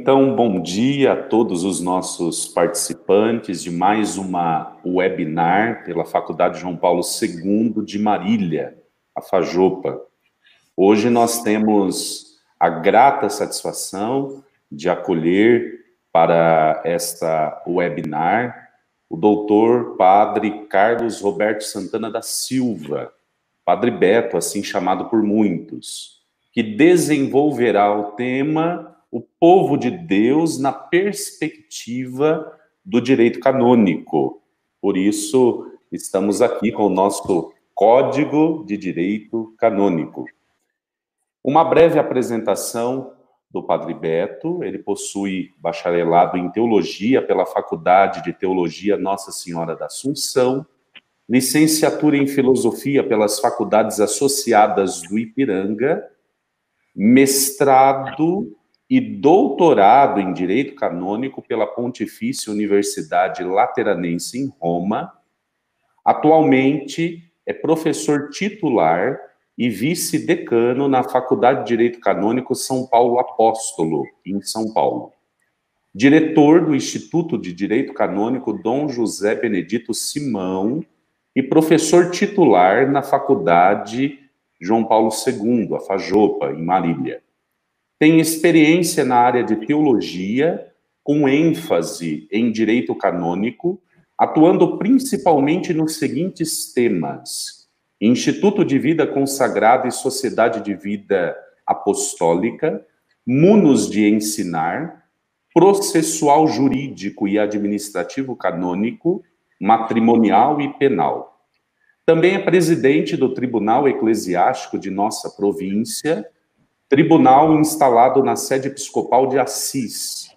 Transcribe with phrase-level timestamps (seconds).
[0.00, 6.76] Então, bom dia a todos os nossos participantes de mais uma webinar pela Faculdade João
[6.76, 8.78] Paulo II de Marília,
[9.12, 10.00] a Fajopa.
[10.76, 15.80] Hoje nós temos a grata satisfação de acolher
[16.12, 18.68] para esta webinar
[19.10, 23.12] o doutor Padre Carlos Roberto Santana da Silva,
[23.64, 30.72] Padre Beto, assim chamado por muitos, que desenvolverá o tema o povo de Deus na
[30.72, 34.42] perspectiva do direito canônico.
[34.80, 40.24] Por isso, estamos aqui com o nosso Código de Direito Canônico.
[41.44, 43.12] Uma breve apresentação
[43.50, 49.86] do Padre Beto, ele possui bacharelado em teologia pela Faculdade de Teologia Nossa Senhora da
[49.86, 50.66] Assunção,
[51.28, 56.04] licenciatura em filosofia pelas faculdades associadas do Ipiranga,
[56.94, 58.57] mestrado
[58.88, 65.12] e doutorado em Direito Canônico pela Pontifícia Universidade Lateranense em Roma.
[66.02, 69.18] Atualmente é professor titular
[69.58, 75.12] e vice-decano na Faculdade de Direito Canônico São Paulo Apóstolo, em São Paulo.
[75.94, 80.82] Diretor do Instituto de Direito Canônico Dom José Benedito Simão
[81.34, 84.18] e professor titular na Faculdade
[84.60, 87.22] João Paulo II, a Fajopa, em Marília
[87.98, 90.64] tem experiência na área de teologia,
[91.02, 93.82] com ênfase em direito canônico,
[94.16, 97.68] atuando principalmente nos seguintes temas:
[98.00, 101.36] Instituto de Vida Consagrada e Sociedade de Vida
[101.66, 102.84] Apostólica,
[103.26, 105.04] Munos de Ensinar,
[105.52, 109.24] Processual Jurídico e Administrativo Canônico,
[109.60, 111.36] Matrimonial e Penal.
[112.06, 116.24] Também é presidente do Tribunal Eclesiástico de nossa província
[116.88, 120.34] Tribunal instalado na sede episcopal de Assis.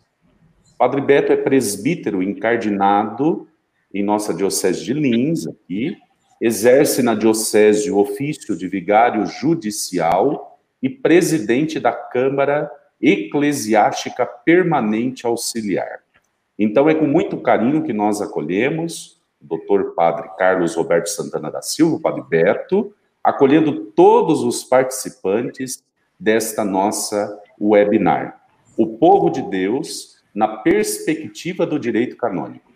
[0.77, 3.47] Padre Beto é presbítero encardinado
[3.93, 5.95] em nossa diocese de Lins, aqui,
[6.41, 12.69] exerce na diocese o ofício de vigário judicial e presidente da Câmara
[12.99, 16.01] Eclesiástica Permanente Auxiliar.
[16.59, 21.61] Então é com muito carinho que nós acolhemos o doutor Padre Carlos Roberto Santana da
[21.61, 25.81] Silva, Padre Beto, acolhendo todos os participantes
[26.21, 28.43] desta nossa webinar.
[28.77, 32.71] O povo de Deus na perspectiva do direito canônico.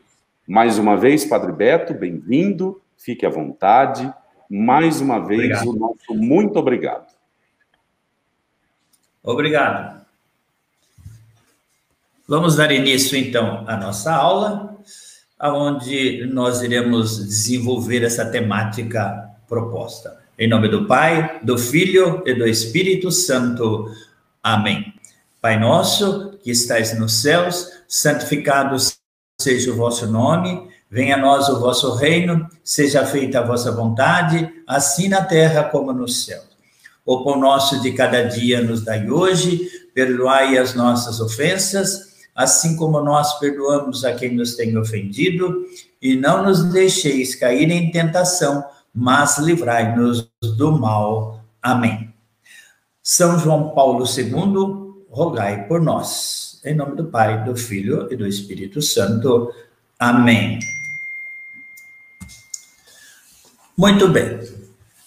[0.48, 4.12] Mais uma vez, Padre Beto, bem-vindo, fique à vontade.
[4.50, 5.70] Mais uma vez, obrigado.
[5.70, 7.14] o nosso muito obrigado.
[9.22, 10.04] Obrigado.
[12.28, 14.76] Vamos dar início, então, à nossa aula,
[15.40, 20.25] onde nós iremos desenvolver essa temática proposta.
[20.38, 23.90] Em nome do Pai, do Filho e do Espírito Santo.
[24.44, 24.94] Amém.
[25.42, 28.76] Pai nosso, que estais nos céus, santificado
[29.40, 34.52] seja o vosso nome, venha a nós o vosso reino, seja feita a vossa vontade,
[34.68, 36.42] assim na terra como no céu.
[37.06, 43.00] O pão nosso de cada dia nos dai hoje, perdoai as nossas ofensas, assim como
[43.00, 45.64] nós perdoamos a quem nos tem ofendido,
[46.02, 51.44] e não nos deixeis cair em tentação, mas livrai-nos do mal.
[51.62, 52.14] Amém.
[53.04, 56.62] São João Paulo II, rogai por nós.
[56.64, 59.52] Em nome do Pai, do Filho e do Espírito Santo.
[60.00, 60.60] Amém.
[63.78, 64.40] Muito bem.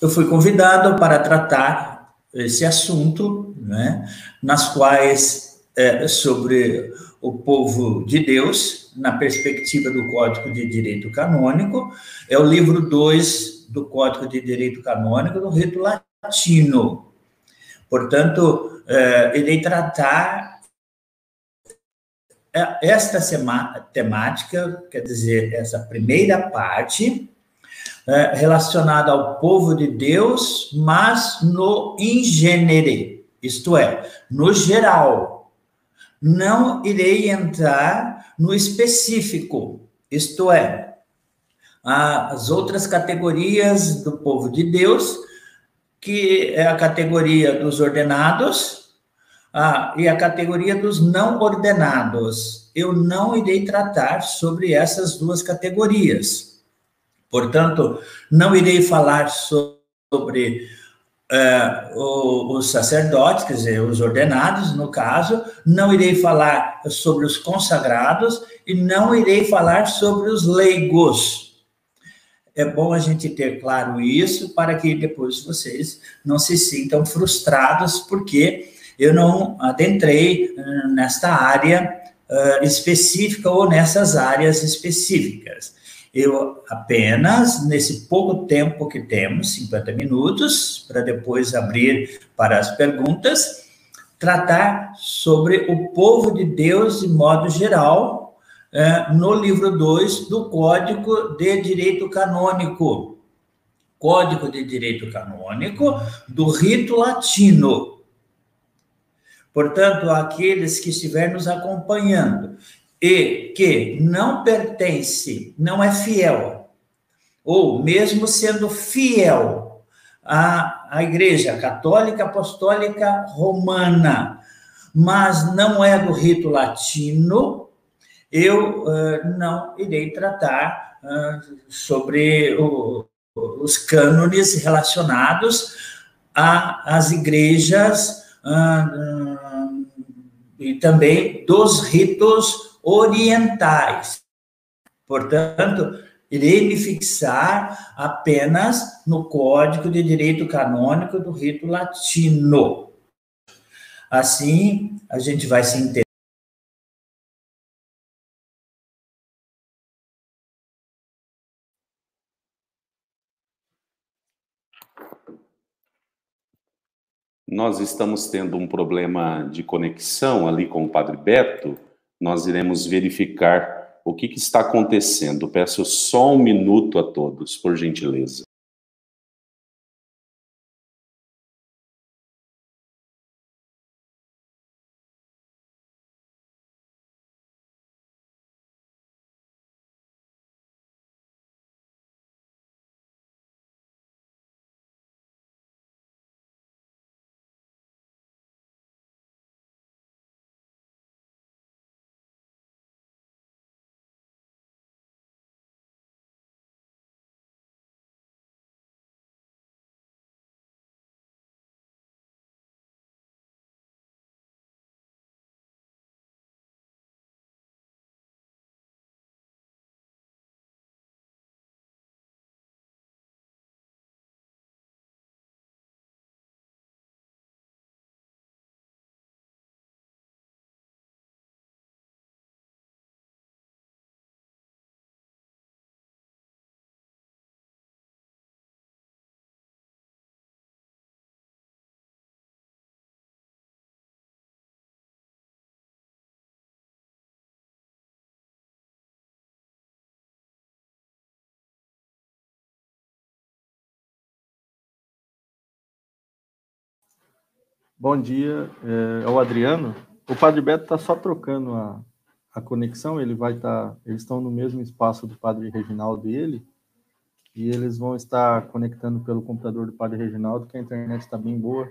[0.00, 4.06] Eu fui convidado para tratar esse assunto, né,
[4.42, 11.92] nas quais é, sobre o povo de Deus, na perspectiva do Código de Direito Canônico,
[12.28, 17.12] é o livro 2 do Código de Direito Canônico no rito latino.
[17.88, 20.60] Portanto, eh, irei tratar
[22.52, 23.20] eh, esta
[23.92, 27.30] temática, quer dizer, essa primeira parte,
[28.06, 35.52] eh, relacionada ao povo de Deus, mas no ingênere, isto é, no geral.
[36.20, 40.87] Não irei entrar no específico, isto é,
[41.84, 45.18] as outras categorias do povo de Deus,
[46.00, 48.90] que é a categoria dos ordenados
[49.52, 52.70] ah, e a categoria dos não ordenados.
[52.74, 56.60] Eu não irei tratar sobre essas duas categorias.
[57.30, 60.68] Portanto, não irei falar sobre
[61.32, 68.42] uh, os sacerdotes, quer dizer, os ordenados, no caso, não irei falar sobre os consagrados
[68.66, 71.47] e não irei falar sobre os leigos.
[72.58, 78.00] É bom a gente ter claro isso para que depois vocês não se sintam frustrados,
[78.00, 85.72] porque eu não adentrei uh, nesta área uh, específica ou nessas áreas específicas.
[86.12, 93.68] Eu apenas, nesse pouco tempo que temos, 50 minutos, para depois abrir para as perguntas,
[94.18, 98.27] tratar sobre o povo de Deus de modo geral,
[98.72, 103.18] é, no livro 2 do Código de Direito Canônico.
[103.98, 107.98] Código de Direito Canônico do rito latino.
[109.52, 112.56] Portanto, aqueles que estiverem nos acompanhando
[113.00, 116.70] e que não pertence, não é fiel,
[117.44, 119.82] ou mesmo sendo fiel
[120.22, 124.40] à, à Igreja Católica Apostólica Romana,
[124.94, 127.67] mas não é do rito latino,
[128.30, 135.76] eu uh, não irei tratar uh, sobre o, os cânones relacionados
[136.34, 139.86] às igrejas uh,
[140.58, 144.22] e também dos ritos orientais.
[145.06, 145.98] Portanto,
[146.30, 152.92] irei me fixar apenas no Código de Direito Canônico do Rito Latino.
[154.10, 156.07] Assim, a gente vai se entender.
[167.50, 171.78] Nós estamos tendo um problema de conexão ali com o Padre Beto
[172.20, 175.48] nós iremos verificar o que, que está acontecendo.
[175.48, 178.47] Peço só um minuto a todos, por gentileza.
[258.00, 259.92] Bom dia, é, é o Adriano.
[260.30, 262.00] O Padre Beto está só trocando a,
[262.54, 266.36] a conexão, ele vai estar, tá, eles estão no mesmo espaço do Padre Reginaldo e
[266.36, 266.64] ele,
[267.56, 271.58] e eles vão estar conectando pelo computador do Padre Reginaldo, que a internet está bem
[271.58, 271.90] boa,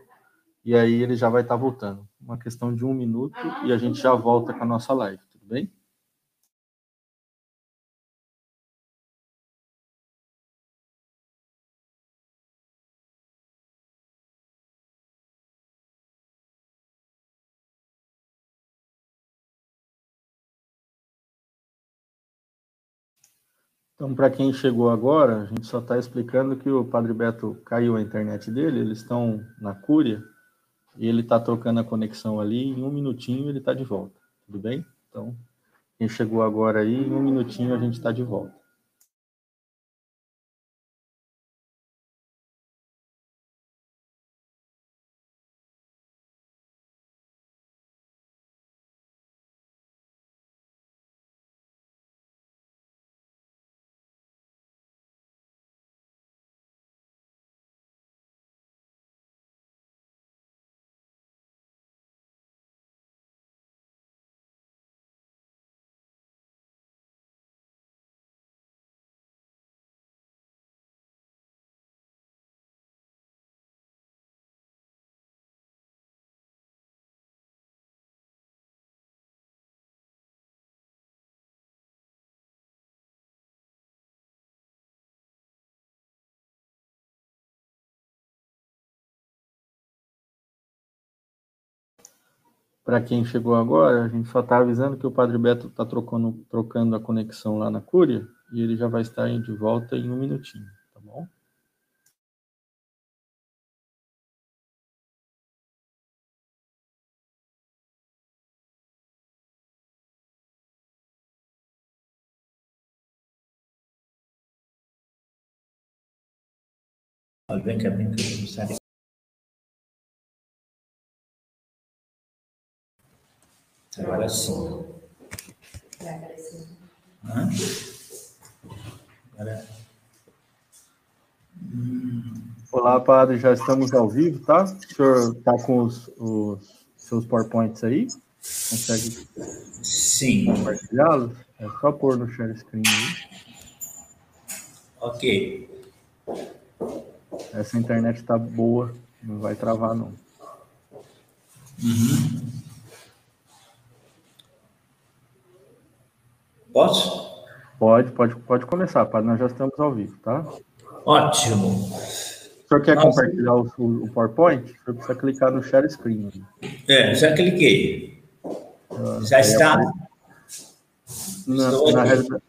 [0.64, 2.08] e aí ele já vai estar tá voltando.
[2.22, 5.46] Uma questão de um minuto e a gente já volta com a nossa live, tudo
[5.46, 5.70] bem?
[23.98, 27.96] Então, para quem chegou agora, a gente só está explicando que o Padre Beto caiu
[27.96, 30.24] a internet dele, eles estão na Cúria,
[30.96, 34.14] e ele está trocando a conexão ali, em um minutinho ele está de volta,
[34.46, 34.86] tudo bem?
[35.10, 35.36] Então,
[35.98, 38.54] quem chegou agora aí, em um minutinho a gente está de volta.
[92.88, 96.46] Para quem chegou agora, a gente só está avisando que o Padre Beto está trocando,
[96.50, 100.16] trocando a conexão lá na Cúria e ele já vai estar de volta em um
[100.18, 101.28] minutinho, tá bom?
[117.66, 118.87] Vem cá, vem cá,
[124.00, 124.88] Agora sim.
[127.26, 127.50] Hã?
[129.34, 129.68] Agora.
[132.72, 134.64] Olá, padre, já estamos ao vivo, tá?
[134.64, 138.08] O senhor está com os, os, seus PowerPoints aí?
[138.70, 139.28] Consegue
[139.82, 140.46] Sim.
[140.46, 141.32] compartilhá-los?
[141.60, 143.42] É só pôr no share screen aí.
[145.00, 145.86] Ok.
[147.54, 150.14] Essa internet está boa, não vai travar, não.
[151.84, 152.67] Uhum.
[156.78, 157.44] Posso?
[157.80, 159.30] Pode, pode, pode começar, padre.
[159.30, 160.46] Nós já estamos ao vivo, tá?
[161.08, 161.70] Ótimo.
[161.70, 163.08] O senhor quer Nossa.
[163.08, 164.64] compartilhar o, o, PowerPoint?
[164.64, 166.32] O senhor precisa clicar no Share Screen.
[166.88, 168.24] É, já cliquei.
[168.92, 169.92] Uh, já está.
[171.48, 172.44] Na, na realidade,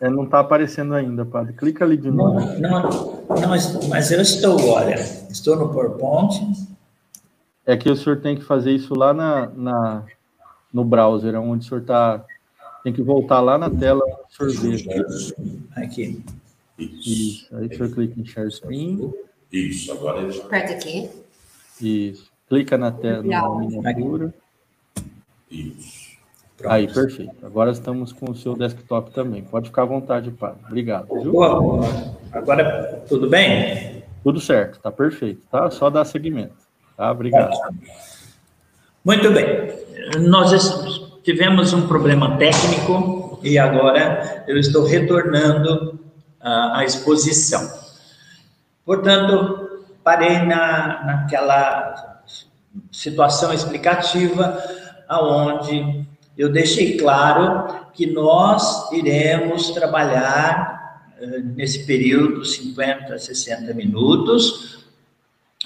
[0.00, 1.52] é, não está aparecendo ainda, padre.
[1.52, 2.40] Clica ali de novo.
[2.58, 2.90] Não, não,
[3.28, 4.94] não mas, mas eu estou, olha,
[5.28, 6.66] estou no PowerPoint.
[7.66, 10.04] É que o senhor tem que fazer isso lá na, na
[10.72, 12.24] no browser, onde o senhor está
[12.86, 14.88] tem que voltar lá na tela sorvete.
[15.74, 16.22] Aqui.
[16.78, 17.48] Isso.
[17.56, 19.12] Aí você clica em Share Screen.
[19.50, 20.44] Isso, agora ele já.
[20.44, 21.10] Aperta aqui.
[21.82, 22.30] Isso.
[22.48, 24.32] Clica na tela na miniatura.
[25.50, 26.16] Isso.
[26.56, 26.72] Pronto.
[26.72, 27.44] Aí, perfeito.
[27.44, 29.42] Agora estamos com o seu desktop também.
[29.42, 30.60] Pode ficar à vontade, Padre.
[30.68, 31.08] Obrigado.
[31.08, 31.40] Viu?
[32.30, 34.04] Agora, tudo bem?
[34.22, 35.68] Tudo certo, tá perfeito, tá?
[35.72, 36.54] Só dar seguimento.
[36.96, 37.10] Tá?
[37.10, 37.52] Obrigado.
[39.04, 39.72] Muito bem.
[40.20, 40.52] Nós
[41.26, 45.98] tivemos um problema técnico e agora eu estou retornando
[46.40, 47.68] à exposição.
[48.84, 52.22] Portanto, parei na, naquela
[52.92, 54.56] situação explicativa
[55.08, 56.06] aonde
[56.38, 64.84] eu deixei claro que nós iremos trabalhar eh, nesse período 50, 60 minutos,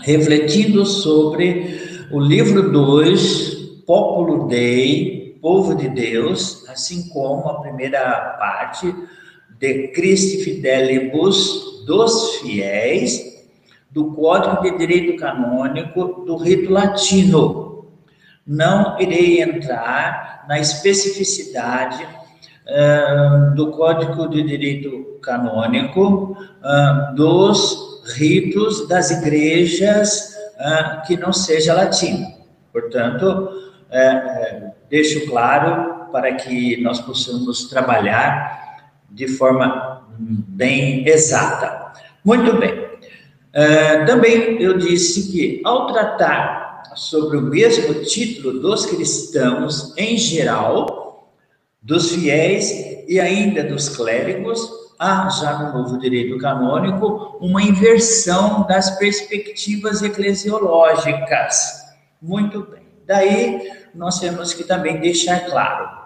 [0.00, 8.94] refletindo sobre o livro 2, Populo Dei, povo de Deus, assim como a primeira parte
[9.58, 13.30] de Christi Fidelibus dos fiéis,
[13.90, 17.88] do Código de Direito Canônico do rito latino.
[18.46, 29.10] Não irei entrar na especificidade uh, do Código de Direito Canônico uh, dos ritos das
[29.10, 32.26] igrejas uh, que não seja latino.
[32.72, 33.48] Portanto,
[33.90, 41.92] é, deixo claro para que nós possamos trabalhar de forma bem exata.
[42.24, 42.90] Muito bem.
[43.52, 51.32] É, também eu disse que, ao tratar sobre o mesmo título dos cristãos em geral,
[51.80, 52.70] dos fiéis
[53.08, 54.68] e ainda dos clérigos,
[54.98, 61.80] há já no novo direito canônico uma inversão das perspectivas eclesiológicas.
[62.20, 62.82] Muito bem.
[63.06, 66.00] Daí nós temos que também deixar claro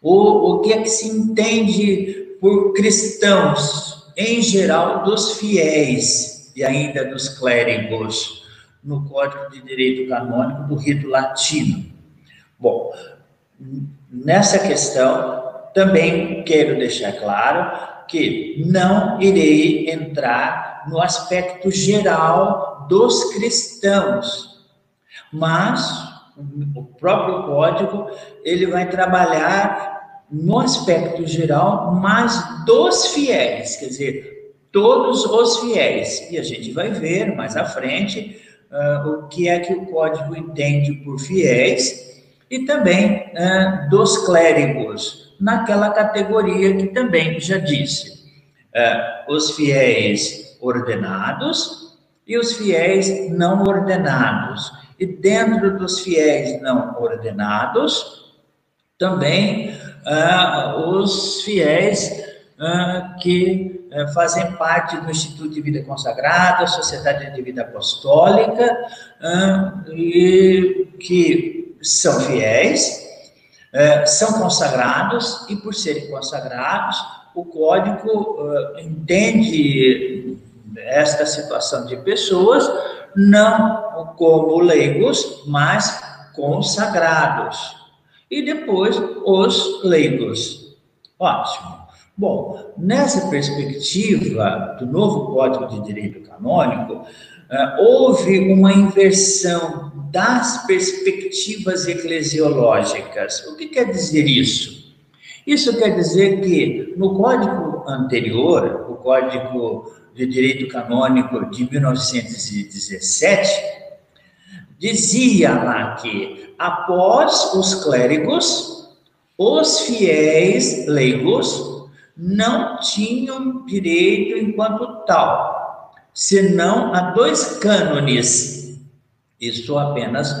[0.00, 7.04] o, o que é que se entende por cristãos, em geral, dos fiéis e ainda
[7.04, 8.44] dos clérigos,
[8.82, 11.84] no Código de Direito Canônico do rito latino.
[12.58, 12.92] Bom,
[14.10, 24.64] nessa questão, também quero deixar claro que não irei entrar no aspecto geral dos cristãos,
[25.32, 26.17] mas
[26.74, 28.10] o próprio código,
[28.44, 36.30] ele vai trabalhar no aspecto geral, mas dos fiéis, quer dizer, todos os fiéis.
[36.30, 38.40] E a gente vai ver mais à frente
[38.70, 45.34] uh, o que é que o código entende por fiéis e também uh, dos clérigos,
[45.40, 48.18] naquela categoria que também já disse.
[48.74, 58.34] Uh, os fiéis ordenados e os fiéis não ordenados e dentro dos fiéis não ordenados,
[58.98, 62.10] também ah, os fiéis
[62.58, 68.76] ah, que ah, fazem parte do Instituto de Vida Consagrada, Sociedade de Vida Apostólica,
[69.22, 73.06] ah, e que são fiéis,
[73.72, 76.96] ah, são consagrados, e por serem consagrados,
[77.34, 80.36] o código ah, entende
[80.76, 82.68] esta situação de pessoas
[83.18, 86.00] não como leigos, mas
[86.34, 87.76] consagrados.
[88.30, 90.76] E depois os leigos.
[91.18, 91.78] Ótimo.
[92.16, 97.04] Bom, nessa perspectiva do novo Código de Direito Canônico,
[97.50, 103.44] eh, houve uma inversão das perspectivas eclesiológicas.
[103.46, 104.94] O que quer dizer isso?
[105.46, 113.48] Isso quer dizer que no código anterior, o Código de Direito Canônico de 1917,
[114.76, 118.90] dizia lá que após os clérigos,
[119.38, 128.76] os fiéis leigos não tinham direito enquanto tal, senão a dois cânones.
[129.40, 130.34] Isso apenas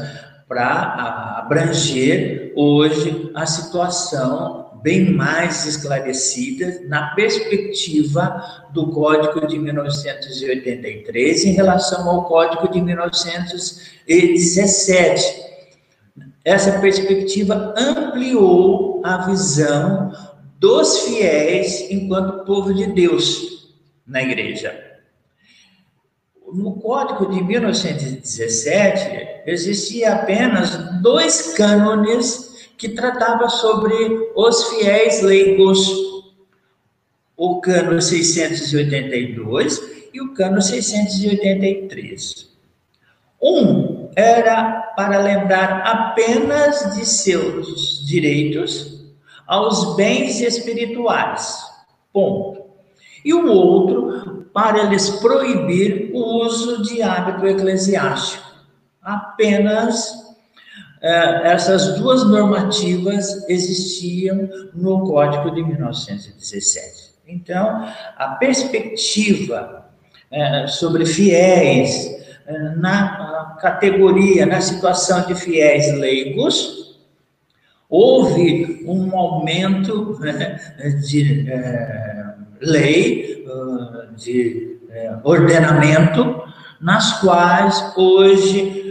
[0.48, 11.52] para abranger hoje a situação bem mais esclarecida na perspectiva do Código de 1983 em
[11.52, 15.46] relação ao Código de 1917.
[16.44, 20.10] Essa perspectiva ampliou a visão
[20.58, 23.74] dos fiéis enquanto povo de Deus
[24.06, 24.88] na igreja.
[26.52, 30.70] No Código de 1917, existia apenas
[31.02, 32.47] dois cânones
[32.78, 35.90] que tratava sobre os fiéis leigos,
[37.36, 39.82] o cano 682
[40.14, 42.48] e o cano 683.
[43.42, 49.04] Um era para lembrar apenas de seus direitos
[49.46, 51.58] aos bens espirituais.
[52.12, 52.62] Ponto.
[53.24, 58.46] E o outro para lhes proibir o uso de hábito eclesiástico.
[59.02, 60.27] Apenas
[61.00, 67.08] essas duas normativas existiam no Código de 1917.
[67.26, 69.86] Então, a perspectiva
[70.30, 72.10] é, sobre fiéis
[72.46, 76.98] é, na categoria, na situação de fiéis leigos,
[77.88, 80.58] houve um aumento né,
[81.06, 81.46] de
[82.60, 83.46] lei,
[84.16, 84.78] de
[85.22, 86.42] ordenamento,
[86.80, 88.87] nas quais hoje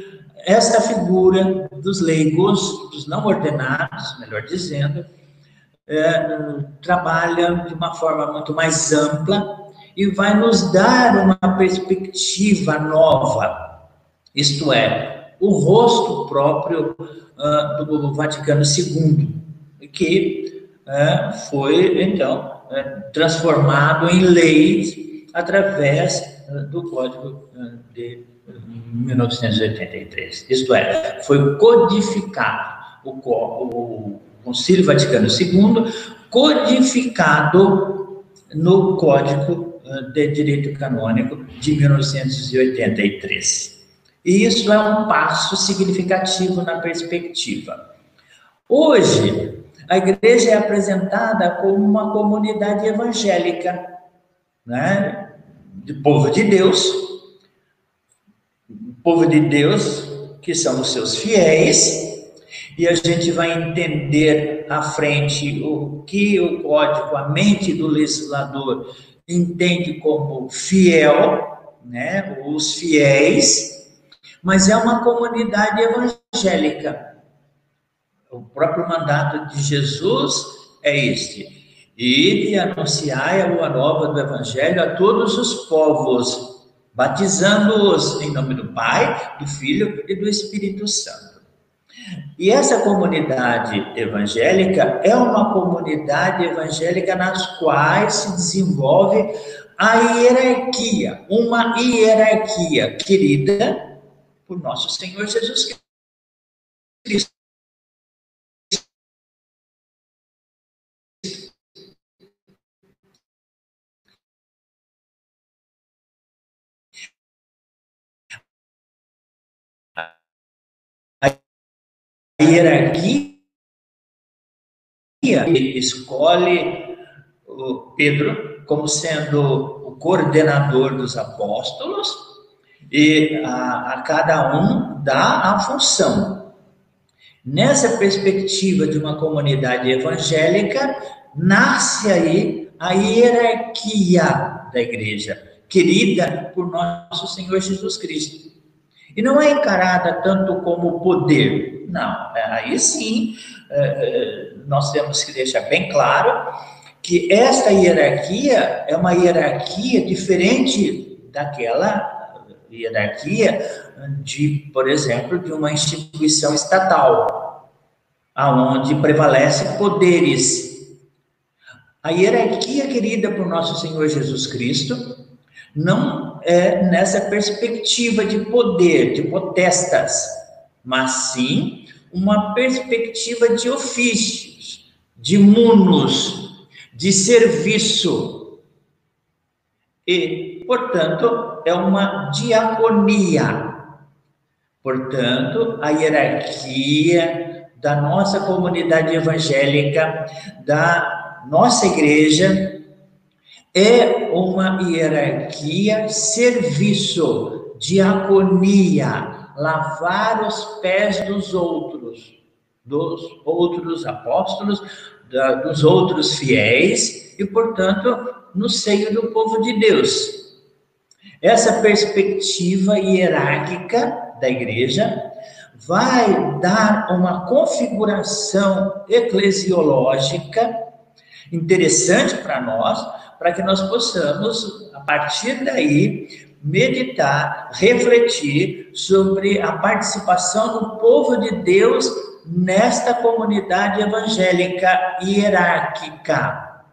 [0.47, 5.05] esta figura dos leigos, dos não ordenados, melhor dizendo,
[5.85, 13.89] é, trabalha de uma forma muito mais ampla e vai nos dar uma perspectiva nova,
[14.33, 19.27] isto é, o rosto próprio uh, do Vaticano II,
[19.91, 26.23] que uh, foi, então, uh, transformado em lei através
[26.71, 27.49] do Código
[27.93, 30.45] de 1983.
[30.49, 35.93] Isto é, foi codificado o, o Concílio Vaticano II,
[36.29, 43.77] codificado no Código eh, de Direito Canônico de 1983.
[44.23, 47.95] E isso é um passo significativo na perspectiva.
[48.67, 53.85] Hoje, a igreja é apresentada como uma comunidade evangélica,
[54.65, 55.29] né?
[55.73, 57.06] de povo de Deus,
[59.07, 60.05] povo de Deus,
[60.41, 62.27] que são os seus fiéis,
[62.77, 68.93] e a gente vai entender à frente o que o código, a mente do legislador
[69.25, 71.39] entende como fiel,
[71.85, 73.87] né, os fiéis,
[74.43, 77.15] mas é uma comunidade evangélica.
[78.29, 80.33] O próprio mandato de Jesus
[80.83, 81.47] é este:
[81.97, 86.56] e anunciai a boa nova do evangelho a todos os povos
[86.97, 91.39] batizando-os em nome do Pai, do Filho e do Espírito Santo.
[92.39, 99.31] E essa comunidade evangélica é uma comunidade evangélica nas quais se desenvolve
[99.77, 103.99] a hierarquia, uma hierarquia querida
[104.47, 105.79] por nosso Senhor Jesus
[107.05, 107.36] Cristo.
[125.23, 126.95] Ele escolhe
[127.47, 129.41] o Pedro como sendo
[129.87, 132.07] o coordenador dos apóstolos
[132.91, 136.53] e a, a cada um dá a função.
[137.43, 141.01] Nessa perspectiva de uma comunidade evangélica,
[141.35, 148.46] nasce aí a hierarquia da igreja, querida por nosso Senhor Jesus Cristo.
[149.17, 153.35] E não é encarada tanto como poder, não, é, aí sim
[153.69, 156.53] é, é, nós temos que deixar bem claro
[157.01, 162.15] que esta hierarquia é uma hierarquia diferente daquela
[162.71, 163.59] hierarquia
[164.21, 167.71] de, por exemplo, de uma instituição estatal,
[168.35, 170.95] aonde prevalece poderes.
[172.03, 175.25] A hierarquia querida por nosso Senhor Jesus Cristo
[175.75, 180.25] não é nessa perspectiva de poder, de potestas,
[180.81, 188.61] mas sim uma perspectiva de ofícios, de munos, de serviço.
[190.07, 193.75] E, portanto, é uma diaconia.
[194.81, 200.25] Portanto, a hierarquia da nossa comunidade evangélica,
[200.65, 202.76] da nossa igreja,
[203.77, 212.41] é uma hierarquia serviço, diaconia, lavar os pés dos outros,
[212.83, 214.81] dos outros apóstolos,
[215.29, 220.57] da, dos outros fiéis e, portanto, no seio do povo de Deus.
[221.39, 225.31] Essa perspectiva hierárquica da igreja
[225.75, 230.87] vai dar uma configuração eclesiológica
[231.51, 240.79] interessante para nós, para que nós possamos, a partir daí, meditar, refletir sobre a participação
[240.79, 242.11] do povo de Deus
[242.45, 246.83] nesta comunidade evangélica hierárquica,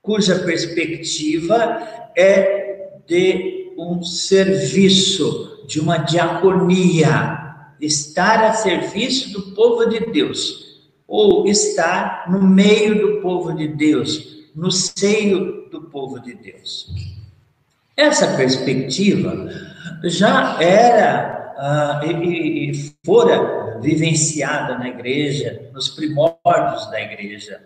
[0.00, 1.82] cuja perspectiva
[2.16, 7.44] é de um serviço, de uma diaconia,
[7.80, 10.64] estar a serviço do povo de Deus,
[11.06, 16.88] ou estar no meio do povo de Deus, no seio do povo de Deus.
[17.96, 19.48] Essa perspectiva
[20.04, 27.60] já era uh, e, e fora vivenciada na igreja, nos primórdios da igreja.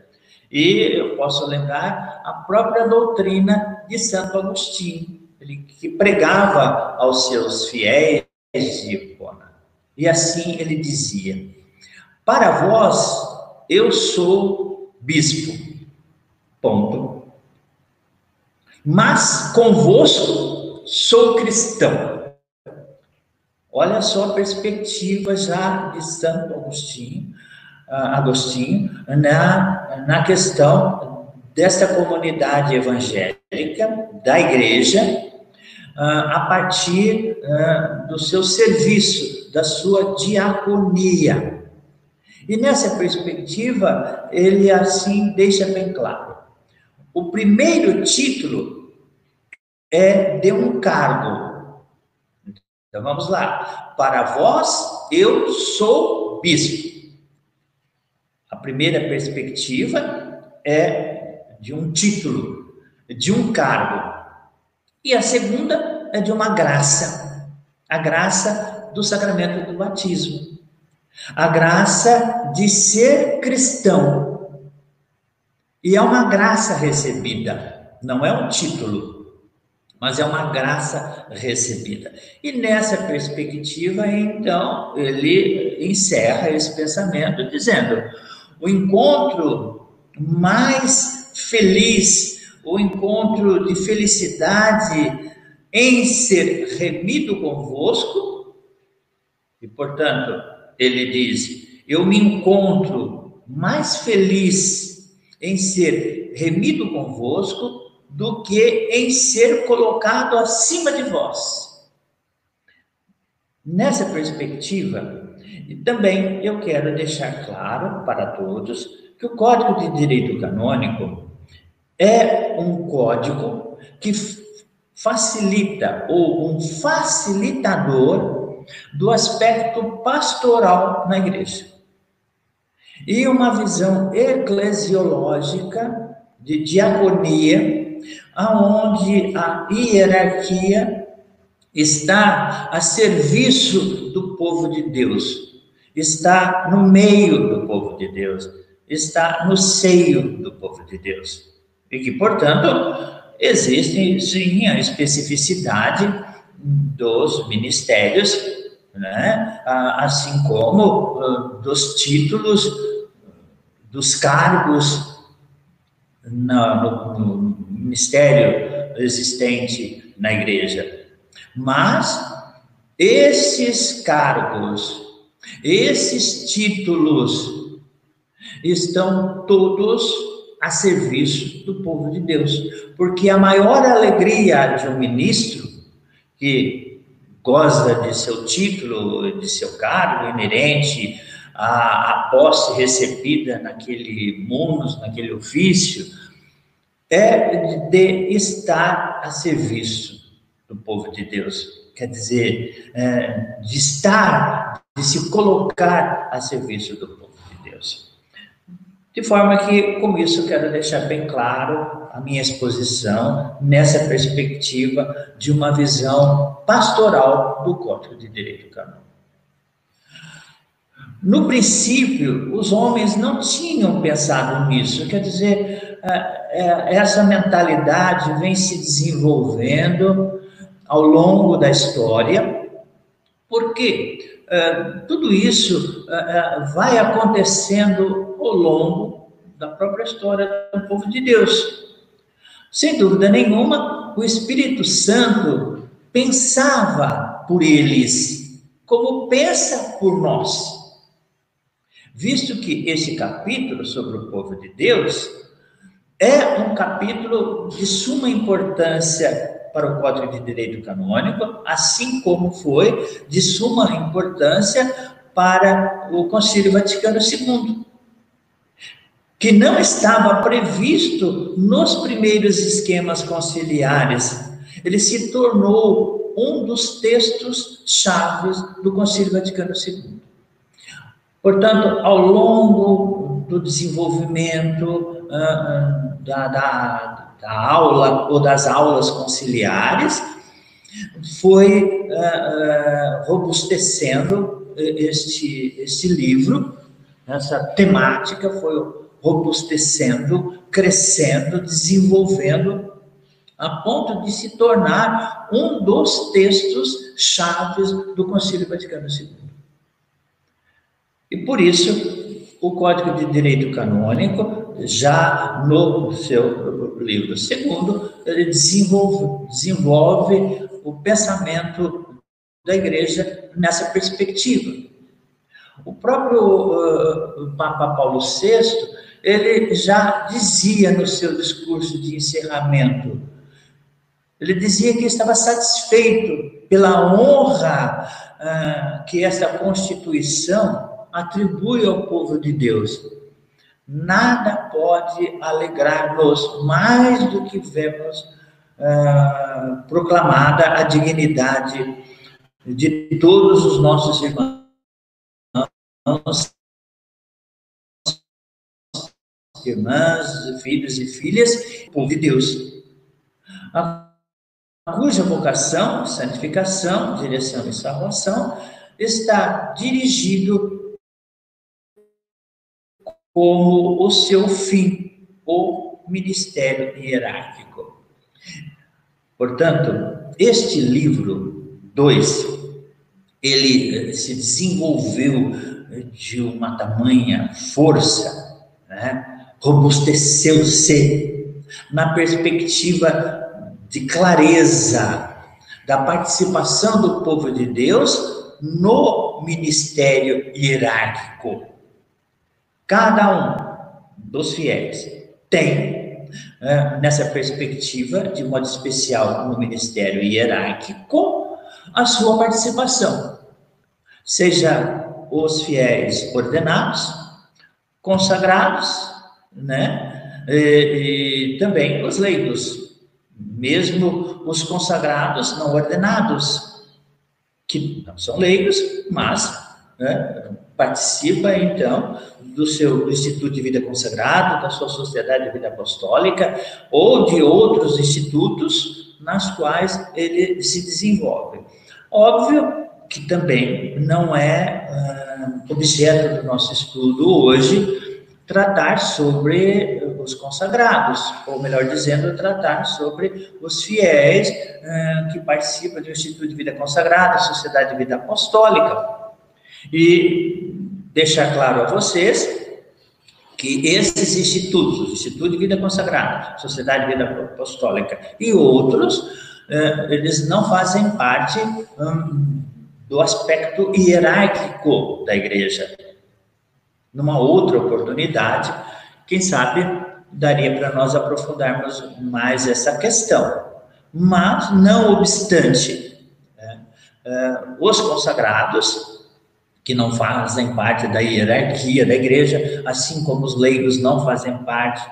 [0.51, 7.69] E eu posso lembrar a própria doutrina de Santo Agostinho, ele que pregava aos seus
[7.69, 9.53] fiéis de Hipona.
[9.97, 11.47] E assim ele dizia:
[12.25, 15.69] Para vós eu sou bispo.
[16.61, 17.08] Ponto
[18.91, 22.33] mas convosco sou cristão.
[23.71, 27.35] Olha só a perspectiva já de Santo Agostinho,
[27.87, 38.19] uh, Agostinho na, na questão desta comunidade evangélica, da igreja, uh, a partir uh, do
[38.19, 41.63] seu serviço, da sua diaconia.
[42.49, 46.39] E nessa perspectiva, ele assim deixa bem claro.
[47.13, 48.78] O primeiro título
[49.91, 51.83] é de um cargo.
[52.89, 53.95] Então vamos lá.
[53.97, 56.89] Para vós, eu sou bispo.
[58.51, 64.17] A primeira perspectiva é de um título, de um cargo.
[65.05, 67.51] E a segunda é de uma graça.
[67.89, 70.59] A graça do sacramento do batismo.
[71.35, 74.29] A graça de ser cristão.
[75.83, 79.18] E é uma graça recebida, não é um título
[80.01, 82.13] mas é uma graça recebida.
[82.43, 88.03] E nessa perspectiva, então, ele encerra esse pensamento dizendo:
[88.61, 95.33] o encontro mais feliz, o encontro de felicidade
[95.73, 98.55] em ser remido convosco,
[99.61, 100.41] e portanto,
[100.79, 109.67] ele diz: eu me encontro mais feliz em ser remido convosco do que em ser
[109.67, 111.69] colocado acima de vós.
[113.65, 115.37] Nessa perspectiva,
[115.85, 118.87] também eu quero deixar claro para todos
[119.19, 121.29] que o Código de Direito Canônico
[121.99, 124.13] é um código que
[124.95, 131.67] facilita ou um facilitador do aspecto pastoral na igreja.
[133.07, 137.78] E uma visão eclesiológica de diaconia
[138.39, 141.09] aonde a hierarquia
[141.75, 145.61] está a serviço do povo de Deus,
[145.95, 148.49] está no meio do povo de Deus,
[148.89, 151.49] está no seio do povo de Deus.
[151.91, 152.69] E que, portanto,
[153.41, 156.09] existe sim a especificidade
[156.57, 158.39] dos ministérios,
[158.95, 159.61] né?
[159.97, 162.73] assim como dos títulos,
[163.91, 165.19] dos cargos
[166.25, 167.48] no, no,
[167.89, 171.07] ministério existente na igreja.
[171.57, 172.21] Mas
[172.99, 175.01] esses cargos,
[175.65, 177.81] esses títulos
[178.63, 180.13] estão todos
[180.61, 182.61] a serviço do povo de Deus,
[182.97, 185.69] porque a maior alegria de um ministro
[186.37, 187.01] que
[187.43, 191.21] goza de seu título, de seu cargo inerente
[191.55, 196.07] à, à posse recebida naquele munus, naquele ofício,
[197.11, 200.19] é de estar a serviço
[200.69, 201.89] do povo de Deus.
[201.95, 208.09] Quer dizer, é, de estar, de se colocar a serviço do povo de Deus.
[209.15, 215.51] De forma que, com isso, quero deixar bem claro a minha exposição nessa perspectiva de
[215.51, 219.09] uma visão pastoral do Código de Direito Canônico.
[221.21, 225.88] No princípio, os homens não tinham pensado nisso, quer dizer,
[226.89, 230.41] essa mentalidade vem se desenvolvendo
[230.87, 232.71] ao longo da história,
[233.49, 236.07] porque é, tudo isso
[236.75, 241.87] vai acontecendo ao longo da própria história do povo de Deus.
[242.71, 250.79] Sem dúvida nenhuma, o Espírito Santo pensava por eles, como pensa por nós.
[252.15, 255.48] Visto que esse capítulo sobre o povo de Deus
[256.21, 263.25] é um capítulo de suma importância para o Código de Direito Canônico, assim como foi
[263.29, 267.87] de suma importância para o Concílio Vaticano II
[269.39, 274.51] que não estava previsto nos primeiros esquemas conciliares.
[274.85, 280.19] Ele se tornou um dos textos chaves do Concílio Vaticano II.
[281.41, 290.23] Portanto, ao longo do desenvolvimento uh, da, da, da, aula ou das aulas conciliares,
[291.41, 296.77] foi uh, robustecendo este, este livro,
[297.27, 302.93] essa temática foi robustecendo, crescendo, desenvolvendo,
[303.57, 309.37] a ponto de se tornar um dos textos chaves do Concílio Vaticano II.
[311.31, 312.18] E por isso,
[312.61, 322.21] o Código de Direito Canônico, já no seu livro segundo, ele desenvolve, desenvolve o pensamento
[322.65, 324.89] da igreja nessa perspectiva.
[325.85, 333.21] O próprio uh, Papa Paulo VI ele já dizia no seu discurso de encerramento,
[334.41, 342.53] ele dizia que estava satisfeito pela honra ah, que essa Constituição atribui ao povo de
[342.53, 343.01] Deus.
[343.87, 348.29] Nada pode alegrar-nos mais do que vemos
[348.79, 352.05] ah, proclamada a dignidade
[352.67, 354.59] de todos os nossos irmãos
[359.67, 362.73] irmãs, filhos e filhas, povo de Deus.
[363.75, 364.13] A
[364.97, 368.59] cuja vocação, santificação, direção e salvação
[368.99, 370.78] está dirigido
[373.39, 378.03] como o seu fim, o ministério hierárquico.
[379.37, 382.47] Portanto, este livro 2,
[383.41, 385.53] ele se desenvolveu
[386.13, 389.47] de uma tamanha força, né?
[389.61, 395.37] robusteceu-se na perspectiva de clareza
[395.87, 398.19] da participação do povo de Deus
[398.61, 401.78] no ministério hierárquico.
[402.89, 405.07] Cada um dos fiéis
[405.51, 406.27] tem,
[406.59, 411.59] né, nessa perspectiva, de modo especial no ministério hierárquico,
[411.95, 413.39] a sua participação.
[414.25, 417.13] Seja os fiéis ordenados,
[418.01, 419.13] consagrados,
[419.53, 420.45] né?
[420.49, 422.97] E, e também os leigos,
[423.39, 426.87] mesmo os consagrados não ordenados,
[427.67, 428.79] que não são leigos,
[429.11, 429.53] mas
[429.99, 432.19] né, participa então
[432.59, 438.01] do seu Instituto de Vida Consagrado, da sua Sociedade de Vida Apostólica ou de outros
[438.01, 441.61] institutos nas quais ele se desenvolve.
[442.11, 451.33] Óbvio que também não é uh, objeto do nosso estudo hoje tratar sobre os consagrados,
[451.47, 457.39] ou melhor dizendo, tratar sobre os fiéis uh, que participam do Instituto de Vida Consagrada,
[457.39, 459.17] Sociedade de Vida Apostólica.
[459.93, 462.69] E deixar claro a vocês
[463.57, 470.49] que esses institutos, Instituto de Vida Consagrada, Sociedade de Vida Apostólica e outros, uh, eles
[470.49, 471.59] não fazem parte
[471.99, 472.63] um,
[473.09, 475.93] do aspecto hierárquico da igreja
[477.13, 478.73] numa outra oportunidade,
[479.27, 479.85] quem sabe
[480.31, 483.67] daria para nós aprofundarmos mais essa questão.
[484.15, 486.17] Mas, não obstante,
[486.57, 486.81] né,
[487.27, 489.18] uh, os consagrados,
[489.89, 495.11] que não fazem parte da hierarquia da igreja, assim como os leigos não fazem parte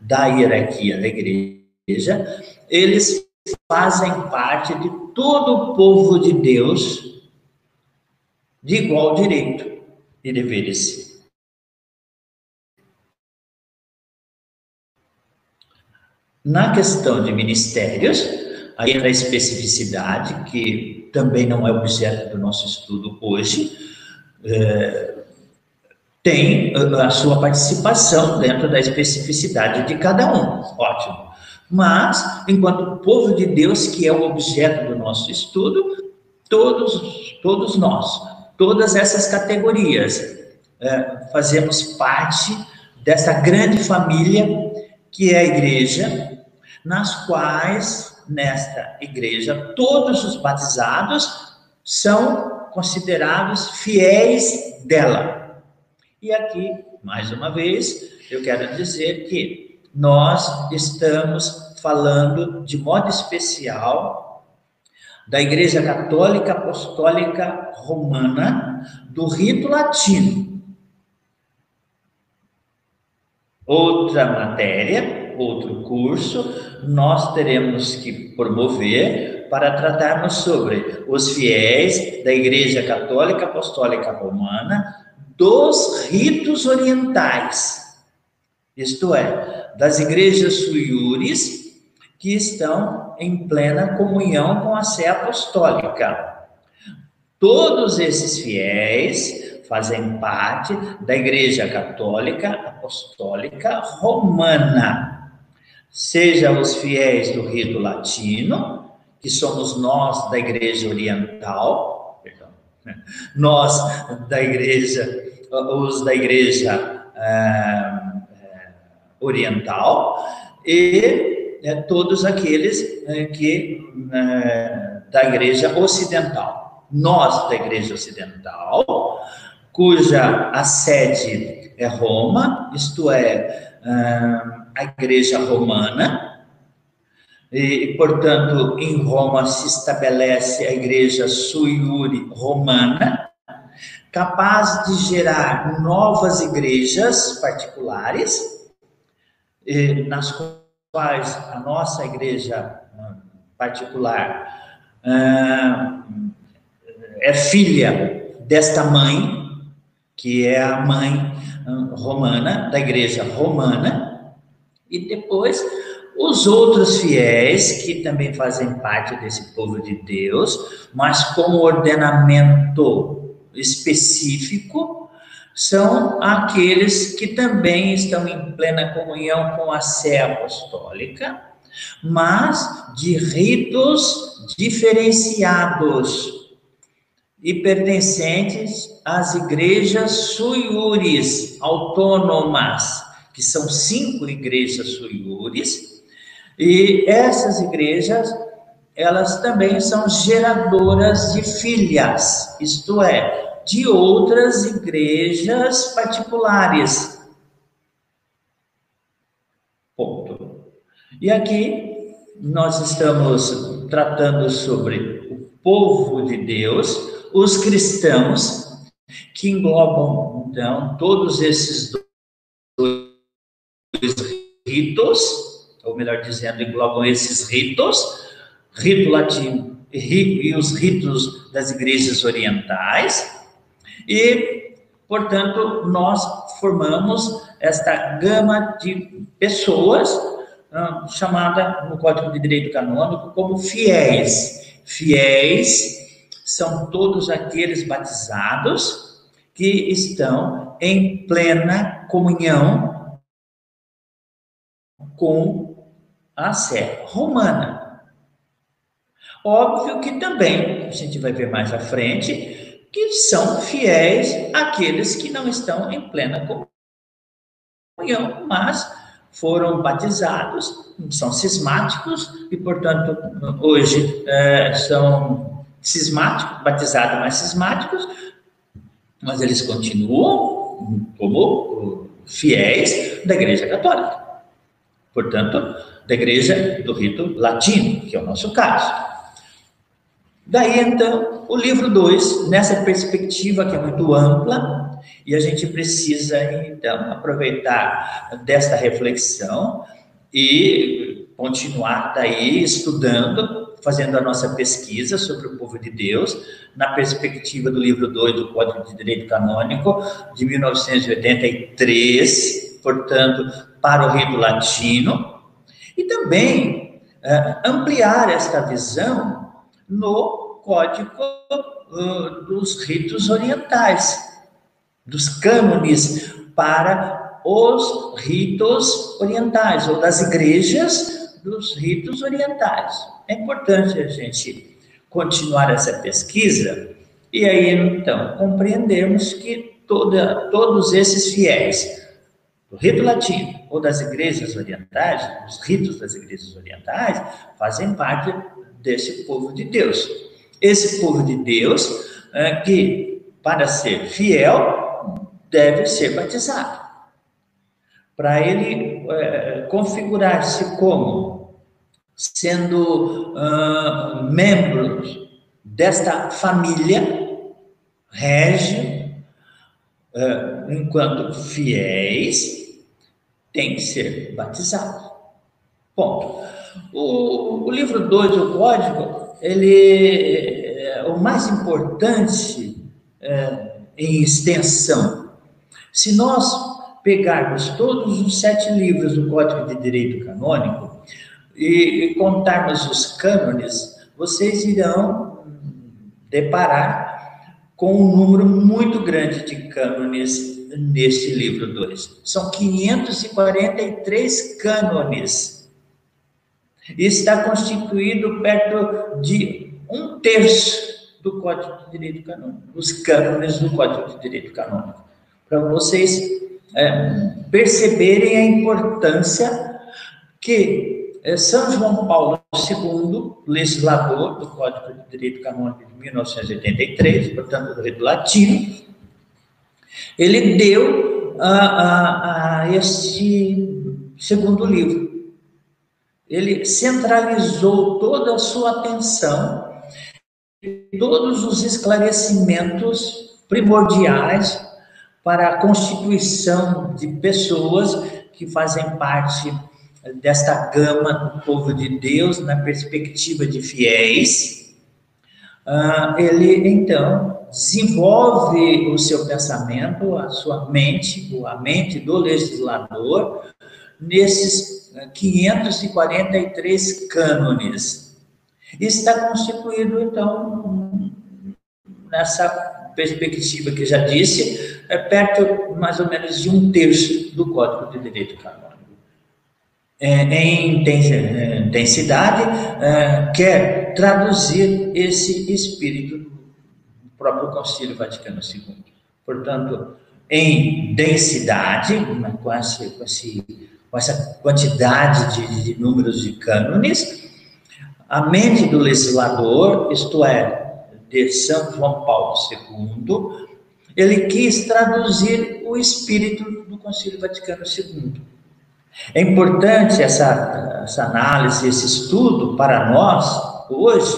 [0.00, 3.24] da hierarquia da igreja, eles
[3.70, 7.22] fazem parte de todo o povo de Deus
[8.60, 9.80] de igual direito
[10.24, 11.24] e deveres.
[16.44, 18.28] Na questão de ministérios,
[18.76, 23.94] aí entra a especificidade, que também não é objeto do nosso estudo hoje,
[24.44, 25.14] é,
[26.22, 30.60] tem a sua participação dentro da especificidade de cada um.
[30.78, 31.26] Ótimo.
[31.70, 35.84] Mas, enquanto povo de Deus, que é o objeto do nosso estudo,
[36.48, 38.20] todos, todos nós,
[38.56, 40.20] todas essas categorias,
[40.80, 42.56] é, fazemos parte
[43.02, 44.46] dessa grande família
[45.10, 46.44] que é a igreja,
[46.84, 55.62] nas quais, nesta igreja, todos os batizados são considerados fiéis dela.
[56.20, 56.70] E aqui,
[57.02, 64.46] mais uma vez, eu quero dizer que nós estamos falando de modo especial
[65.26, 70.62] da Igreja Católica Apostólica Romana, do rito latino.
[73.64, 82.82] Outra matéria outro curso, nós teremos que promover para tratarmos sobre os fiéis da Igreja
[82.82, 85.04] Católica Apostólica Romana
[85.36, 87.98] dos ritos orientais,
[88.76, 91.76] isto é, das igrejas suiures
[92.18, 96.46] que estão em plena comunhão com a Sé Apostólica.
[97.38, 105.16] Todos esses fiéis fazem parte da Igreja Católica Apostólica Romana
[105.96, 108.85] seja os fiéis do rito latino,
[109.26, 112.46] que somos nós da Igreja Oriental, perdão,
[113.34, 113.76] nós
[114.28, 118.68] da Igreja, os da Igreja é,
[119.18, 120.24] Oriental,
[120.64, 122.80] e é, todos aqueles
[123.36, 123.80] que
[125.10, 126.86] da Igreja Ocidental.
[126.92, 129.20] Nós da Igreja Ocidental,
[129.72, 136.35] cuja a sede é Roma, isto é, a Igreja Romana,
[137.52, 143.30] e, portanto, em Roma se estabelece a Igreja Suiuri Romana,
[144.10, 148.40] capaz de gerar novas igrejas particulares,
[150.08, 150.32] nas
[150.92, 152.80] quais a nossa igreja
[153.58, 154.46] particular
[157.20, 159.46] é filha desta mãe,
[160.16, 161.34] que é a mãe
[161.92, 164.34] romana, da igreja romana,
[164.88, 165.62] e depois
[166.18, 175.10] os outros fiéis, que também fazem parte desse povo de Deus, mas com ordenamento específico,
[175.54, 181.40] são aqueles que também estão em plena comunhão com a Sé Apostólica,
[182.02, 186.32] mas de ritos diferenciados
[187.42, 195.95] e pertencentes às igrejas suiures autônomas que são cinco igrejas suiures,
[196.58, 198.32] e essas igrejas,
[198.94, 207.20] elas também são geradoras de filhas, isto é, de outras igrejas particulares.
[209.96, 210.62] Ponto.
[211.20, 218.66] E aqui nós estamos tratando sobre o povo de Deus, os cristãos,
[219.34, 221.92] que englobam, então, todos esses
[222.78, 223.10] dois
[224.66, 225.55] ritos,
[225.86, 228.26] ou melhor dizendo, englobam esses ritos,
[228.74, 233.34] rito latino e os ritos das igrejas orientais,
[234.06, 234.74] e,
[235.08, 236.20] portanto, nós
[236.60, 240.10] formamos esta gama de pessoas
[240.72, 244.78] ah, chamada no Código de Direito Canônico como fiéis.
[244.84, 245.96] Fiéis
[246.44, 253.18] são todos aqueles batizados que estão em plena comunhão
[255.16, 255.65] com
[256.36, 258.02] a Sé romana.
[259.44, 265.30] Óbvio que também, a gente vai ver mais à frente, que são fiéis aqueles que
[265.30, 266.46] não estão em plena
[267.96, 268.92] comunhão, mas
[269.30, 273.16] foram batizados, são cismáticos e, portanto,
[273.60, 278.06] hoje é, são cismáticos, batizados, mas cismáticos,
[279.22, 284.26] mas eles continuam como fiéis da Igreja Católica
[285.16, 285.74] portanto,
[286.06, 288.92] da igreja do rito latino, que é o nosso caso.
[290.46, 296.40] Daí, então, o livro 2, nessa perspectiva que é muito ampla, e a gente precisa,
[296.68, 299.84] então, aproveitar desta reflexão
[300.32, 306.38] e continuar daí estudando, fazendo a nossa pesquisa sobre o povo de Deus,
[306.76, 310.04] na perspectiva do livro 2 do Código de Direito Canônico,
[310.36, 313.50] de 1983, portanto,
[313.80, 315.35] para o rito latino,
[315.96, 319.52] e também uh, ampliar esta visão
[319.88, 321.10] no Código
[322.48, 324.40] dos Ritos Orientais,
[325.06, 332.96] dos cânones para os ritos orientais, ou das igrejas dos ritos orientais.
[333.28, 334.76] É importante a gente
[335.08, 336.96] continuar essa pesquisa
[337.32, 342.05] e aí, então, compreendermos que toda, todos esses fiéis
[342.76, 347.20] do rito latino ou das igrejas orientais, os ritos das igrejas orientais,
[347.58, 348.34] fazem parte
[348.80, 350.08] desse povo de Deus.
[350.60, 351.90] Esse povo de Deus,
[352.34, 356.84] é, que para ser fiel, deve ser batizado.
[358.16, 361.36] Para ele é, configurar-se como
[362.14, 365.28] sendo uh, membros
[365.62, 367.02] desta família,
[368.10, 369.12] rege,
[370.14, 372.65] uh, enquanto fiéis,
[373.56, 375.10] tem que ser batizado.
[375.96, 376.44] Ponto.
[376.92, 382.76] O, o livro 2 do Código, ele é o mais importante
[383.18, 385.30] é, em extensão.
[385.90, 386.54] Se nós
[387.02, 391.00] pegarmos todos os sete livros do Código de Direito Canônico
[391.56, 395.38] e, e contarmos os cânones, vocês irão
[396.28, 402.20] deparar com um número muito grande de cânones neste livro 2.
[402.24, 405.70] São 543 cânones.
[406.96, 414.08] Está constituído perto de um terço do Código de Direito Canônico, os cânones do Código
[414.10, 415.04] de Direito Canônico.
[415.48, 416.20] Para vocês
[416.76, 419.80] é, perceberem a importância
[420.40, 427.74] que é, São João Paulo II, legislador do Código de Direito Canônico de 1983, portanto,
[427.74, 428.85] do rito latino,
[430.18, 433.66] ele deu a, a, a este
[434.18, 435.06] segundo livro.
[436.28, 439.64] Ele centralizou toda a sua atenção,
[440.98, 444.60] todos os esclarecimentos primordiais
[445.22, 447.94] para a constituição de pessoas
[448.32, 449.52] que fazem parte
[450.20, 454.65] desta gama do povo de Deus na perspectiva de fiéis.
[455.66, 463.44] Uh, ele então desenvolve o seu pensamento, a sua mente, a mente do legislador,
[464.00, 468.16] nesses 543 cânones.
[468.80, 471.12] Está constituído, então,
[472.10, 472.48] nessa
[472.94, 477.98] perspectiva que já disse, é perto mais ou menos de um terço do Código de
[478.00, 478.65] Direito Canônico.
[479.98, 480.84] É, em
[481.70, 482.42] densidade,
[482.84, 486.30] é, quer traduzir esse espírito
[487.16, 488.76] próprio Concílio Vaticano II.
[489.24, 489.96] Portanto,
[490.30, 491.94] em densidade,
[492.42, 493.44] com, esse, com, esse,
[493.90, 497.26] com essa quantidade de, de números de cânones,
[498.08, 503.46] a mente do legislador, isto é, de São João Paulo II,
[503.96, 508.20] ele quis traduzir o espírito do Concílio Vaticano II.
[509.14, 514.16] É importante essa, essa análise, esse estudo para nós, hoje,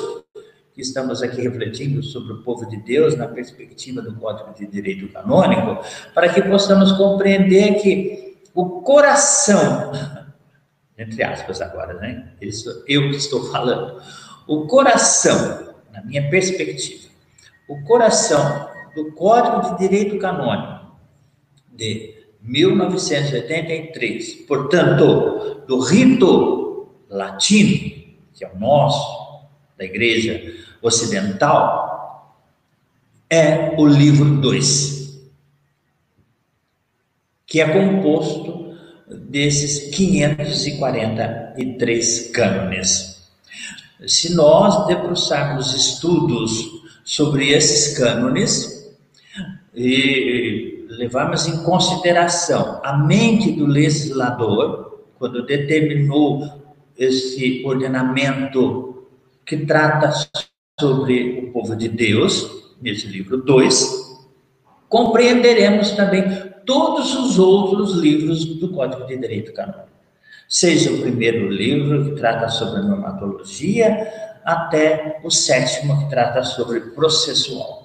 [0.72, 5.08] que estamos aqui refletindo sobre o povo de Deus na perspectiva do Código de Direito
[5.12, 9.92] Canônico, para que possamos compreender que o coração,
[10.96, 12.32] entre aspas agora, né?
[12.40, 14.00] Isso eu que estou falando.
[14.46, 17.08] O coração, na minha perspectiva,
[17.68, 20.96] o coração do Código de Direito Canônico
[21.72, 22.17] de
[22.48, 27.96] 1983, portanto, do rito latino,
[28.34, 29.46] que é o nosso,
[29.76, 31.86] da igreja ocidental
[33.30, 35.20] é o livro 2,
[37.46, 38.74] que é composto
[39.06, 43.28] desses 543 cânones.
[44.06, 46.66] Se nós debruçarmos estudos
[47.04, 48.88] sobre esses cânones
[49.74, 50.67] e
[50.98, 56.60] levarmos em consideração a mente do legislador, quando determinou
[56.96, 59.06] esse ordenamento
[59.46, 60.12] que trata
[60.78, 64.18] sobre o povo de Deus, nesse livro 2,
[64.88, 66.24] compreenderemos também
[66.66, 69.88] todos os outros livros do Código de Direito Canônico.
[70.48, 74.08] Seja o primeiro livro, que trata sobre a normatologia,
[74.44, 77.77] até o sétimo, que trata sobre processual.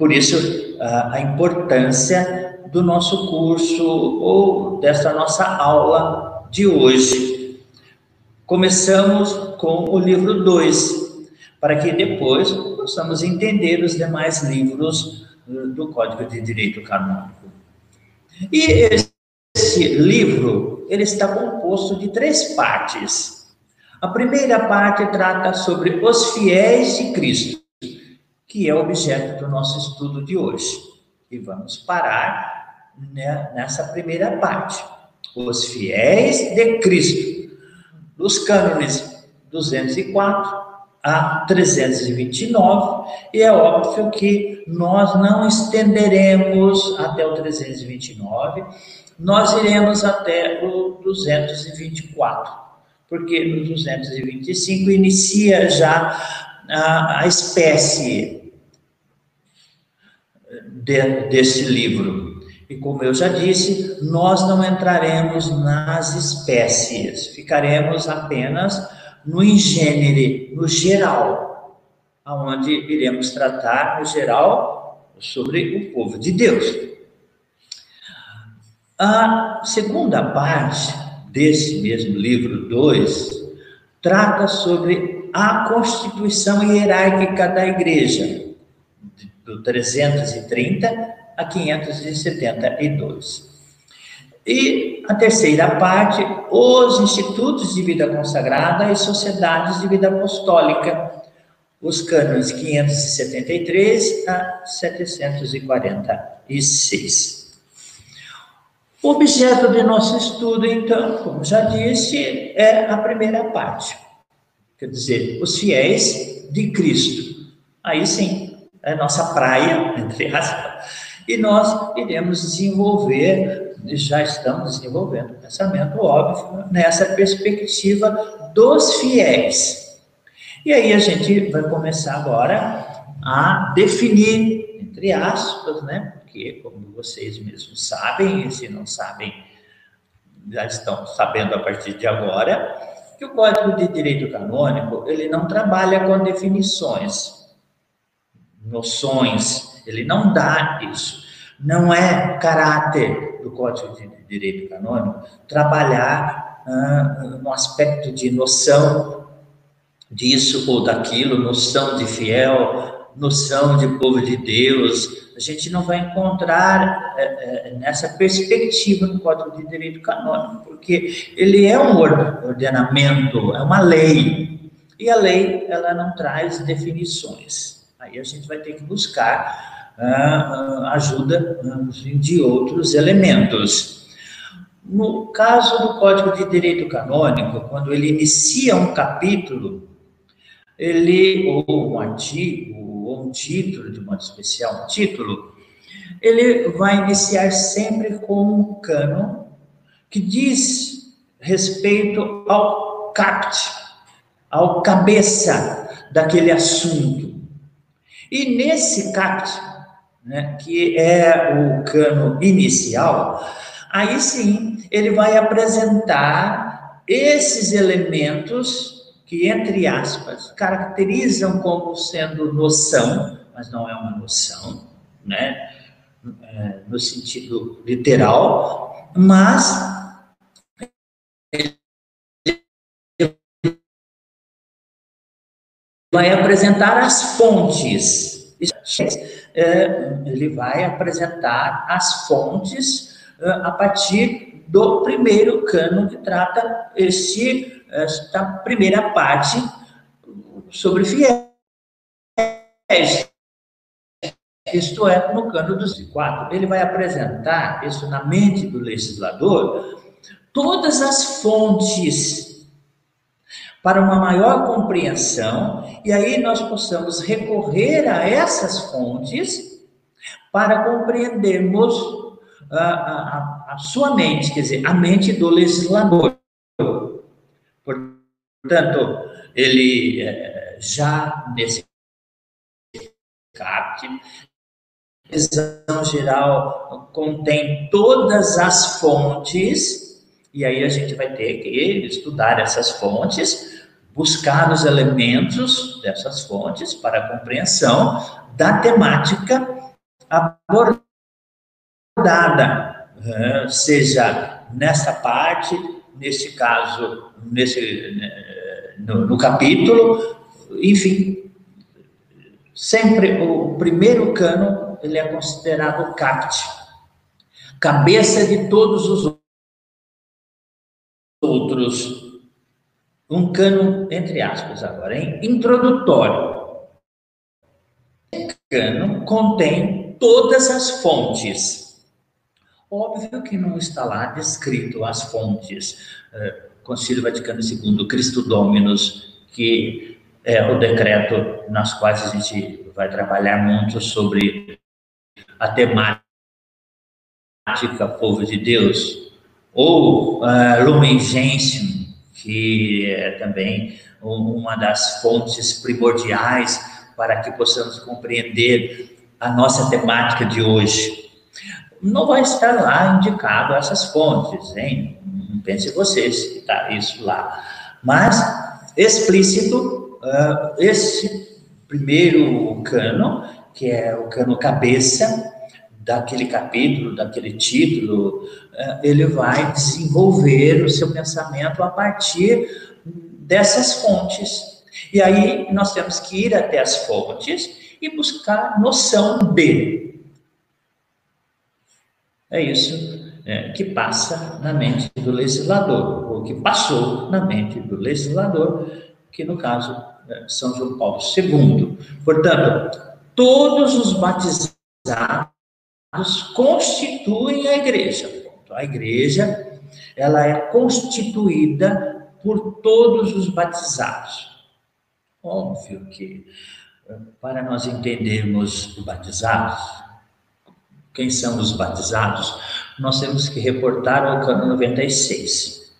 [0.00, 0.34] Por isso,
[0.80, 7.60] a importância do nosso curso ou desta nossa aula de hoje.
[8.46, 11.26] Começamos com o livro 2,
[11.60, 17.34] para que depois possamos entender os demais livros eh, do Código de Direito Canônico.
[18.50, 18.88] E
[19.54, 23.54] esse livro, ele está composto de três partes.
[24.00, 27.59] A primeira parte trata sobre os fiéis de Cristo,
[28.50, 30.76] que é o objeto do nosso estudo de hoje.
[31.30, 34.84] E vamos parar né, nessa primeira parte.
[35.36, 37.56] Os fiéis de Cristo,
[38.16, 40.68] dos cânones 204
[41.00, 48.64] a 329, e é óbvio que nós não estenderemos até o 329,
[49.16, 52.52] nós iremos até o 224,
[53.08, 56.20] porque no 225 inicia já
[56.68, 58.39] a, a espécie
[60.82, 62.40] de, desse livro.
[62.68, 68.88] E como eu já disse, nós não entraremos nas espécies, ficaremos apenas
[69.24, 71.80] no ingênere, no geral,
[72.24, 76.64] aonde iremos tratar no geral sobre o povo de Deus.
[78.98, 80.94] A segunda parte
[81.30, 83.30] desse mesmo livro 2
[84.00, 88.49] trata sobre a constituição hierárquica da igreja,
[89.50, 93.50] do 330 a 572.
[94.46, 101.10] E a terceira parte, os institutos de vida consagrada e sociedades de vida apostólica,
[101.80, 107.40] os cânones 573 a 746.
[109.02, 113.96] O objeto de nosso estudo, então, como já disse, é a primeira parte.
[114.78, 117.50] Quer dizer, os fiéis de Cristo.
[117.82, 118.49] Aí sim,
[118.82, 126.66] é nossa praia, entre aspas, e nós iremos desenvolver já estamos desenvolvendo o pensamento óbvio
[126.70, 130.00] nessa perspectiva dos fiéis.
[130.64, 132.86] E aí a gente vai começar agora
[133.24, 136.14] a definir, entre aspas, né?
[136.20, 139.32] Porque, como vocês mesmos sabem, e se não sabem,
[140.50, 142.76] já estão sabendo a partir de agora,
[143.18, 147.39] que o Código de Direito Canônico, ele não trabalha com definições,
[148.64, 151.24] noções, ele não dá isso.
[151.58, 159.26] Não é caráter do Código de Direito Canônico trabalhar ah, no aspecto de noção
[160.10, 165.34] disso ou daquilo, noção de fiel, noção de povo de Deus.
[165.36, 171.32] A gente não vai encontrar é, é, nessa perspectiva no Código de Direito Canônico, porque
[171.36, 174.70] ele é um ordenamento, é uma lei.
[174.98, 177.79] E a lei, ela não traz definições.
[178.00, 179.92] Aí a gente vai ter que buscar
[180.92, 181.60] ajuda
[182.16, 184.08] de outros elementos.
[184.82, 189.86] No caso do Código de Direito Canônico, quando ele inicia um capítulo,
[190.78, 195.54] ele, ou um artigo, ou um título, de modo especial, um título,
[196.22, 199.46] ele vai iniciar sempre com um cano
[200.08, 203.70] que diz respeito ao capte,
[204.50, 207.39] ao cabeça daquele assunto.
[208.30, 209.60] E nesse capte,
[210.24, 213.44] né, que é o cano inicial,
[213.90, 223.70] aí sim ele vai apresentar esses elementos que, entre aspas, caracterizam como sendo noção, mas
[223.70, 224.88] não é uma noção,
[225.24, 225.70] né,
[226.42, 229.89] é, no sentido literal, mas
[236.12, 238.40] vai apresentar as fontes
[239.54, 247.82] é, ele vai apresentar as fontes é, a partir do primeiro cano que trata este,
[247.90, 249.56] esta primeira parte
[250.70, 251.50] sobre fiéis.
[254.72, 260.00] Isto é, no cano dos quatro, ele vai apresentar isso na mente do legislador,
[260.52, 262.59] todas as fontes
[263.82, 269.80] para uma maior compreensão, e aí nós possamos recorrer a essas fontes
[270.52, 271.94] para compreendermos
[272.70, 276.36] a, a, a sua mente, quer dizer, a mente do legislador.
[278.62, 281.84] Portanto, ele eh, já nesse
[283.54, 284.08] CAPT,
[285.30, 290.09] visão geral contém todas as fontes,
[290.52, 293.80] e aí a gente vai ter que estudar essas fontes
[294.14, 298.22] buscar os elementos dessas fontes para a compreensão
[298.56, 299.66] da temática
[300.28, 300.98] abordada,
[303.16, 303.68] né?
[303.68, 305.74] seja nessa parte,
[306.16, 310.36] nesse caso, nesse, né, no, no capítulo,
[310.82, 311.50] enfim,
[312.74, 316.62] sempre o primeiro cano ele é considerado CAPT,
[317.80, 319.39] cabeça de todos os
[321.90, 322.30] outros
[323.28, 325.38] um cano, entre aspas, agora, hein?
[325.40, 326.88] introdutório.
[328.32, 332.04] Esse cano contém todas as fontes.
[332.90, 336.18] Óbvio que não está lá descrito as fontes.
[336.32, 343.08] Uh, Concílio Vaticano II, Cristo Dominus, que é o decreto nas quais a gente vai
[343.08, 344.80] trabalhar muito sobre
[345.56, 346.20] a temática
[348.18, 349.29] povo de Deus,
[349.72, 356.80] ou uh, Lumen Gentium, que é também uma das fontes primordiais
[357.16, 361.30] para que possamos compreender a nossa temática de hoje.
[362.02, 365.18] Não vai estar lá indicado essas fontes, hein?
[365.24, 367.62] Não pense vocês que está isso lá.
[368.02, 368.42] Mas,
[368.96, 373.44] explícito, uh, esse primeiro cano,
[373.74, 375.50] que é o cano cabeça,
[376.00, 378.69] daquele capítulo, daquele título, eh,
[379.02, 382.68] ele vai desenvolver o seu pensamento a partir
[383.04, 384.82] dessas fontes.
[385.12, 390.20] E aí nós temos que ir até as fontes e buscar noção de.
[392.50, 397.96] É isso é, que passa na mente do legislador, ou que passou na mente do
[397.96, 398.90] legislador,
[399.30, 399.96] que no caso
[400.28, 401.98] é São João Paulo II.
[402.24, 403.00] Portanto,
[403.34, 404.74] todos os batizados
[406.54, 408.39] constituem a igreja.
[408.72, 409.78] A igreja,
[410.16, 414.48] ela é constituída por todos os batizados.
[415.42, 416.46] Óbvio que,
[417.40, 419.80] para nós entendermos os batizados,
[421.12, 422.58] quem são os batizados,
[422.98, 425.92] nós temos que reportar ao cano 96.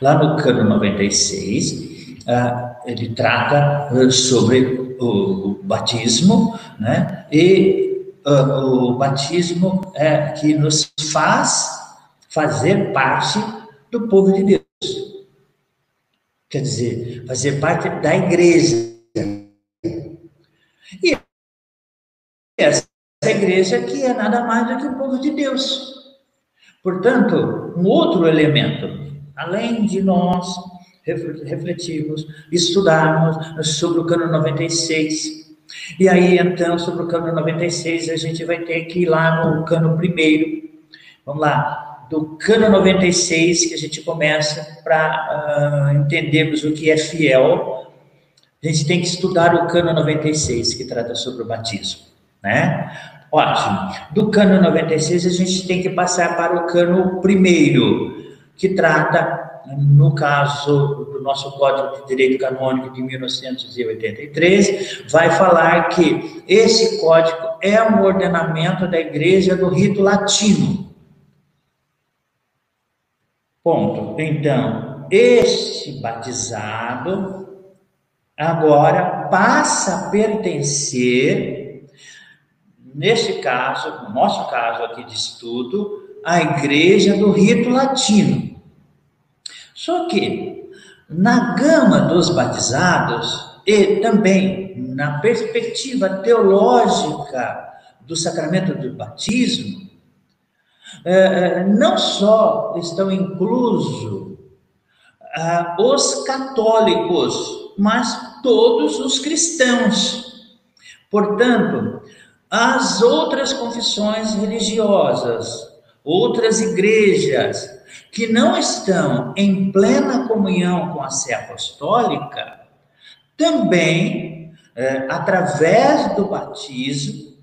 [0.00, 7.26] Lá no cano 96, ah, ele trata ah, sobre o batismo, né?
[7.32, 7.84] E
[8.26, 11.73] o batismo é que nos faz
[12.34, 13.38] fazer parte
[13.92, 15.24] do povo de Deus.
[16.50, 18.92] Quer dizer, fazer parte da igreja.
[21.02, 21.16] E
[22.58, 22.86] essa
[23.22, 25.94] igreja que é nada mais do que o povo de Deus.
[26.82, 28.86] Portanto, um outro elemento,
[29.36, 30.46] além de nós
[31.04, 35.44] refletirmos, estudarmos sobre o cano 96,
[35.98, 39.64] e aí, então, sobre o cano 96, a gente vai ter que ir lá no
[39.64, 40.64] cano primeiro.
[41.24, 46.96] Vamos lá, do cano 96 que a gente começa para uh, entendermos o que é
[46.96, 47.92] fiel.
[48.62, 52.02] A gente tem que estudar o cano 96, que trata sobre o batismo,
[52.42, 52.90] né?
[53.30, 53.90] Ótimo.
[54.12, 58.24] Do cano 96, a gente tem que passar para o cano primeiro,
[58.56, 66.42] que trata no caso do nosso Código de Direito Canônico de 1983, vai falar que
[66.46, 70.93] esse código é um ordenamento da Igreja do rito latino.
[73.64, 74.20] Ponto.
[74.20, 77.48] Então, este batizado
[78.36, 81.88] agora passa a pertencer,
[82.94, 88.60] neste caso, no nosso caso aqui de estudo, à Igreja do rito latino.
[89.74, 90.68] Só que,
[91.08, 97.66] na gama dos batizados, e também na perspectiva teológica
[98.02, 99.88] do sacramento do batismo,
[101.76, 104.34] não só estão inclusos
[105.36, 110.32] ah, os católicos, mas todos os cristãos.
[111.10, 112.02] Portanto,
[112.50, 115.48] as outras confissões religiosas,
[116.04, 117.68] outras igrejas,
[118.12, 122.60] que não estão em plena comunhão com a Sé Apostólica,
[123.36, 127.33] também, é, através do batismo,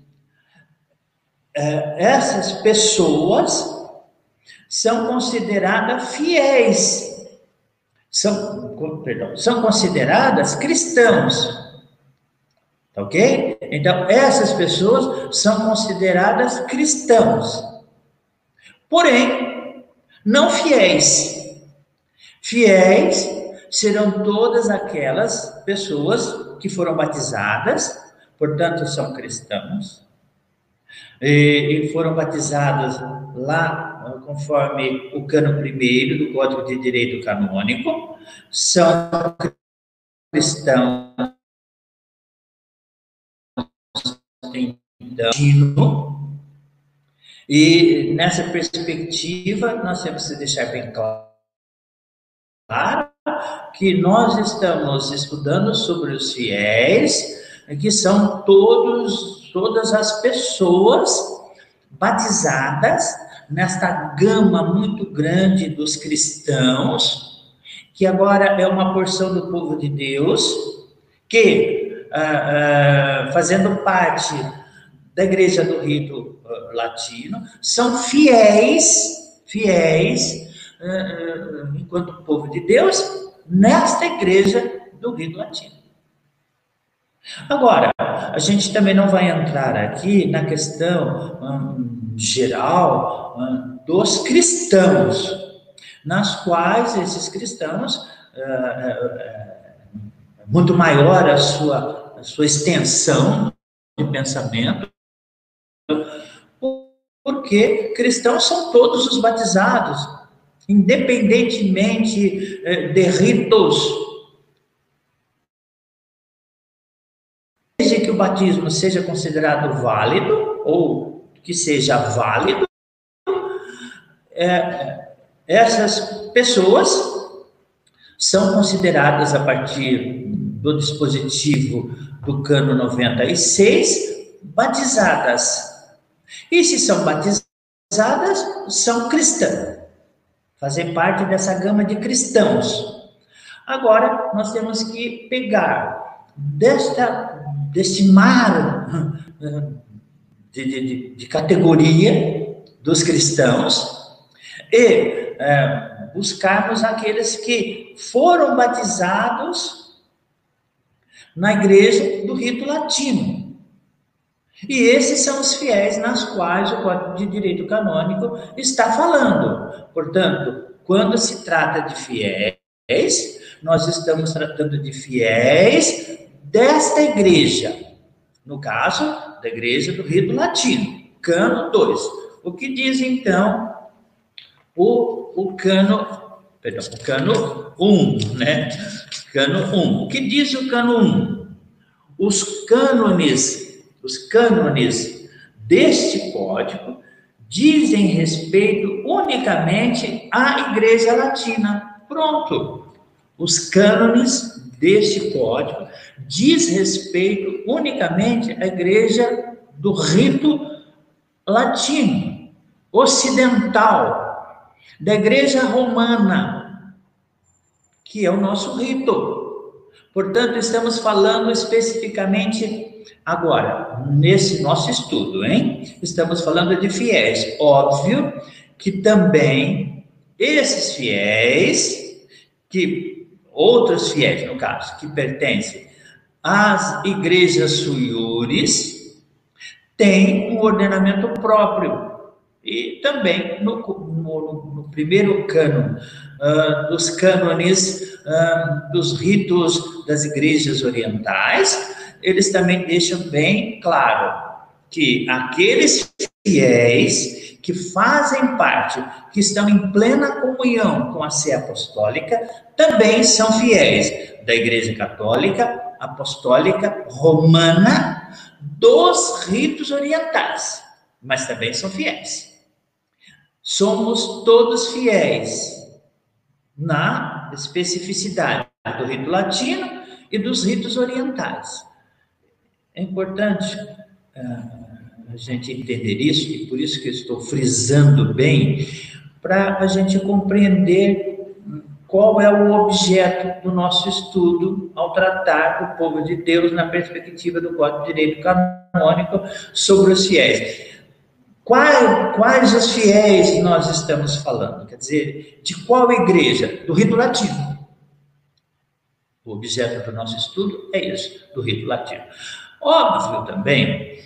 [1.54, 3.72] essas pessoas
[4.68, 7.12] são consideradas fiéis,
[8.10, 11.62] são, perdão, são consideradas cristãos.
[12.94, 13.58] Tá ok?
[13.62, 17.62] Então, essas pessoas são consideradas cristãos.
[18.88, 19.86] Porém,
[20.24, 21.36] não fiéis.
[22.42, 23.28] Fiéis
[23.70, 27.98] serão todas aquelas pessoas que foram batizadas,
[28.38, 30.06] portanto, são cristãos,
[31.22, 33.00] e foram batizadas
[33.36, 38.18] lá, conforme o cano primeiro do Código de Direito Canônico,
[38.50, 39.10] são
[40.32, 41.12] cristãos
[45.00, 45.30] então,
[47.48, 51.28] e nessa perspectiva, nós temos que deixar bem claro
[53.74, 57.42] que nós estamos estudando sobre os fiéis,
[57.80, 61.10] que são todos, todas as pessoas
[61.90, 63.14] batizadas
[63.48, 67.54] nesta gama muito grande dos cristãos,
[67.94, 70.42] que agora é uma porção do povo de Deus,
[71.28, 74.34] que, ah, ah, fazendo parte
[75.14, 80.50] da igreja do rito ah, latino, são fiéis, fiéis,
[81.76, 85.81] enquanto povo de Deus, nesta igreja do rito latino.
[87.48, 95.30] Agora, a gente também não vai entrar aqui na questão hum, geral hum, dos cristãos,
[96.04, 99.22] nas quais esses cristãos, uh,
[100.46, 103.52] muito maior a sua, a sua extensão
[103.96, 104.90] de pensamento,
[107.22, 110.04] porque cristãos são todos os batizados,
[110.68, 112.60] independentemente
[112.92, 114.11] de ritos
[118.32, 122.66] batismo seja considerado válido, ou que seja válido,
[124.32, 125.12] é,
[125.46, 126.90] essas pessoas
[128.18, 131.90] são consideradas a partir do dispositivo
[132.24, 135.70] do cano 96 batizadas.
[136.50, 139.80] E se são batizadas, são cristãs.
[140.58, 143.10] Fazem parte dessa gama de cristãos.
[143.66, 146.01] Agora, nós temos que pegar
[146.36, 147.40] desta
[147.72, 148.86] desse mar
[150.50, 154.02] de, de, de categoria dos cristãos
[154.70, 160.02] e é, buscarmos aqueles que foram batizados
[161.34, 163.42] na igreja do rito latino.
[164.68, 169.88] E esses são os fiéis nas quais o Código de Direito Canônico está falando.
[169.92, 177.74] Portanto, quando se trata de fiéis, nós estamos tratando de fiéis desta igreja,
[178.44, 179.04] no caso,
[179.40, 182.00] da igreja do rito latino, cano 2.
[182.42, 183.72] O que diz então
[184.74, 186.06] o, o cano,
[186.60, 188.68] perdão, o cano 1, um, né?
[189.32, 189.78] Cano 1.
[189.78, 190.02] Um.
[190.04, 191.02] O que diz o cano 1?
[191.02, 191.42] Um?
[192.18, 197.02] Os cânones, os cânones deste código
[197.48, 202.02] dizem respeito unicamente à Igreja Latina.
[202.08, 202.81] Pronto.
[203.42, 205.88] Os cânones deste código
[206.28, 210.60] diz respeito unicamente à igreja do rito
[211.44, 212.52] latino,
[212.92, 214.54] ocidental,
[215.00, 216.94] da igreja romana,
[218.04, 219.82] que é o nosso rito.
[220.14, 225.96] Portanto, estamos falando especificamente agora, nesse nosso estudo, hein?
[226.00, 227.56] Estamos falando de fiéis.
[227.58, 228.32] Óbvio
[228.78, 230.06] que também
[230.38, 232.02] esses fiéis
[232.70, 233.11] que
[233.52, 235.86] outros fiéis, no caso, que pertencem
[236.42, 239.22] às igrejas suiures,
[239.96, 242.10] têm um ordenamento próprio.
[242.64, 245.96] E também no, no, no primeiro cano,
[246.40, 254.52] uh, dos cânones uh, dos ritos das igrejas orientais, eles também deixam bem claro
[254.90, 256.12] que aqueles
[256.46, 262.36] fiéis que fazem parte, que estão em plena comunhão com a Sé Apostólica,
[262.76, 270.82] também são fiéis da Igreja Católica, Apostólica, Romana, dos ritos orientais,
[271.22, 272.52] mas também são fiéis.
[273.62, 275.80] Somos todos fiéis
[276.76, 278.66] na especificidade
[278.98, 280.02] do rito latino
[280.32, 281.86] e dos ritos orientais.
[282.92, 283.76] É importante.
[284.34, 284.81] Uh,
[285.32, 288.86] a gente entender isso, e por isso que eu estou frisando bem,
[289.40, 291.32] para a gente compreender
[292.06, 297.60] qual é o objeto do nosso estudo ao tratar o povo de Deus na perspectiva
[297.60, 299.40] do Código de Direito Canônico
[299.72, 300.92] sobre os fiéis.
[301.64, 304.86] Quais, quais os fiéis nós estamos falando?
[304.86, 306.84] Quer dizer, de qual igreja?
[306.86, 307.78] Do rito latino.
[309.44, 312.22] O objeto do nosso estudo é isso, do rito latino.
[312.80, 314.18] Óbvio também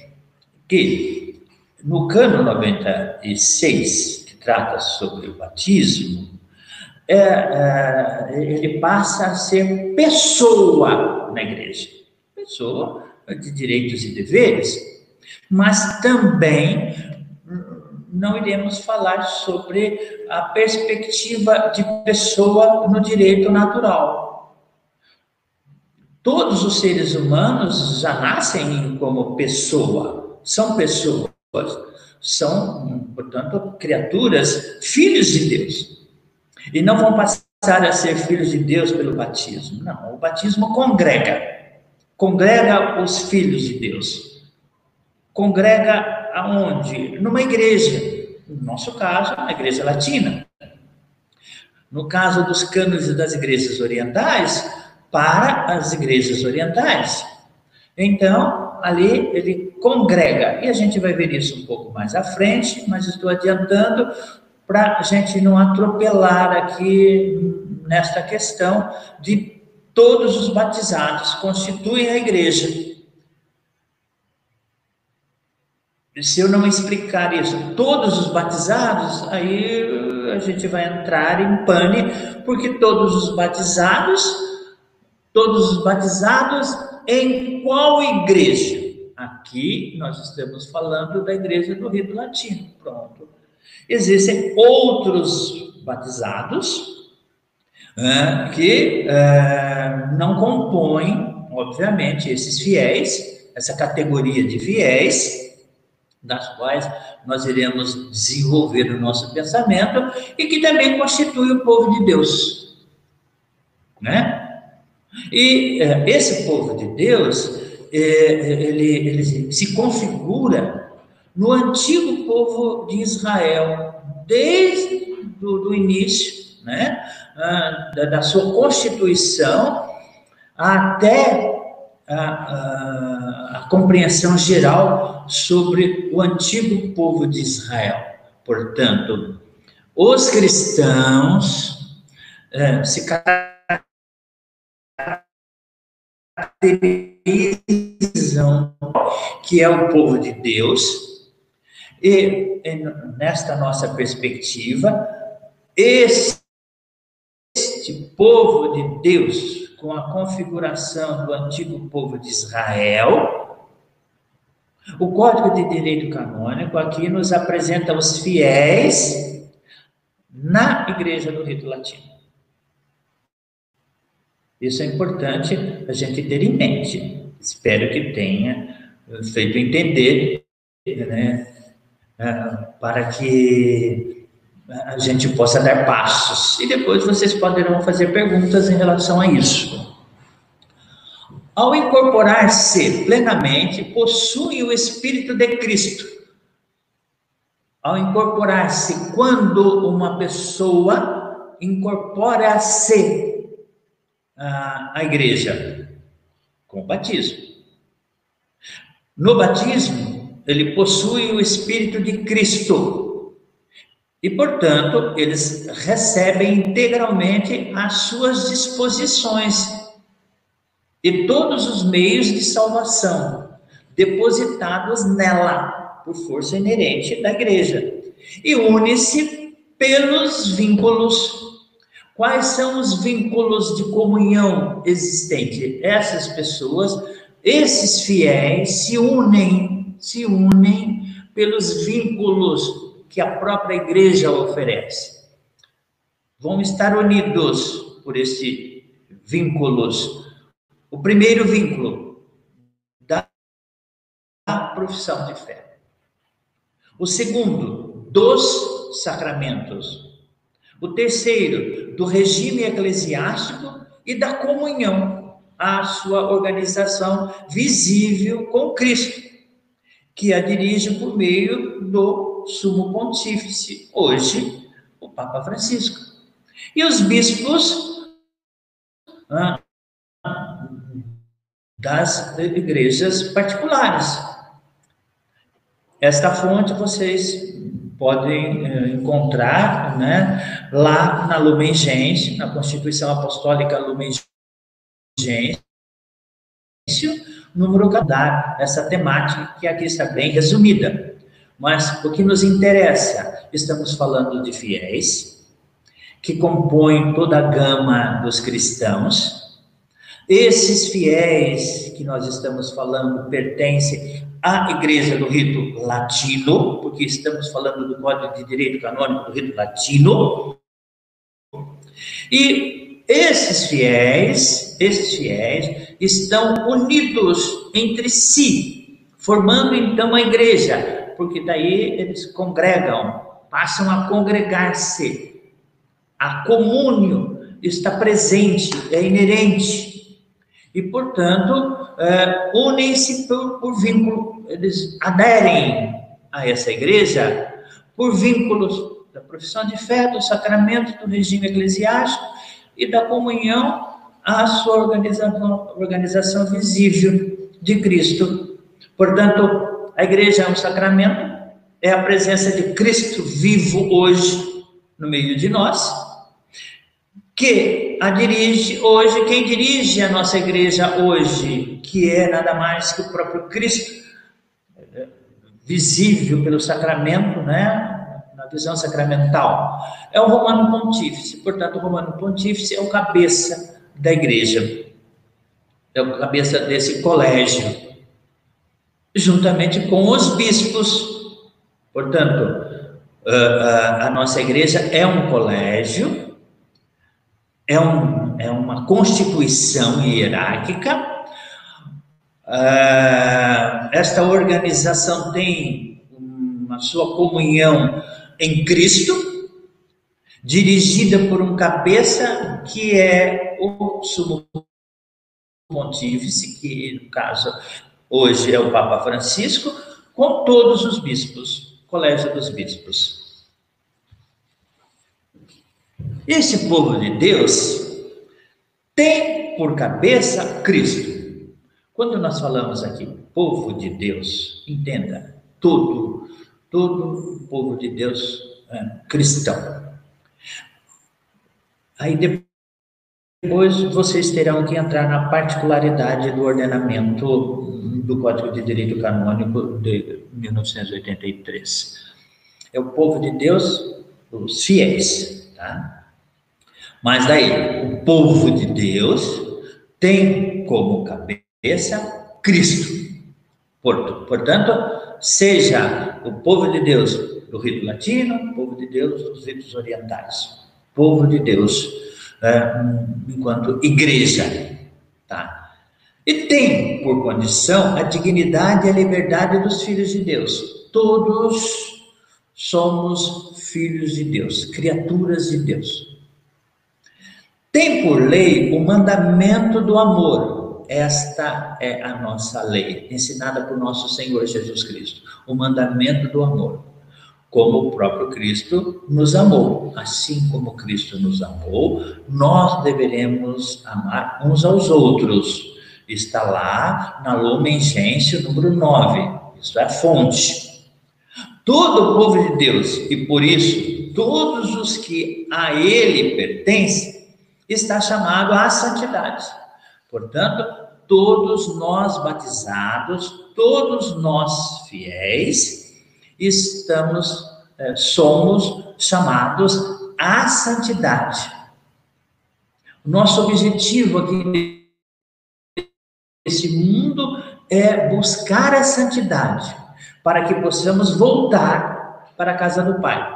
[0.68, 1.42] que
[1.84, 6.28] no cano 96, que trata sobre o batismo,
[7.08, 11.88] é, é, ele passa a ser pessoa na igreja.
[12.34, 14.76] Pessoa de direitos e deveres,
[15.50, 16.94] mas também
[18.16, 24.24] não iremos falar sobre a perspectiva de pessoa no direito natural.
[26.22, 31.28] todos os seres humanos já nascem como pessoa, são pessoas,
[32.20, 36.06] são, portanto, criaturas, filhos de Deus.
[36.72, 39.82] E não vão passar a ser filhos de Deus pelo batismo.
[39.82, 41.42] Não, o batismo congrega.
[42.16, 44.46] Congrega os filhos de Deus.
[45.32, 47.18] Congrega aonde?
[47.18, 48.28] Numa igreja.
[48.46, 50.46] No nosso caso, a igreja latina.
[51.90, 54.70] No caso dos cânones das igrejas orientais,
[55.10, 57.26] para as igrejas orientais.
[57.96, 60.64] Então, ali ele congrega.
[60.64, 64.12] E a gente vai ver isso um pouco mais à frente, mas estou adiantando
[64.66, 69.62] para a gente não atropelar aqui nesta questão de
[69.94, 72.96] todos os batizados constituem a igreja.
[76.20, 79.88] Se eu não explicar isso, todos os batizados, aí
[80.32, 84.36] a gente vai entrar em pane, porque todos os batizados,
[85.32, 86.76] todos os batizados
[87.06, 88.85] em qual igreja?
[89.16, 92.68] Aqui nós estamos falando da igreja do Rito Latino.
[92.82, 93.28] Pronto.
[93.88, 97.14] Existem outros batizados
[98.54, 99.06] que
[100.18, 105.46] não compõem, obviamente, esses fiéis, essa categoria de fiéis,
[106.22, 106.86] das quais
[107.26, 112.86] nós iremos desenvolver o nosso pensamento e que também constitui o povo de Deus,
[114.00, 114.42] né?
[115.32, 120.90] E esse povo de Deus, ele, ele se configura
[121.34, 123.94] no antigo povo de Israel,
[124.26, 126.98] desde do, do início, né?
[127.36, 129.90] Ah, da, da, sua constituição
[130.56, 131.54] até
[132.08, 137.96] a, a, a compreensão geral sobre o antigo povo de Israel.
[138.42, 139.38] Portanto,
[139.94, 142.00] os cristãos
[142.52, 143.55] é, se caracterizam
[149.42, 151.06] que é o povo de Deus,
[152.02, 152.60] e,
[153.18, 155.08] nesta nossa perspectiva,
[155.76, 156.40] este
[158.16, 163.68] povo de Deus, com a configuração do antigo povo de Israel,
[164.98, 169.50] o Código de Direito Canônico aqui nos apresenta os fiéis
[170.32, 172.15] na Igreja do Rito Latino.
[174.60, 177.26] Isso é importante a gente ter em mente.
[177.38, 178.94] Espero que tenha
[179.32, 180.44] feito entender
[180.86, 181.46] né,
[182.18, 182.32] é,
[182.80, 184.26] para que
[184.68, 186.58] a gente possa dar passos.
[186.60, 189.94] E depois vocês poderão fazer perguntas em relação a isso.
[191.54, 196.04] Ao incorporar-se plenamente, possui o Espírito de Cristo.
[197.82, 203.35] Ao incorporar-se, quando uma pessoa incorpora-se
[204.36, 205.88] à igreja,
[206.66, 207.38] com o batismo.
[209.16, 213.36] No batismo, ele possui o Espírito de Cristo.
[214.22, 219.86] E, portanto, eles recebem integralmente as suas disposições
[221.02, 223.48] e todos os meios de salvação
[223.94, 227.94] depositados nela, por força inerente da igreja.
[228.44, 231.45] E une-se pelos vínculos.
[232.16, 235.80] Quais são os vínculos de comunhão existentes?
[235.82, 236.92] Essas pessoas,
[237.44, 241.04] esses fiéis se unem se unem
[241.34, 245.26] pelos vínculos que a própria igreja oferece.
[246.38, 248.84] Vão estar unidos por esses
[249.24, 250.26] vínculos.
[250.90, 252.24] O primeiro vínculo
[253.00, 253.28] da
[254.74, 255.78] profissão de fé.
[256.98, 260.05] O segundo, dos sacramentos.
[260.80, 269.26] O terceiro, do regime eclesiástico e da comunhão, a sua organização visível com Cristo
[270.16, 274.66] que a dirige por meio do sumo pontífice, hoje
[274.98, 276.00] o Papa Francisco.
[276.74, 278.16] E os bispos
[281.78, 284.18] das igrejas particulares.
[286.00, 287.65] Esta fonte vocês
[287.98, 294.10] podem eh, encontrar né, lá na Lumen Gentium, na Constituição Apostólica Lumen
[295.18, 295.58] Gentium,
[297.54, 301.16] número calendário, essa temática que aqui está bem resumida.
[301.58, 305.46] Mas o que nos interessa, estamos falando de fiéis,
[306.20, 309.62] que compõem toda a gama dos cristãos.
[310.28, 317.88] Esses fiéis que nós estamos falando pertencem à Igreja do Rito Latino, porque estamos falando
[317.88, 320.58] do Código de Direito Canônico do Rito Latino.
[322.30, 332.00] E esses fiéis, esses fiéis estão unidos entre si, formando então a igreja, porque daí
[332.00, 335.40] eles congregam, passam a congregar-se.
[336.18, 339.95] A comúnio está presente, é inerente.
[340.76, 347.50] E, portanto, é, unem-se por, por vínculo, eles aderem a essa igreja
[347.96, 352.22] por vínculos da profissão de fé, do sacramento, do regime eclesiástico
[352.76, 353.88] e da comunhão
[354.22, 358.58] à sua organização, organização visível de Cristo.
[358.98, 361.42] Portanto, a igreja é um sacramento,
[361.80, 364.62] é a presença de Cristo vivo hoje
[364.98, 365.90] no meio de nós,
[367.36, 373.02] que a dirige hoje, quem dirige a nossa igreja hoje, que é nada mais que
[373.02, 374.06] o próprio Cristo,
[375.62, 377.92] visível pelo sacramento, né?
[378.34, 379.80] Na visão sacramental,
[380.12, 381.38] é o Romano Pontífice.
[381.38, 384.86] Portanto, o Romano Pontífice é o cabeça da igreja,
[385.94, 387.64] é o cabeça desse colégio,
[389.14, 391.16] juntamente com os bispos.
[391.92, 392.64] Portanto,
[394.00, 396.25] a nossa igreja é um colégio,
[397.68, 401.26] é, um, é uma constituição hierárquica.
[403.92, 408.02] Esta organização tem uma sua comunhão
[408.38, 409.14] em Cristo,
[410.44, 414.46] dirigida por um cabeça que é o sumo
[415.68, 417.52] pontífice, que no caso
[418.08, 419.72] hoje é o Papa Francisco,
[420.14, 423.25] com todos os bispos, colégio dos bispos.
[426.26, 427.86] Esse povo de Deus
[428.94, 431.54] tem por cabeça Cristo.
[431.94, 436.28] Quando nós falamos aqui povo de Deus, entenda, todo,
[436.70, 439.54] todo povo de Deus é cristão.
[441.98, 442.18] Aí
[443.42, 450.24] depois vocês terão que entrar na particularidade do ordenamento do Código de Direito Canônico de
[450.32, 452.14] 1983.
[452.72, 455.95] É o povo de Deus, os fiéis, tá?
[457.02, 459.42] Mas daí, o povo de Deus
[460.00, 463.06] tem como cabeça Cristo.
[463.82, 464.72] Portanto,
[465.20, 467.16] seja o povo de Deus
[467.50, 470.66] do rito latino, o povo de Deus dos ritos orientais
[470.96, 471.92] povo de Deus,
[472.42, 472.72] é,
[473.28, 474.78] enquanto igreja,
[475.28, 475.74] tá?
[476.26, 480.88] E tem por condição a dignidade e a liberdade dos filhos de Deus.
[480.90, 482.16] Todos
[482.54, 486.15] somos filhos de Deus, criaturas de Deus.
[487.76, 490.86] Tem por lei o mandamento do amor.
[490.88, 495.20] Esta é a nossa lei, ensinada por nosso Senhor Jesus Cristo.
[495.46, 496.84] O mandamento do amor
[497.50, 499.92] como o próprio Cristo nos amou.
[499.94, 505.62] Assim como Cristo nos amou, nós deveremos amar uns aos outros.
[506.08, 509.38] Está lá na Lumen Gentium número 9.
[509.60, 510.82] Isso é a fonte.
[511.62, 517.15] Todo o povo de Deus, e por isso todos os que a ele pertencem,
[517.68, 519.44] está chamado à santidade.
[520.10, 526.04] Portanto, todos nós batizados, todos nós fiéis,
[526.38, 527.44] estamos,
[527.78, 529.78] é, somos chamados
[530.18, 531.52] à santidade.
[533.04, 534.88] Nosso objetivo aqui
[536.46, 539.74] nesse mundo é buscar a santidade,
[540.22, 543.35] para que possamos voltar para a casa do Pai.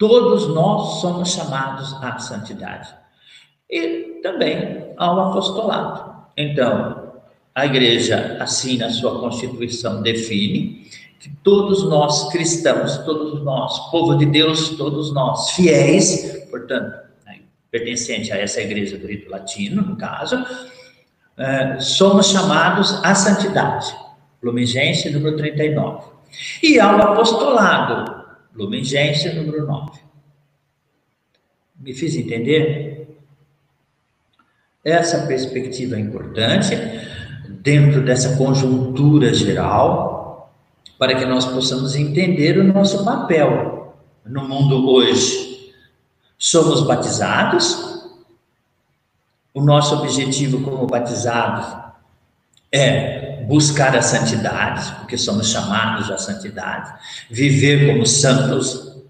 [0.00, 2.88] Todos nós somos chamados à santidade.
[3.68, 6.24] E também ao apostolado.
[6.34, 7.12] Então,
[7.54, 10.88] a igreja, assim na sua constituição, define
[11.18, 17.40] que todos nós cristãos, todos nós, povo de Deus, todos nós fiéis, portanto, né,
[17.70, 20.42] pertencente a essa igreja do rito latino, no caso,
[21.36, 23.94] é, somos chamados à santidade.
[24.42, 26.06] Lumigense, número 39.
[26.62, 28.19] E ao apostolado,
[28.54, 30.00] Lumigense, número 9.
[31.78, 33.08] Me fiz entender?
[34.84, 36.74] Essa perspectiva é importante
[37.48, 40.50] dentro dessa conjuntura geral
[40.98, 43.94] para que nós possamos entender o nosso papel
[44.24, 45.72] no mundo hoje.
[46.38, 48.08] Somos batizados,
[49.52, 51.66] o nosso objetivo como batizados
[52.72, 53.19] é
[53.50, 56.94] buscar a santidade, porque somos chamados à santidade,
[57.28, 59.02] viver como santos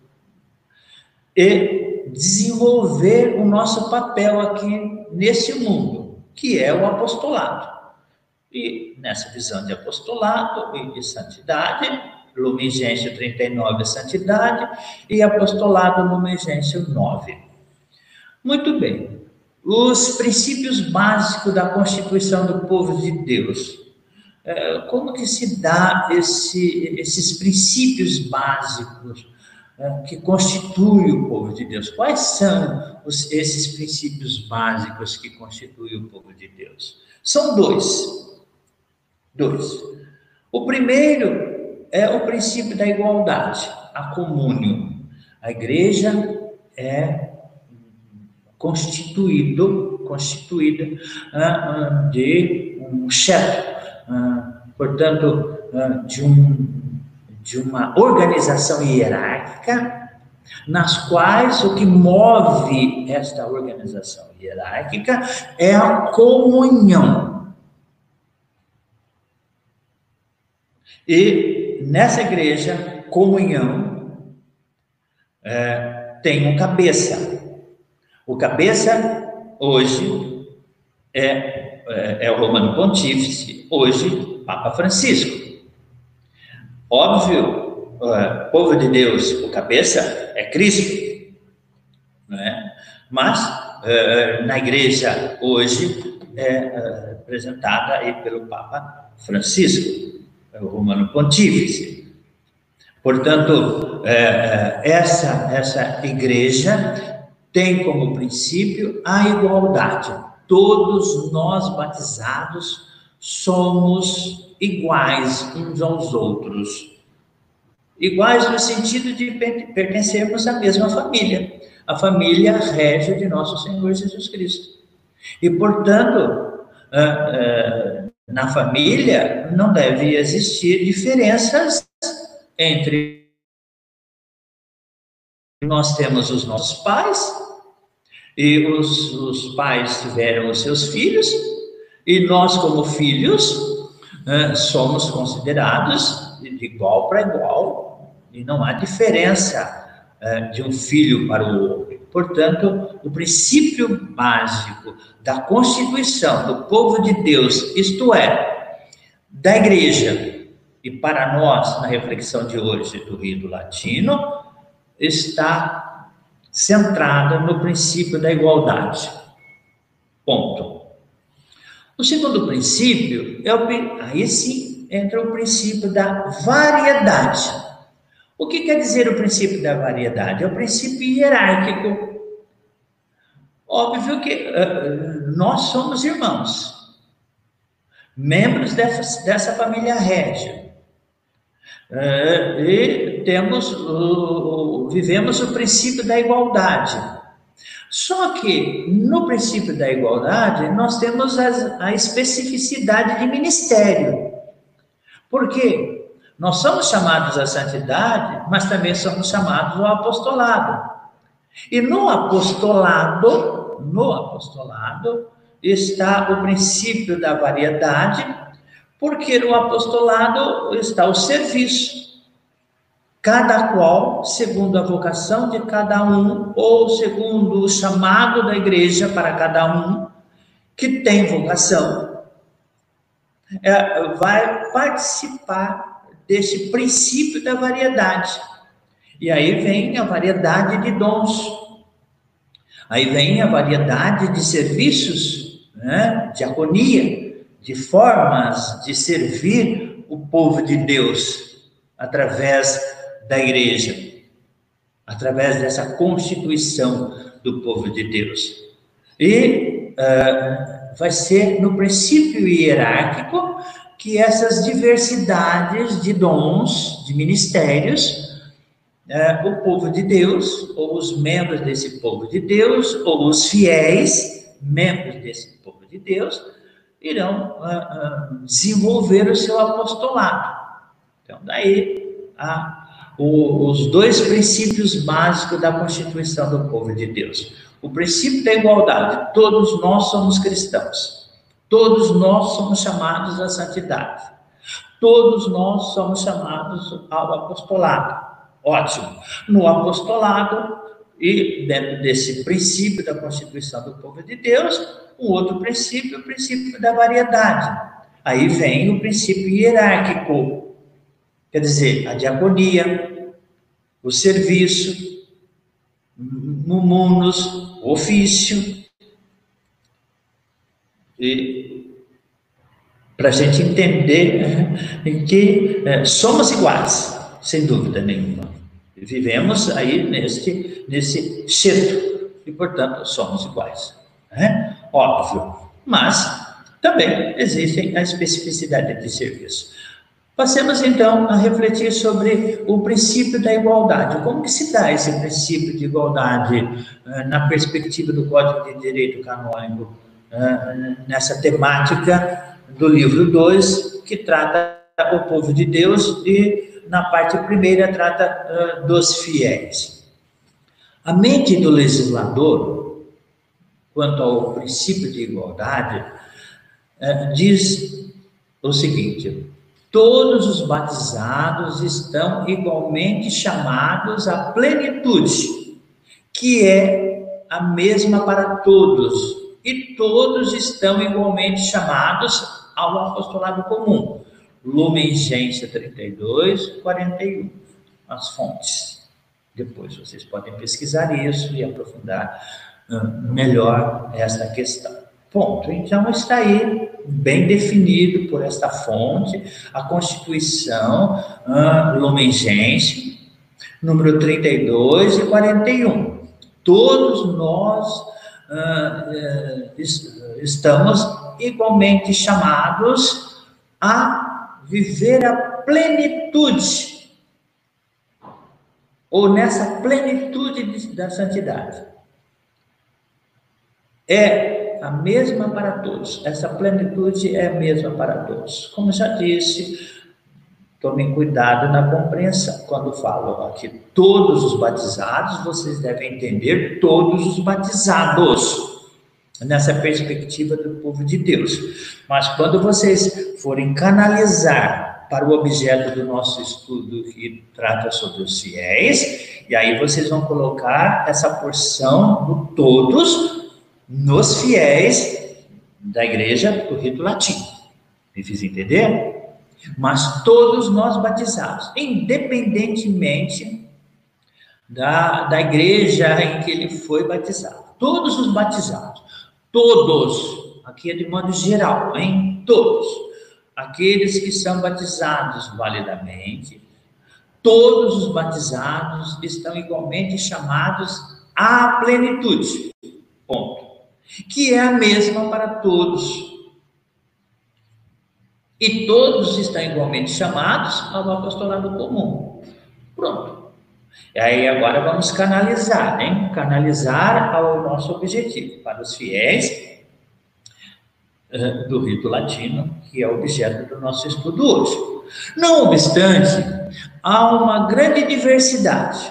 [1.36, 7.68] e desenvolver o nosso papel aqui nesse mundo, que é o apostolado.
[8.51, 11.86] E nessa visão de apostolado e de santidade,
[12.34, 14.78] Lumen Gentium 39 é santidade
[15.09, 17.36] e apostolado Lumen Gentium 9.
[18.43, 19.20] Muito bem.
[19.62, 23.80] os princípios básicos da constituição do povo de Deus.
[24.51, 29.32] É, como que se dá esse, esses princípios básicos
[29.78, 31.88] é, que constituem o povo de Deus?
[31.90, 37.01] Quais são os, esses princípios básicos que constituem o povo de Deus?
[37.22, 38.40] São dois.
[39.32, 39.72] Dois.
[40.51, 45.07] O primeiro é o princípio da igualdade, a comúnio.
[45.40, 46.11] A igreja
[46.76, 47.30] é
[48.59, 53.70] constituído, constituída uh, de um chefe,
[54.81, 56.66] portanto, uh, de, um,
[57.43, 60.09] de uma organização hierárquica,
[60.66, 65.20] nas quais o que move esta organização hierárquica
[65.59, 67.53] é a comunhão.
[71.07, 74.16] E nessa igreja, comunhão
[75.45, 77.61] é, tem um cabeça,
[78.26, 80.47] o cabeça, hoje,
[81.12, 85.30] é, é, é o Romano Pontífice, hoje, Papa Francisco.
[86.90, 90.01] Óbvio, é, povo de Deus, o cabeça
[90.34, 91.30] é Cristo,
[92.28, 92.72] não é?
[93.09, 93.38] mas
[93.84, 100.20] é, na igreja hoje é, é representada aí pelo Papa Francisco,
[100.53, 102.12] é o Romano Pontífice.
[103.05, 107.20] Portanto, é, essa, essa igreja
[107.53, 110.12] tem como princípio a igualdade.
[110.48, 112.89] Todos nós batizados
[113.21, 116.99] somos iguais uns aos outros.
[118.01, 119.33] Iguais no sentido de
[119.75, 124.81] pertencermos à mesma família, a família régia de nosso Senhor Jesus Cristo.
[125.43, 126.64] E, portanto,
[128.27, 131.87] na família não deve existir diferenças
[132.59, 133.21] entre
[135.62, 137.35] nós temos os nossos pais,
[138.35, 141.31] e os, os pais tiveram os seus filhos,
[142.11, 143.57] e nós, como filhos,
[144.27, 151.29] né, somos considerados de igual para igual, e não há diferença é, de um filho
[151.29, 152.01] para o outro.
[152.11, 158.89] Portanto, o princípio básico da constituição do povo de Deus, isto é,
[159.31, 160.49] da igreja,
[160.83, 164.19] e para nós, na reflexão de hoje do rito latino,
[164.99, 166.11] está
[166.51, 169.09] centrada no princípio da igualdade.
[170.27, 170.70] Ponto.
[172.01, 173.68] O segundo princípio é o,
[174.01, 177.53] aí sim entra o princípio da variedade.
[178.38, 180.42] O que quer dizer o princípio da variedade?
[180.42, 182.22] É o princípio hierárquico.
[183.68, 186.74] Óbvio que uh, nós somos irmãos,
[188.16, 190.72] membros dessa, dessa família régia.
[191.90, 197.20] É, e temos o, vivemos o princípio da igualdade.
[197.91, 204.32] Só que no princípio da igualdade nós temos a, a especificidade de ministério.
[205.28, 206.09] Por quê?
[206.38, 210.89] Nós somos chamados à santidade, mas também somos chamados ao apostolado.
[211.70, 215.27] E no apostolado, no apostolado
[215.60, 218.24] está o princípio da variedade
[219.01, 222.10] porque no apostolado está o serviço.
[223.22, 229.34] Cada qual, segundo a vocação de cada um, ou segundo o chamado da igreja para
[229.34, 230.06] cada um,
[230.74, 232.22] que tem vocação,
[233.62, 238.40] é, vai participar desse princípio da variedade.
[239.20, 241.47] E aí vem a variedade de dons,
[242.88, 246.32] aí vem a variedade de serviços, né?
[246.34, 251.68] diaconia, de formas de servir o povo de Deus
[251.98, 252.99] através
[253.31, 253.97] da igreja,
[255.07, 258.57] através dessa constituição do povo de Deus.
[259.20, 263.62] E uh, vai ser no princípio hierárquico
[263.97, 268.43] que essas diversidades de dons, de ministérios,
[269.09, 274.57] uh, o povo de Deus, ou os membros desse povo de Deus, ou os fiéis,
[274.61, 276.43] membros desse povo de Deus,
[277.01, 280.82] irão uh, desenvolver o seu apostolado.
[281.23, 282.80] Então, daí a,
[283.20, 287.52] o, os dois princípios básicos da constituição do povo de Deus.
[287.82, 291.30] O princípio da igualdade, todos nós somos cristãos,
[291.68, 294.22] todos nós somos chamados à santidade,
[294.98, 298.26] todos nós somos chamados ao apostolado.
[298.64, 299.14] Ótimo.
[299.47, 300.80] No apostolado,
[301.20, 304.80] e dentro desse princípio da constituição do povo de Deus,
[305.18, 307.90] um outro princípio, o princípio da variedade.
[308.24, 310.60] Aí vem o princípio hierárquico,
[311.51, 313.32] quer dizer, a diaconia,
[314.02, 315.27] o serviço,
[316.16, 317.44] no munus,
[317.82, 318.81] o ofício,
[321.20, 321.94] E
[323.14, 328.48] para a gente entender que é, somos iguais, sem dúvida nenhuma.
[328.97, 333.94] Vivemos aí neste, nesse centro e, portanto, somos iguais.
[334.32, 334.78] Né?
[334.90, 335.68] Óbvio.
[335.85, 336.48] Mas
[336.81, 339.72] também existem a especificidade de serviço.
[340.41, 344.25] Passemos então a refletir sobre o princípio da igualdade.
[344.25, 349.23] Como que se dá esse princípio de igualdade uh, na perspectiva do Código de Direito
[349.23, 349.83] Canônico,
[350.33, 354.81] uh, nessa temática do livro 2, que trata
[355.12, 360.11] o povo de Deus, e na parte primeira trata uh, dos fiéis.
[361.05, 363.05] A mente do legislador,
[363.93, 366.03] quanto ao princípio de igualdade,
[367.35, 368.11] diz
[368.62, 369.51] o seguinte:
[369.91, 375.81] Todos os batizados estão igualmente chamados à plenitude,
[376.33, 384.23] que é a mesma para todos, e todos estão igualmente chamados ao apostolado comum.
[384.65, 387.51] Lumen Gênesis 32, 41.
[388.09, 389.09] As fontes.
[389.55, 392.41] Depois vocês podem pesquisar isso e aprofundar
[392.89, 394.99] uh, melhor esta questão.
[395.31, 395.70] Ponto.
[395.70, 399.40] Então está aí bem definido por esta fonte,
[399.73, 403.16] a Constituição uh, Lumen Gentium,
[403.81, 406.27] número 32 e 41.
[406.65, 408.01] Todos nós
[408.51, 409.70] uh,
[410.43, 411.07] estamos
[411.39, 413.47] igualmente chamados
[413.81, 417.09] a viver a plenitude,
[419.09, 421.82] ou nessa plenitude da santidade.
[424.09, 426.23] É a mesma para todos.
[426.24, 428.66] Essa plenitude é a mesma para todos.
[428.74, 429.78] Como já disse,
[430.81, 432.66] tomem cuidado na compreensão.
[432.66, 438.70] Quando falo aqui todos os batizados, vocês devem entender todos os batizados.
[439.40, 442.02] Nessa perspectiva do povo de Deus.
[442.07, 448.40] Mas quando vocês forem canalizar para o objeto do nosso estudo que trata sobre os
[448.43, 453.40] fiéis, e aí vocês vão colocar essa porção do todos
[453.91, 455.37] nos fiéis
[455.81, 457.45] da igreja do rito latino.
[458.15, 459.19] Me fiz entender?
[459.77, 463.69] Mas todos nós batizados, independentemente
[464.69, 467.65] da, da igreja em que ele foi batizado.
[467.81, 469.03] Todos os batizados,
[469.51, 472.45] todos, aqui é de modo geral, hein?
[472.47, 472.87] Todos.
[473.57, 476.62] Aqueles que são batizados validamente,
[477.43, 482.71] todos os batizados estão igualmente chamados à plenitude.
[483.27, 483.60] Ponto
[484.28, 486.31] que é a mesma para todos.
[488.59, 492.43] E todos estão igualmente chamados ao apostolado comum.
[492.95, 493.41] Pronto.
[494.15, 496.31] E aí agora vamos canalizar, hein?
[496.35, 499.81] Canalizar ao nosso objetivo, para os fiéis
[501.32, 504.77] uh, do rito latino, que é objeto do nosso estudo hoje.
[505.37, 506.45] Não obstante,
[507.03, 509.11] há uma grande diversidade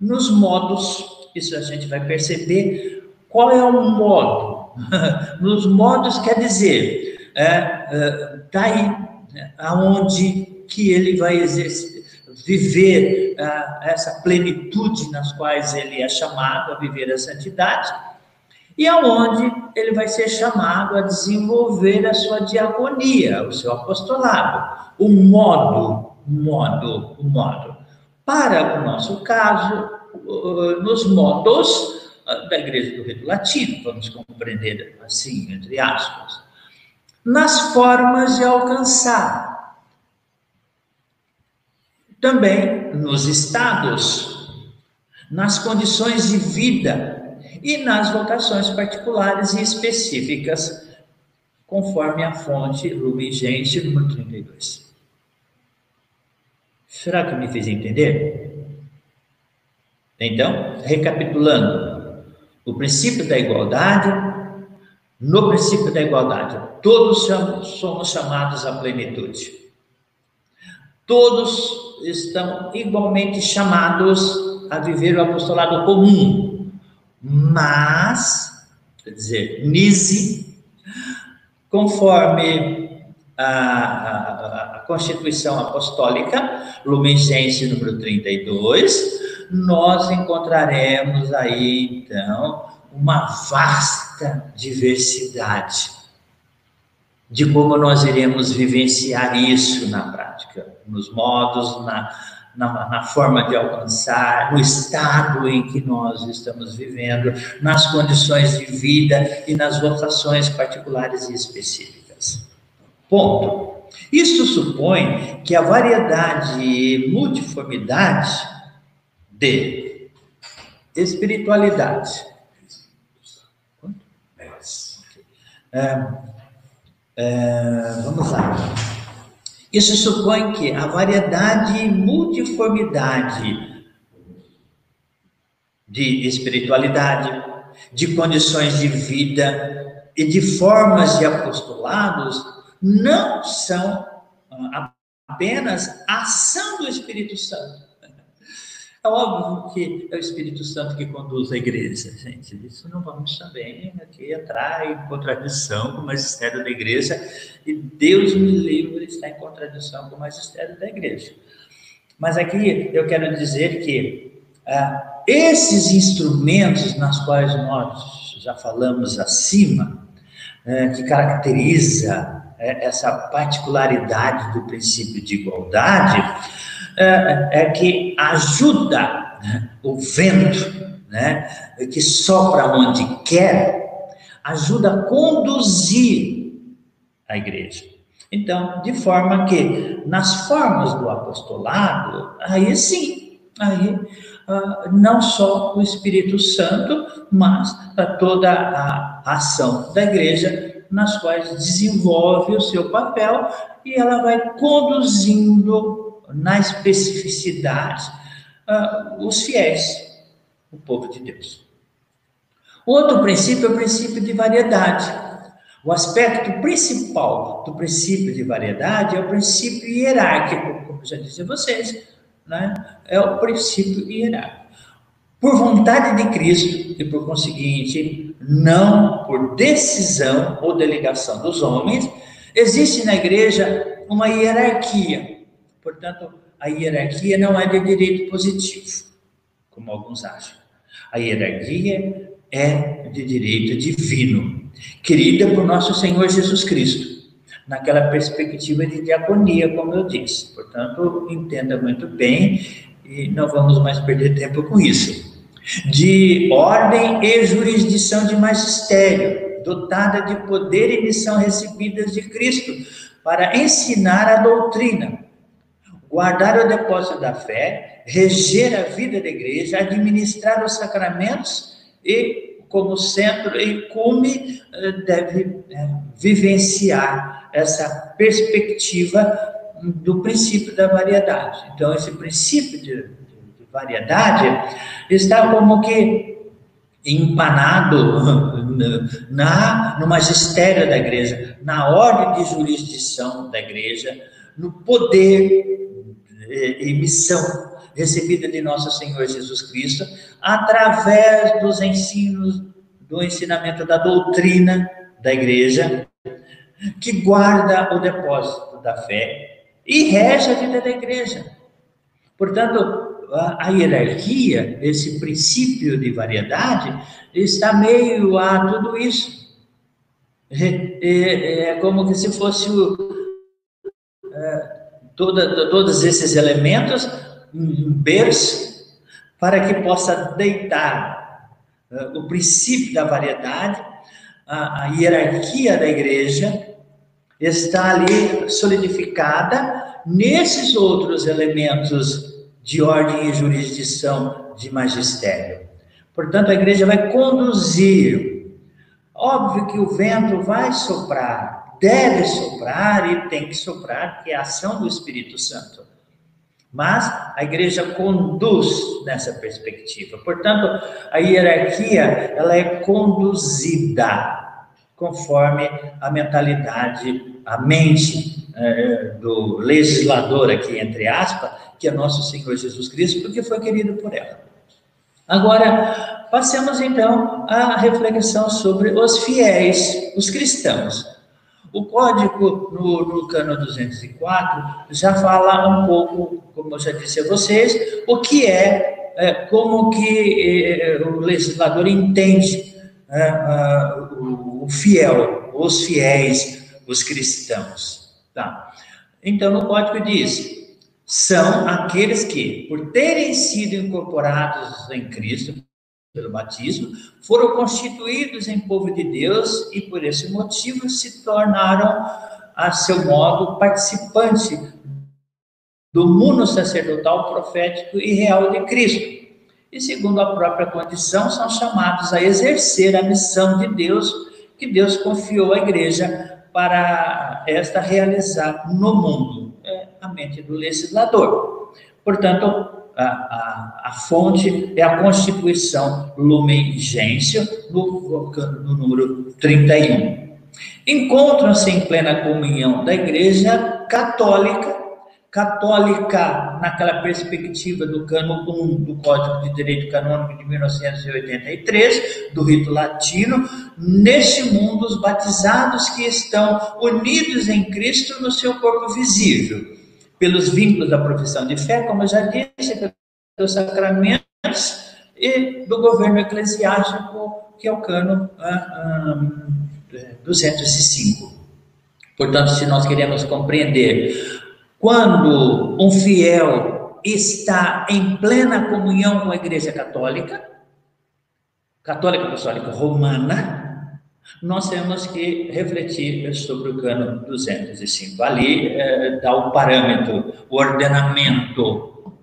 [0.00, 2.99] nos modos, isso a gente vai perceber
[3.30, 4.72] qual é o modo?
[5.40, 8.88] Nos modos quer dizer, é, é, daí
[9.32, 12.04] né, aonde que ele vai exercer,
[12.44, 17.92] viver é, essa plenitude nas quais ele é chamado a viver a santidade
[18.76, 25.08] e aonde ele vai ser chamado a desenvolver a sua diaconia, o seu apostolado, o
[25.08, 27.76] modo, modo, o modo.
[28.24, 29.90] Para o nosso caso,
[30.82, 31.99] nos modos
[32.48, 36.42] da Igreja do Rito Latino, vamos compreender assim, entre aspas,
[37.24, 39.50] nas formas de alcançar.
[42.20, 44.68] Também nos estados,
[45.30, 50.88] nas condições de vida e nas vocações particulares e específicas,
[51.66, 54.90] conforme a fonte Lumen Gentium, número 32.
[56.88, 58.50] Será que me fiz entender?
[60.18, 61.89] Então, recapitulando,
[62.70, 64.08] o princípio da igualdade,
[65.20, 67.26] no princípio da igualdade, todos
[67.78, 69.52] somos chamados à plenitude.
[71.06, 76.70] Todos estão igualmente chamados a viver o apostolado comum,
[77.20, 78.66] mas,
[79.04, 80.56] quer dizer, nise,
[81.68, 83.04] conforme
[83.36, 89.19] a, a, a Constituição Apostólica, Lumen Gentium número 32,
[89.50, 95.90] nós encontraremos aí, então, uma vasta diversidade
[97.30, 102.10] de como nós iremos vivenciar isso na prática, nos modos, na,
[102.56, 107.32] na, na, forma de alcançar, no estado em que nós estamos vivendo,
[107.62, 112.44] nas condições de vida e nas votações particulares e específicas.
[113.08, 113.78] Ponto.
[114.12, 118.59] Isso supõe que a variedade e multiformidade
[119.40, 120.10] de
[120.94, 122.26] espiritualidade.
[125.72, 126.06] É,
[127.16, 128.74] é, vamos lá.
[129.72, 133.70] Isso supõe que a variedade e multiformidade
[135.88, 137.42] de espiritualidade,
[137.92, 142.44] de condições de vida e de formas de apostolados
[142.82, 144.06] não são
[144.50, 144.92] ah,
[145.26, 147.89] apenas ação do Espírito Santo.
[149.02, 152.54] É óbvio que é o Espírito Santo que conduz a igreja, gente.
[152.66, 157.18] Isso não vamos também aqui entrar em contradição com o magistério da igreja.
[157.64, 161.32] E Deus me livre está em contradição com o magistério da igreja.
[162.18, 170.06] Mas aqui eu quero dizer que ah, esses instrumentos nas quais nós já falamos acima,
[170.66, 176.22] eh, que caracteriza eh, essa particularidade do princípio de igualdade,
[176.96, 181.48] é, é que ajuda né, o vento, né,
[181.92, 183.80] que sopra onde quer,
[184.44, 186.54] ajuda a conduzir
[187.28, 187.84] a igreja.
[188.32, 195.82] Então, de forma que nas formas do apostolado, aí sim, aí uh, não só o
[195.82, 197.74] Espírito Santo, mas
[198.18, 203.48] toda a ação da igreja nas quais desenvolve o seu papel
[203.84, 208.10] e ela vai conduzindo na especificidade,
[208.68, 209.82] uh, os fiéis,
[210.70, 211.64] o povo de Deus.
[212.86, 215.12] Outro princípio é o princípio de variedade.
[215.84, 221.46] O aspecto principal do princípio de variedade é o princípio hierárquico, como já disse a
[221.46, 222.08] vocês,
[222.46, 222.74] né?
[223.06, 224.60] é o princípio hierárquico.
[225.40, 232.10] Por vontade de Cristo e por conseguinte, não por decisão ou delegação dos homens,
[232.54, 235.39] existe na igreja uma hierarquia
[235.82, 239.04] Portanto, a hierarquia não é de direito positivo,
[239.70, 240.56] como alguns acham.
[241.12, 244.70] A hierarquia é de direito divino,
[245.02, 247.30] querida por nosso Senhor Jesus Cristo,
[247.66, 250.54] naquela perspectiva de diaconia, como eu disse.
[250.54, 252.60] Portanto, entenda muito bem
[253.04, 255.30] e não vamos mais perder tempo com isso.
[255.90, 262.72] De ordem e jurisdição de magistério, dotada de poder e missão recebidas de Cristo,
[263.22, 265.19] para ensinar a doutrina,
[266.10, 272.96] guardar o depósito da fé, reger a vida da igreja, administrar os sacramentos e, como
[272.96, 279.38] centro e cume, eh, deve é, vivenciar essa perspectiva
[279.82, 281.62] do princípio da variedade.
[281.74, 284.76] Então, esse princípio de, de variedade
[285.08, 286.38] está como que
[287.04, 288.50] empanado
[289.30, 294.16] na, no magistério da igreja, na ordem de jurisdição da igreja,
[294.56, 295.89] no poder
[296.50, 300.04] e missão recebida de nosso Senhor Jesus Cristo,
[300.40, 302.62] através dos ensinos,
[303.00, 304.88] do ensinamento da doutrina
[305.22, 306.06] da igreja,
[307.00, 311.44] que guarda o depósito da fé e rege a vida da igreja.
[312.38, 317.02] Portanto, a, a hierarquia, esse princípio de variedade,
[317.34, 319.40] está meio a tudo isso.
[320.50, 322.96] É, é, é como que se fosse o.
[324.32, 324.79] É,
[325.20, 327.06] toda, todos esses elementos
[327.52, 328.70] um berço
[329.38, 331.50] para que possa deitar
[331.90, 333.82] uh, o princípio da variedade,
[334.46, 336.68] a, a hierarquia da igreja
[337.38, 345.68] está ali solidificada nesses outros elementos de ordem e jurisdição de magistério.
[346.14, 348.46] Portanto, a igreja vai conduzir.
[349.14, 354.42] Óbvio que o vento vai soprar, deve soprar e tem que soprar, que é a
[354.42, 355.84] ação do Espírito Santo.
[356.72, 358.68] Mas a igreja conduz
[359.04, 360.18] nessa perspectiva.
[360.18, 362.02] Portanto, a hierarquia
[362.36, 364.38] ela é conduzida
[364.94, 365.68] conforme
[366.00, 372.88] a mentalidade, a mente é, do legislador aqui entre aspas, que é nosso Senhor Jesus
[372.88, 374.38] Cristo, porque foi querido por ela.
[375.26, 381.19] Agora, passemos então à reflexão sobre os fiéis, os cristãos.
[381.72, 387.28] O código no, no cano 204 já fala um pouco, como eu já disse a
[387.28, 392.74] vocês, o que é, é como que é, o legislador entende
[393.08, 393.32] é,
[394.18, 398.20] o, o, fiel, os fiéis, os cristãos.
[398.34, 398.72] Tá?
[399.22, 400.50] Então, no código diz:
[401.06, 405.54] são aqueles que, por terem sido incorporados em Cristo
[406.12, 406.92] pelo batismo,
[407.22, 412.04] foram constituídos em povo de Deus e por esse motivo se tornaram
[412.56, 414.58] a seu modo participante
[415.92, 419.20] do mundo sacerdotal, profético e real de Cristo.
[419.72, 424.12] E segundo a própria condição, são chamados a exercer a missão de Deus
[424.58, 429.54] que Deus confiou à igreja para esta realizar no mundo
[430.00, 431.72] a mente do legislador.
[432.04, 440.30] Portanto, a, a, a fonte é a Constituição Lumen Gentium, no, no número 31.
[440.86, 444.78] Encontram-se em plena comunhão da Igreja Católica,
[445.30, 452.70] católica naquela perspectiva do cano 1 do Código de Direito Canônico de 1983, do rito
[452.70, 453.48] latino,
[453.78, 459.79] neste mundo os batizados que estão unidos em Cristo no seu corpo visível
[460.20, 462.92] pelos vínculos da profissão de fé, como eu já disse,
[463.34, 469.20] pelos sacramentos e do governo eclesiástico, que é o cano ah, ah,
[470.22, 471.40] 205.
[472.18, 474.14] Portanto, se nós queremos compreender
[474.78, 480.42] quando um fiel está em plena comunhão com a Igreja Católica,
[481.82, 483.69] Católica Apostólica Romana,
[484.42, 488.22] nós temos que refletir sobre o cano 205.
[488.22, 492.14] Ali é, dá o parâmetro, o ordenamento.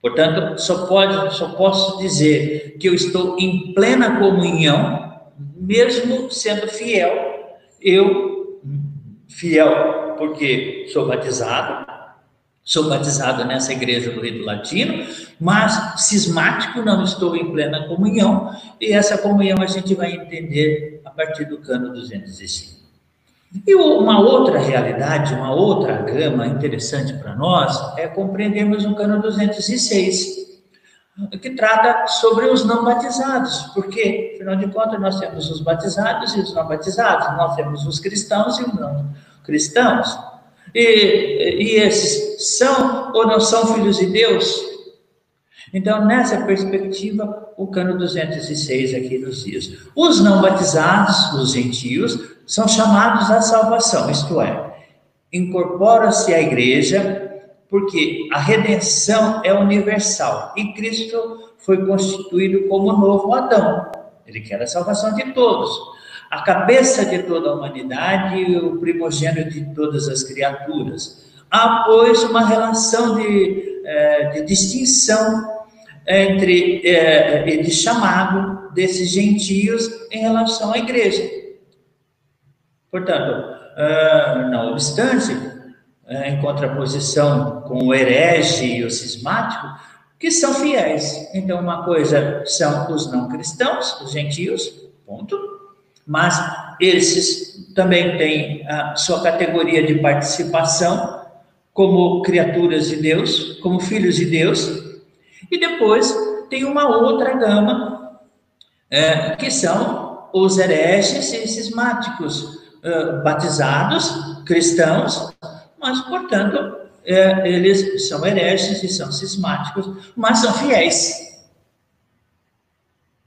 [0.00, 5.20] Portanto, só, pode, só posso dizer que eu estou em plena comunhão,
[5.56, 7.58] mesmo sendo fiel.
[7.80, 8.60] Eu,
[9.28, 11.86] fiel porque sou batizado,
[12.68, 15.06] Sou batizado nessa igreja do rito latino,
[15.40, 21.46] mas cismático, não estou em plena comunhão, e essa comunhão a gente vai entender partir
[21.46, 22.78] do cano 205.
[23.66, 30.46] E uma outra realidade, uma outra gama interessante para nós é compreendermos o cano 206,
[31.42, 36.40] que trata sobre os não batizados, porque, afinal de contas, nós temos os batizados e
[36.40, 39.10] os não batizados, nós temos os cristãos e os não
[39.42, 40.16] cristãos.
[40.72, 44.67] E, e esses são ou não são filhos de Deus?
[45.72, 52.66] Então, nessa perspectiva, o cano 206 aqui nos diz: os não batizados, os gentios, são
[52.66, 54.74] chamados à salvação, isto é,
[55.32, 63.92] incorpora-se à igreja, porque a redenção é universal e Cristo foi constituído como novo Adão.
[64.26, 65.98] Ele quer a salvação de todos
[66.30, 71.26] a cabeça de toda a humanidade e o primogênito de todas as criaturas.
[71.50, 75.57] Há, pois, uma relação de, é, de distinção
[76.08, 81.22] entre é, de chamado desses gentios em relação à igreja.
[82.90, 85.36] Portanto, é, não obstante,
[86.24, 89.66] em contraposição com o herege e o cismático,
[90.18, 91.28] que são fiéis.
[91.34, 95.58] Então, uma coisa são os não cristãos, os gentios, ponto
[96.08, 96.40] mas
[96.80, 101.20] esses também têm a sua categoria de participação
[101.74, 104.87] como criaturas de Deus, como filhos de Deus,
[105.50, 106.14] e depois
[106.48, 108.20] tem uma outra gama,
[108.90, 115.30] é, que são os hereges e cismáticos, é, batizados, cristãos,
[115.80, 121.28] mas, portanto, é, eles são hereges e são cismáticos, mas são fiéis.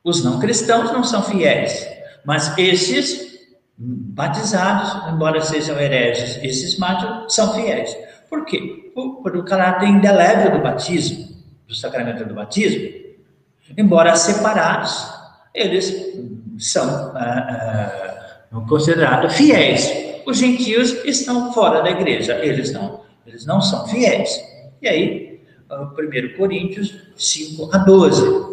[0.03, 1.87] Os não cristãos não são fiéis,
[2.25, 3.31] mas esses
[3.77, 7.95] batizados, embora sejam hereges, esses mágicos são fiéis.
[8.29, 8.91] Por quê?
[8.93, 11.30] Por, por o caráter indelével do batismo,
[11.71, 12.89] do sacramento do batismo.
[13.77, 15.09] Embora separados,
[15.55, 15.95] eles
[16.59, 19.89] são ah, ah, considerados fiéis.
[20.25, 24.29] Os gentios estão fora da igreja, eles não, eles não são fiéis.
[24.81, 25.41] E aí,
[25.71, 28.51] 1 Coríntios 5 a 12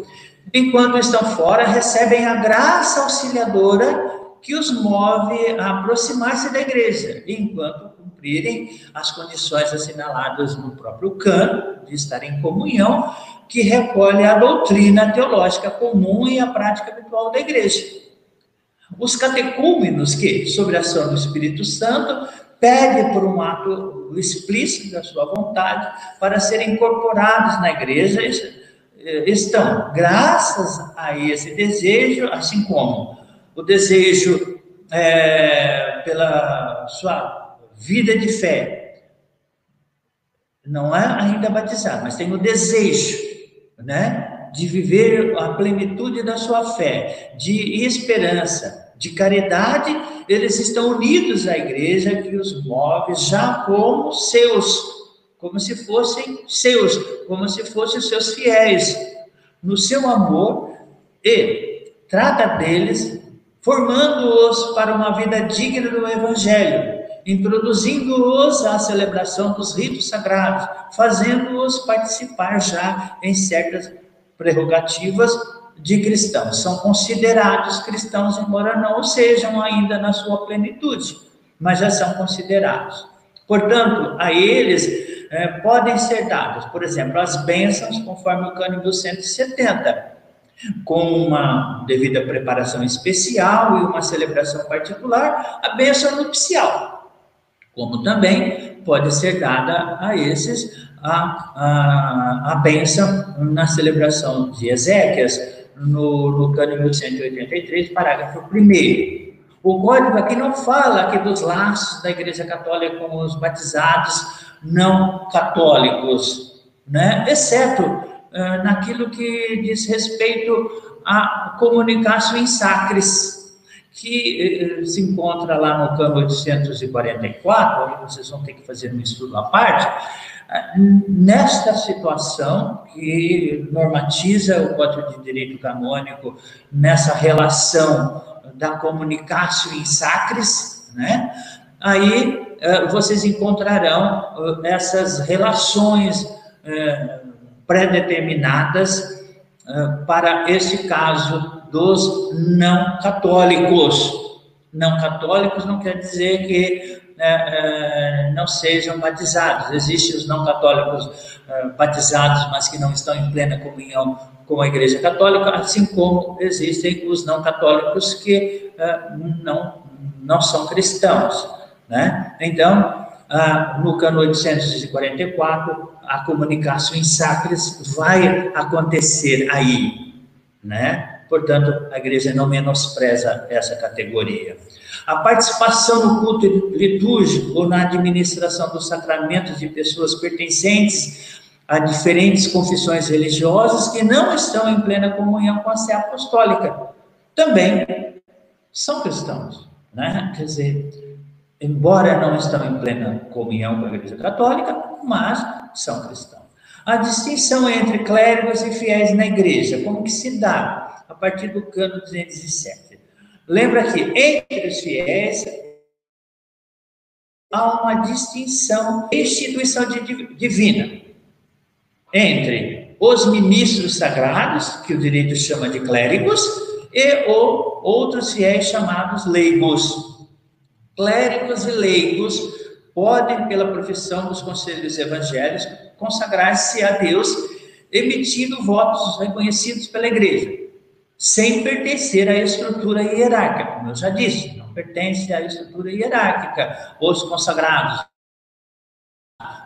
[0.53, 7.88] enquanto estão fora, recebem a graça auxiliadora que os move a aproximar-se da igreja, enquanto
[8.19, 13.15] cumprirem as condições assinaladas no próprio cano, de estar em comunhão,
[13.47, 17.83] que recolhe a doutrina teológica comum e a prática habitual da igreja.
[18.97, 22.27] Os catecúmenos, que, sobre a ação do Espírito Santo,
[22.59, 25.87] pedem por um ato explícito da sua vontade
[26.19, 33.17] para serem incorporados na igreja, eh, estão, graças a esse desejo, assim como
[33.55, 34.59] o desejo
[34.91, 37.48] é, pela sua
[37.79, 39.05] vida de fé,
[40.65, 43.17] não é ainda batizado, mas tem o desejo,
[43.79, 49.95] né, de viver a plenitude da sua fé, de esperança, de caridade,
[50.27, 54.99] eles estão unidos à igreja que os move já como seus
[55.37, 58.93] como se fossem seus, como se fossem seus fiéis,
[59.63, 60.77] no seu amor
[61.23, 63.21] e trata deles,
[63.61, 72.59] formando-os para uma vida digna do Evangelho, introduzindo-os à celebração dos ritos sagrados, fazendo-os participar
[72.59, 73.91] já em certas
[74.37, 75.31] prerrogativas
[75.77, 76.61] de cristãos.
[76.61, 81.17] São considerados cristãos, embora não sejam ainda na sua plenitude,
[81.59, 83.07] mas já são considerados.
[83.47, 84.87] Portanto, a eles
[85.31, 90.19] é, podem ser dadas, por exemplo, as bênçãos, conforme o cânone do 170,
[90.83, 96.98] com uma devida preparação especial e uma celebração particular, a bênção nupcial,
[97.73, 105.39] como também pode ser dada a esses a, a, a bênção na celebração de Ezequias,
[105.77, 109.29] no, no cânone 1183, parágrafo 1
[109.61, 115.27] o código aqui não fala aqui dos laços da Igreja Católica com os batizados não
[115.29, 117.25] católicos, né?
[117.27, 123.48] exceto uh, naquilo que diz respeito à comunicação em sacres,
[123.99, 128.99] que uh, se encontra lá no cano 844, aí vocês vão ter que fazer um
[128.99, 136.37] estudo à parte, uh, nesta situação que normatiza o Código de Direito Canônico
[136.71, 138.23] nessa relação
[138.55, 141.31] da comunicação em sacres, né?
[141.79, 146.27] Aí eh, vocês encontrarão eh, essas relações
[146.63, 147.21] eh,
[147.65, 149.17] pré-determinadas
[150.07, 154.13] para esse caso dos não católicos.
[154.71, 156.99] Não católicos não quer dizer que
[158.33, 159.71] não sejam batizados.
[159.71, 161.39] Existem os não católicos
[161.77, 167.07] batizados, mas que não estão em plena comunhão com a Igreja Católica, assim como existem
[167.07, 168.71] os não católicos que
[169.43, 169.83] não,
[170.21, 171.47] não são cristãos.
[171.87, 172.35] Né?
[172.39, 180.15] Então, ah, no cano 844, a comunicação em sacres vai acontecer aí,
[180.63, 181.18] né?
[181.29, 184.57] Portanto, a igreja não menospreza essa categoria.
[185.05, 192.47] A participação no culto litúrgico ou na administração dos sacramentos de pessoas pertencentes a diferentes
[192.47, 196.89] confissões religiosas que não estão em plena comunhão com a Sé Apostólica
[197.35, 197.85] também
[198.73, 200.33] são cristãos, né?
[200.35, 201.17] Quer dizer,
[201.61, 205.45] embora não estão em plena comunhão com a Igreja Católica, mas
[205.75, 206.39] são cristãos.
[206.85, 210.88] A distinção entre clérigos e fiéis na igreja, como que se dá?
[211.09, 212.99] A partir do cano 207.
[213.47, 215.43] Lembra que entre os fiéis
[217.51, 219.85] há uma distinção, instituição
[220.37, 221.01] divina,
[222.13, 226.41] entre os ministros sagrados, que o direito chama de clérigos,
[226.93, 230.27] e ou outros fiéis chamados leigos.
[230.95, 232.39] Clérigos e leigos
[232.93, 235.67] podem, pela profissão dos conselhos evangélicos,
[235.97, 237.29] consagrar-se a Deus,
[237.91, 240.68] emitindo votos reconhecidos pela igreja,
[241.19, 247.23] sem pertencer à estrutura hierárquica, como eu já disse, não pertence à estrutura hierárquica, os
[247.23, 248.07] consagrados,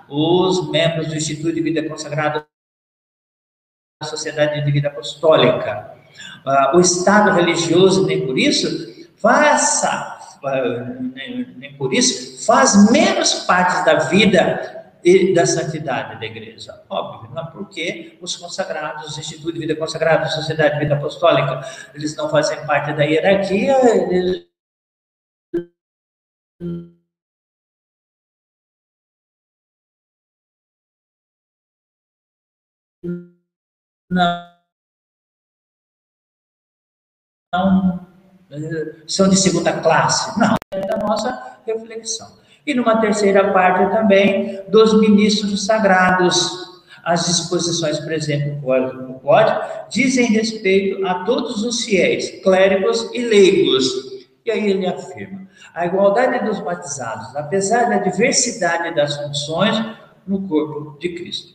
[0.10, 2.48] os membros do Instituto de Vida Consagrada
[4.02, 5.96] da Sociedade de Vida Apostólica.
[6.44, 10.20] Uh, o Estado religioso, nem por isso, faça
[11.56, 16.84] nem por isso, faz menos parte da vida e da santidade da igreja.
[16.90, 20.96] Óbvio, não é porque os consagrados, os Instituto de Vida Consagrada, a Sociedade de Vida
[20.96, 21.62] Apostólica,
[21.94, 23.78] eles não fazem parte da hierarquia,
[24.12, 24.48] eles
[34.10, 34.54] não,
[37.54, 38.04] não
[39.08, 40.40] são de segunda classe.
[40.40, 42.43] Não, é da nossa reflexão.
[42.66, 46.64] E numa terceira parte também dos ministros sagrados.
[47.04, 49.60] As disposições presentes no Código
[49.90, 53.84] dizem respeito a todos os fiéis, clérigos e leigos.
[54.46, 59.76] E aí ele afirma: a igualdade dos batizados, apesar da diversidade das funções
[60.26, 61.54] no corpo de Cristo.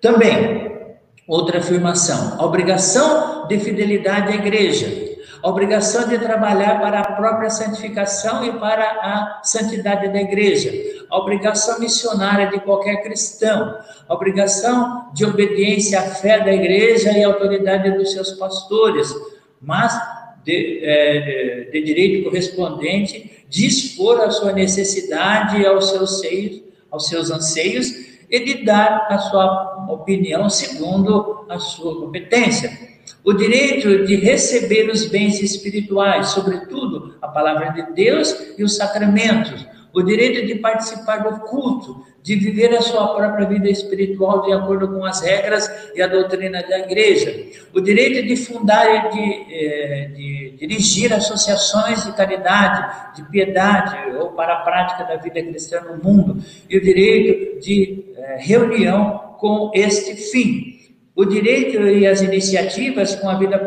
[0.00, 0.94] Também,
[1.26, 8.44] outra afirmação: a obrigação de fidelidade à igreja, a obrigação de trabalhar para própria santificação
[8.44, 10.70] e para a santidade da igreja,
[11.10, 17.24] a obrigação missionária de qualquer cristão, a obrigação de obediência à fé da igreja e
[17.24, 19.10] à autoridade dos seus pastores,
[19.58, 19.98] mas
[20.44, 27.90] de, é, de direito correspondente dispor a sua necessidade aos seus seios, aos seus anseios
[28.30, 32.93] e de dar a sua opinião segundo a sua competência
[33.24, 39.66] o direito de receber os bens espirituais, sobretudo a palavra de Deus e os sacramentos,
[39.94, 44.88] o direito de participar do culto, de viver a sua própria vida espiritual de acordo
[44.88, 50.10] com as regras e a doutrina da igreja, o direito de fundar e de, eh,
[50.16, 56.02] de dirigir associações de caridade, de piedade ou para a prática da vida cristã no
[56.02, 60.73] mundo, e o direito de eh, reunião com este fim,
[61.14, 63.58] o direito e as iniciativas com a vida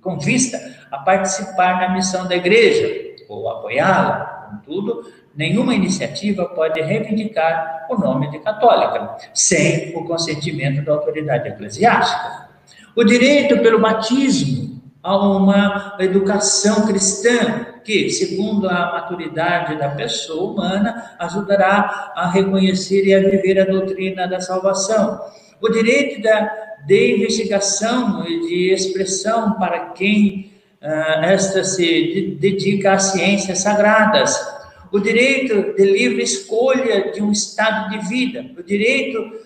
[0.00, 0.58] com vista
[0.90, 8.30] a participar na missão da igreja ou apoiá-la, contudo, nenhuma iniciativa pode reivindicar o nome
[8.30, 12.48] de católica, sem o consentimento da autoridade eclesiástica.
[12.96, 21.14] O direito pelo batismo a uma educação cristã que, segundo a maturidade da pessoa humana,
[21.18, 25.20] ajudará a reconhecer e a viver a doutrina da salvação.
[25.60, 26.50] O direito da,
[26.86, 34.38] de investigação e de expressão para quem uh, esta se dedica às ciências sagradas,
[34.92, 39.38] o direito de livre escolha de um estado de vida, o direito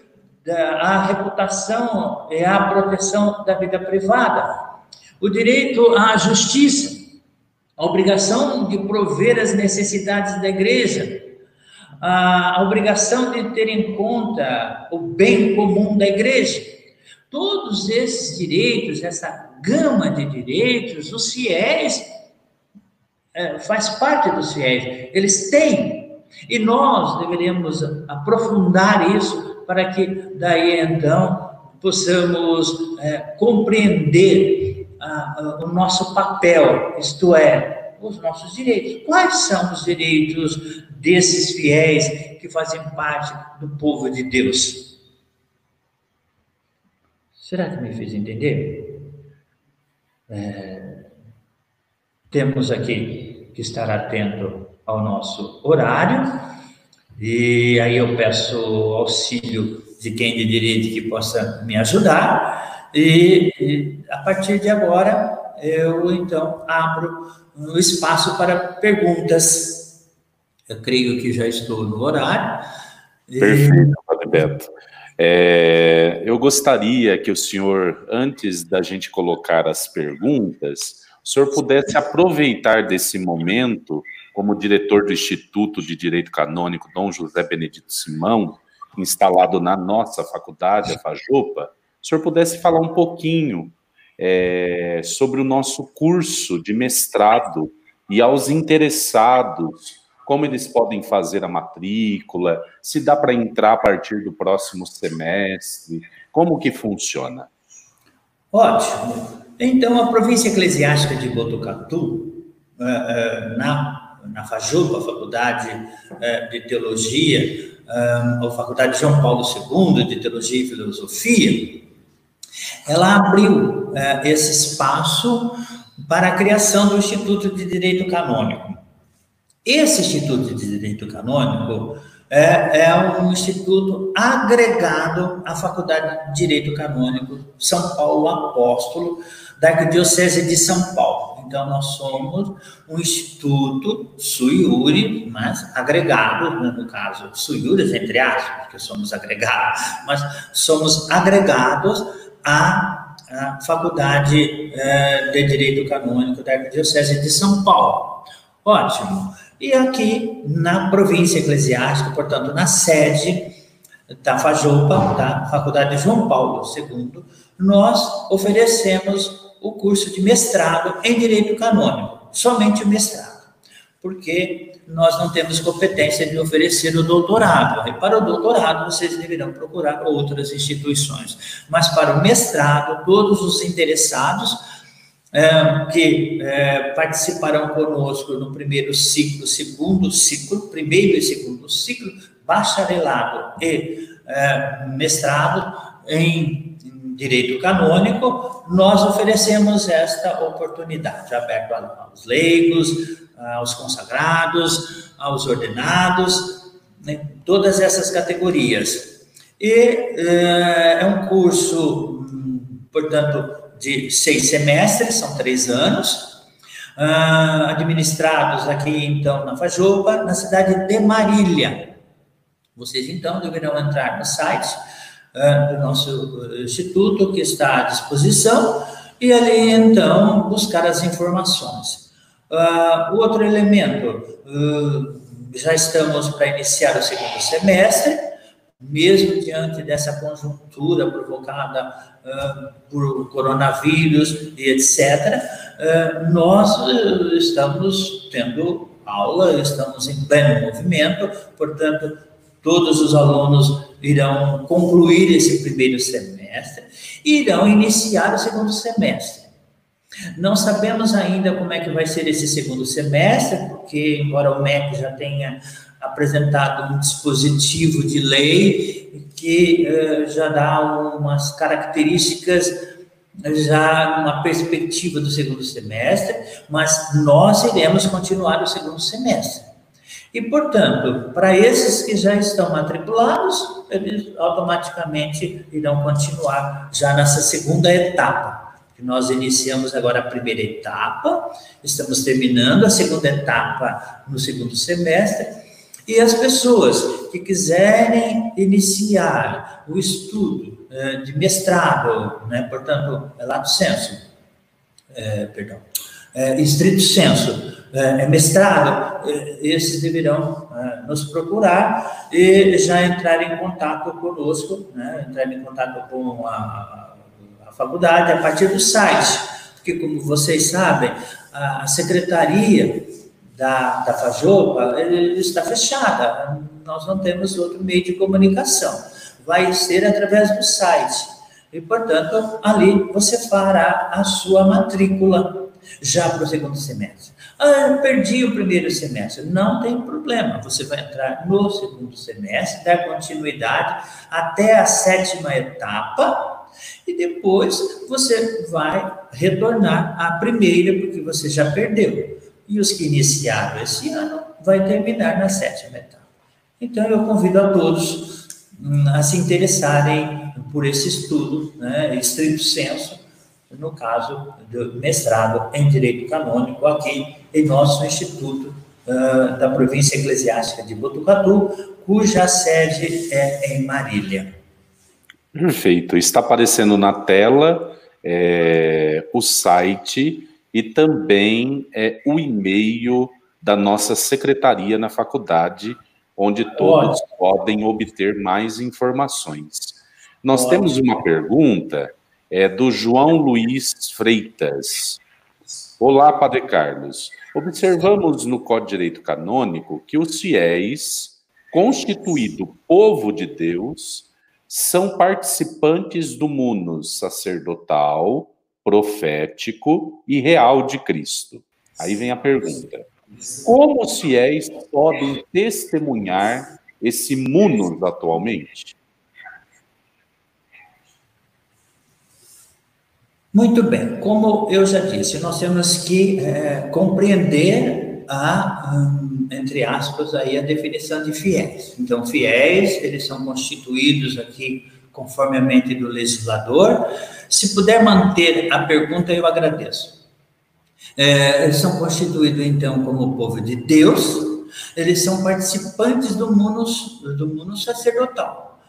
[0.80, 4.74] à reputação e à proteção da vida privada,
[5.20, 7.02] o direito à justiça,
[7.76, 11.23] a obrigação de prover as necessidades da igreja,
[12.06, 16.62] a obrigação de ter em conta o bem comum da igreja.
[17.30, 22.04] Todos esses direitos, essa gama de direitos, os fiéis,
[23.60, 26.20] faz parte dos fiéis, eles têm.
[26.50, 35.68] E nós deveríamos aprofundar isso para que daí então possamos é, compreender a, a, o
[35.68, 39.04] nosso papel, isto é, os nossos direitos.
[39.04, 42.08] Quais são os direitos desses fiéis
[42.40, 44.98] que fazem parte do povo de Deus?
[47.32, 49.00] Será que me fez entender?
[50.28, 51.04] É,
[52.30, 56.40] temos aqui que estar atento ao nosso horário,
[57.20, 64.04] e aí eu peço auxílio de quem de direito que possa me ajudar, e, e
[64.10, 70.08] a partir de agora eu então abro o espaço para perguntas.
[70.68, 72.66] Eu creio que já estou no horário.
[73.28, 74.70] Perfeito, Padre Beto.
[75.16, 81.96] É, eu gostaria que o senhor, antes da gente colocar as perguntas, o senhor pudesse
[81.96, 84.02] aproveitar desse momento,
[84.32, 88.58] como diretor do Instituto de Direito Canônico Dom José Benedito Simão,
[88.98, 91.70] instalado na nossa faculdade, a Fajopa,
[92.02, 93.72] o senhor pudesse falar um pouquinho
[94.18, 97.70] é, sobre o nosso curso de mestrado
[98.10, 104.24] e aos interessados como eles podem fazer a matrícula, se dá para entrar a partir
[104.24, 106.00] do próximo semestre,
[106.32, 107.48] como que funciona?
[108.50, 109.44] Ótimo.
[109.58, 112.44] Então, a província eclesiástica de Botucatu,
[112.80, 115.88] eh, eh, na, na FAJUPA, Faculdade
[116.20, 121.83] eh, de Teologia, a Faculdade João Paulo II de Teologia e Filosofia,
[122.86, 123.92] ela abriu
[124.24, 125.52] esse espaço
[126.08, 128.74] para a criação do Instituto de Direito Canônico.
[129.64, 131.96] Esse Instituto de Direito Canônico
[132.28, 139.20] é, é um instituto agregado à Faculdade de Direito Canônico São Paulo Apóstolo,
[139.60, 141.44] da Arquidiocese de São Paulo.
[141.46, 142.56] Então, nós somos
[142.88, 150.48] um instituto suiure, mas agregado, né, no caso, suiures entre aspas, porque somos agregados, mas
[150.52, 152.04] somos agregados
[152.44, 153.00] à,
[153.66, 158.22] Faculdade é, de Direito Canônico da Arquidiocese de São Paulo.
[158.64, 159.34] Ótimo.
[159.60, 163.52] E aqui na província eclesiástica, portanto, na sede
[164.22, 167.24] da FAJOPA, da Faculdade de João Paulo II,
[167.58, 173.33] nós oferecemos o curso de mestrado em Direito Canônico, somente o mestrado,
[174.04, 177.88] porque nós não temos competência de oferecer o doutorado.
[177.88, 181.64] E para o doutorado, vocês deverão procurar outras instituições.
[181.70, 184.58] Mas para o mestrado, todos os interessados
[185.32, 192.12] é, que é, participarão conosco no primeiro ciclo, segundo ciclo, primeiro e segundo ciclo,
[192.46, 203.23] bacharelado e é, mestrado em, em direito canônico, nós oferecemos esta oportunidade, aberto aos leigos,
[203.38, 206.72] aos consagrados, aos ordenados,
[207.04, 209.26] né, todas essas categorias.
[209.60, 216.34] E é, é um curso, hum, portanto, de seis semestres, são três anos,
[216.96, 221.96] uh, administrados aqui, então, na Fajopa, na cidade de Marília.
[222.76, 224.74] Vocês, então, deverão entrar no site
[225.34, 228.86] uh, do nosso instituto, que está à disposição,
[229.20, 232.03] e ali, então, buscar as informações.
[232.50, 235.20] Uh, outro elemento, uh,
[235.54, 238.18] já estamos para iniciar o segundo semestre,
[238.80, 241.94] mesmo diante dessa conjuntura provocada
[242.24, 245.42] uh, por coronavírus e etc.,
[246.30, 246.70] nós
[247.32, 252.16] estamos tendo aula, estamos em pleno movimento, portanto,
[252.62, 256.84] todos os alunos irão concluir esse primeiro semestre
[257.24, 259.43] e irão iniciar o segundo semestre.
[260.36, 265.00] Não sabemos ainda como é que vai ser esse segundo semestre, porque, embora o MEC
[265.00, 265.60] já tenha
[266.00, 270.80] apresentado um dispositivo de lei que uh, já dá
[271.16, 272.94] umas características,
[273.66, 276.36] já uma perspectiva do segundo semestre,
[276.68, 279.64] mas nós iremos continuar o segundo semestre.
[280.32, 287.92] E, portanto, para esses que já estão matriculados, eles automaticamente irão continuar já nessa segunda
[287.92, 288.63] etapa
[289.02, 291.50] nós iniciamos agora a primeira etapa,
[291.82, 295.46] estamos terminando a segunda etapa no segundo semestre,
[296.06, 303.68] e as pessoas que quiserem iniciar o estudo eh, de mestrado, né, portanto, é lato
[303.68, 304.30] senso,
[305.14, 305.78] é, perdão,
[306.34, 309.28] é, estrito senso, é, é mestrado,
[309.60, 310.68] esses deverão
[311.06, 317.13] nos procurar e já entrar em contato conosco, né, entrar em contato com a
[317.76, 319.40] faculdade a partir do site,
[319.74, 321.12] porque, como vocês sabem,
[321.52, 323.06] a secretaria
[323.56, 325.00] da, da Fajopa
[325.36, 329.04] está fechada, nós não temos outro meio de comunicação,
[329.46, 331.34] vai ser através do site.
[331.72, 335.68] E, portanto, ali você fará a sua matrícula
[336.00, 337.34] já para o segundo semestre.
[337.58, 339.44] Ah, eu perdi o primeiro semestre.
[339.44, 346.53] Não tem problema, você vai entrar no segundo semestre, dar continuidade até a sétima etapa,
[347.06, 352.38] e depois você vai retornar à primeira, porque você já perdeu.
[352.68, 356.24] E os que iniciaram esse ano vai terminar na sétima etapa.
[356.80, 358.48] Então, eu convido a todos
[358.80, 363.20] hum, a se interessarem por esse estudo, né, estrito senso,
[363.78, 368.74] no caso do mestrado em Direito Canônico, aqui em nosso Instituto
[369.06, 374.54] uh, da Província Eclesiástica de Botucatu, cuja sede é em Marília.
[375.54, 376.16] Perfeito.
[376.16, 383.30] Está aparecendo na tela é, o site e também é, o e-mail
[383.62, 385.96] da nossa secretaria na faculdade,
[386.36, 389.94] onde todos podem obter mais informações.
[390.42, 392.12] Nós temos uma pergunta
[392.50, 395.20] é, do João Luiz Freitas.
[396.00, 397.30] Olá, Padre Carlos.
[397.54, 401.38] Observamos no Código de Direito Canônico que os fiéis,
[401.72, 404.33] constituído povo de Deus,
[404.76, 408.50] são participantes do munus sacerdotal,
[408.82, 411.62] profético e real de Cristo.
[411.96, 413.06] Aí vem a pergunta:
[413.64, 418.96] como os fiéis podem testemunhar esse munus atualmente?
[423.52, 430.34] Muito bem, como eu já disse, nós temos que é, compreender a, um, entre aspas,
[430.34, 431.94] aí a definição de fiéis.
[431.98, 437.06] Então, fiéis, eles são constituídos aqui conforme a mente do legislador.
[437.48, 440.28] Se puder manter a pergunta, eu agradeço.
[441.16, 444.54] É, eles são constituídos, então, como povo de Deus,
[444.96, 446.84] eles são participantes do mundo,
[447.36, 448.80] do mundo sacerdotal,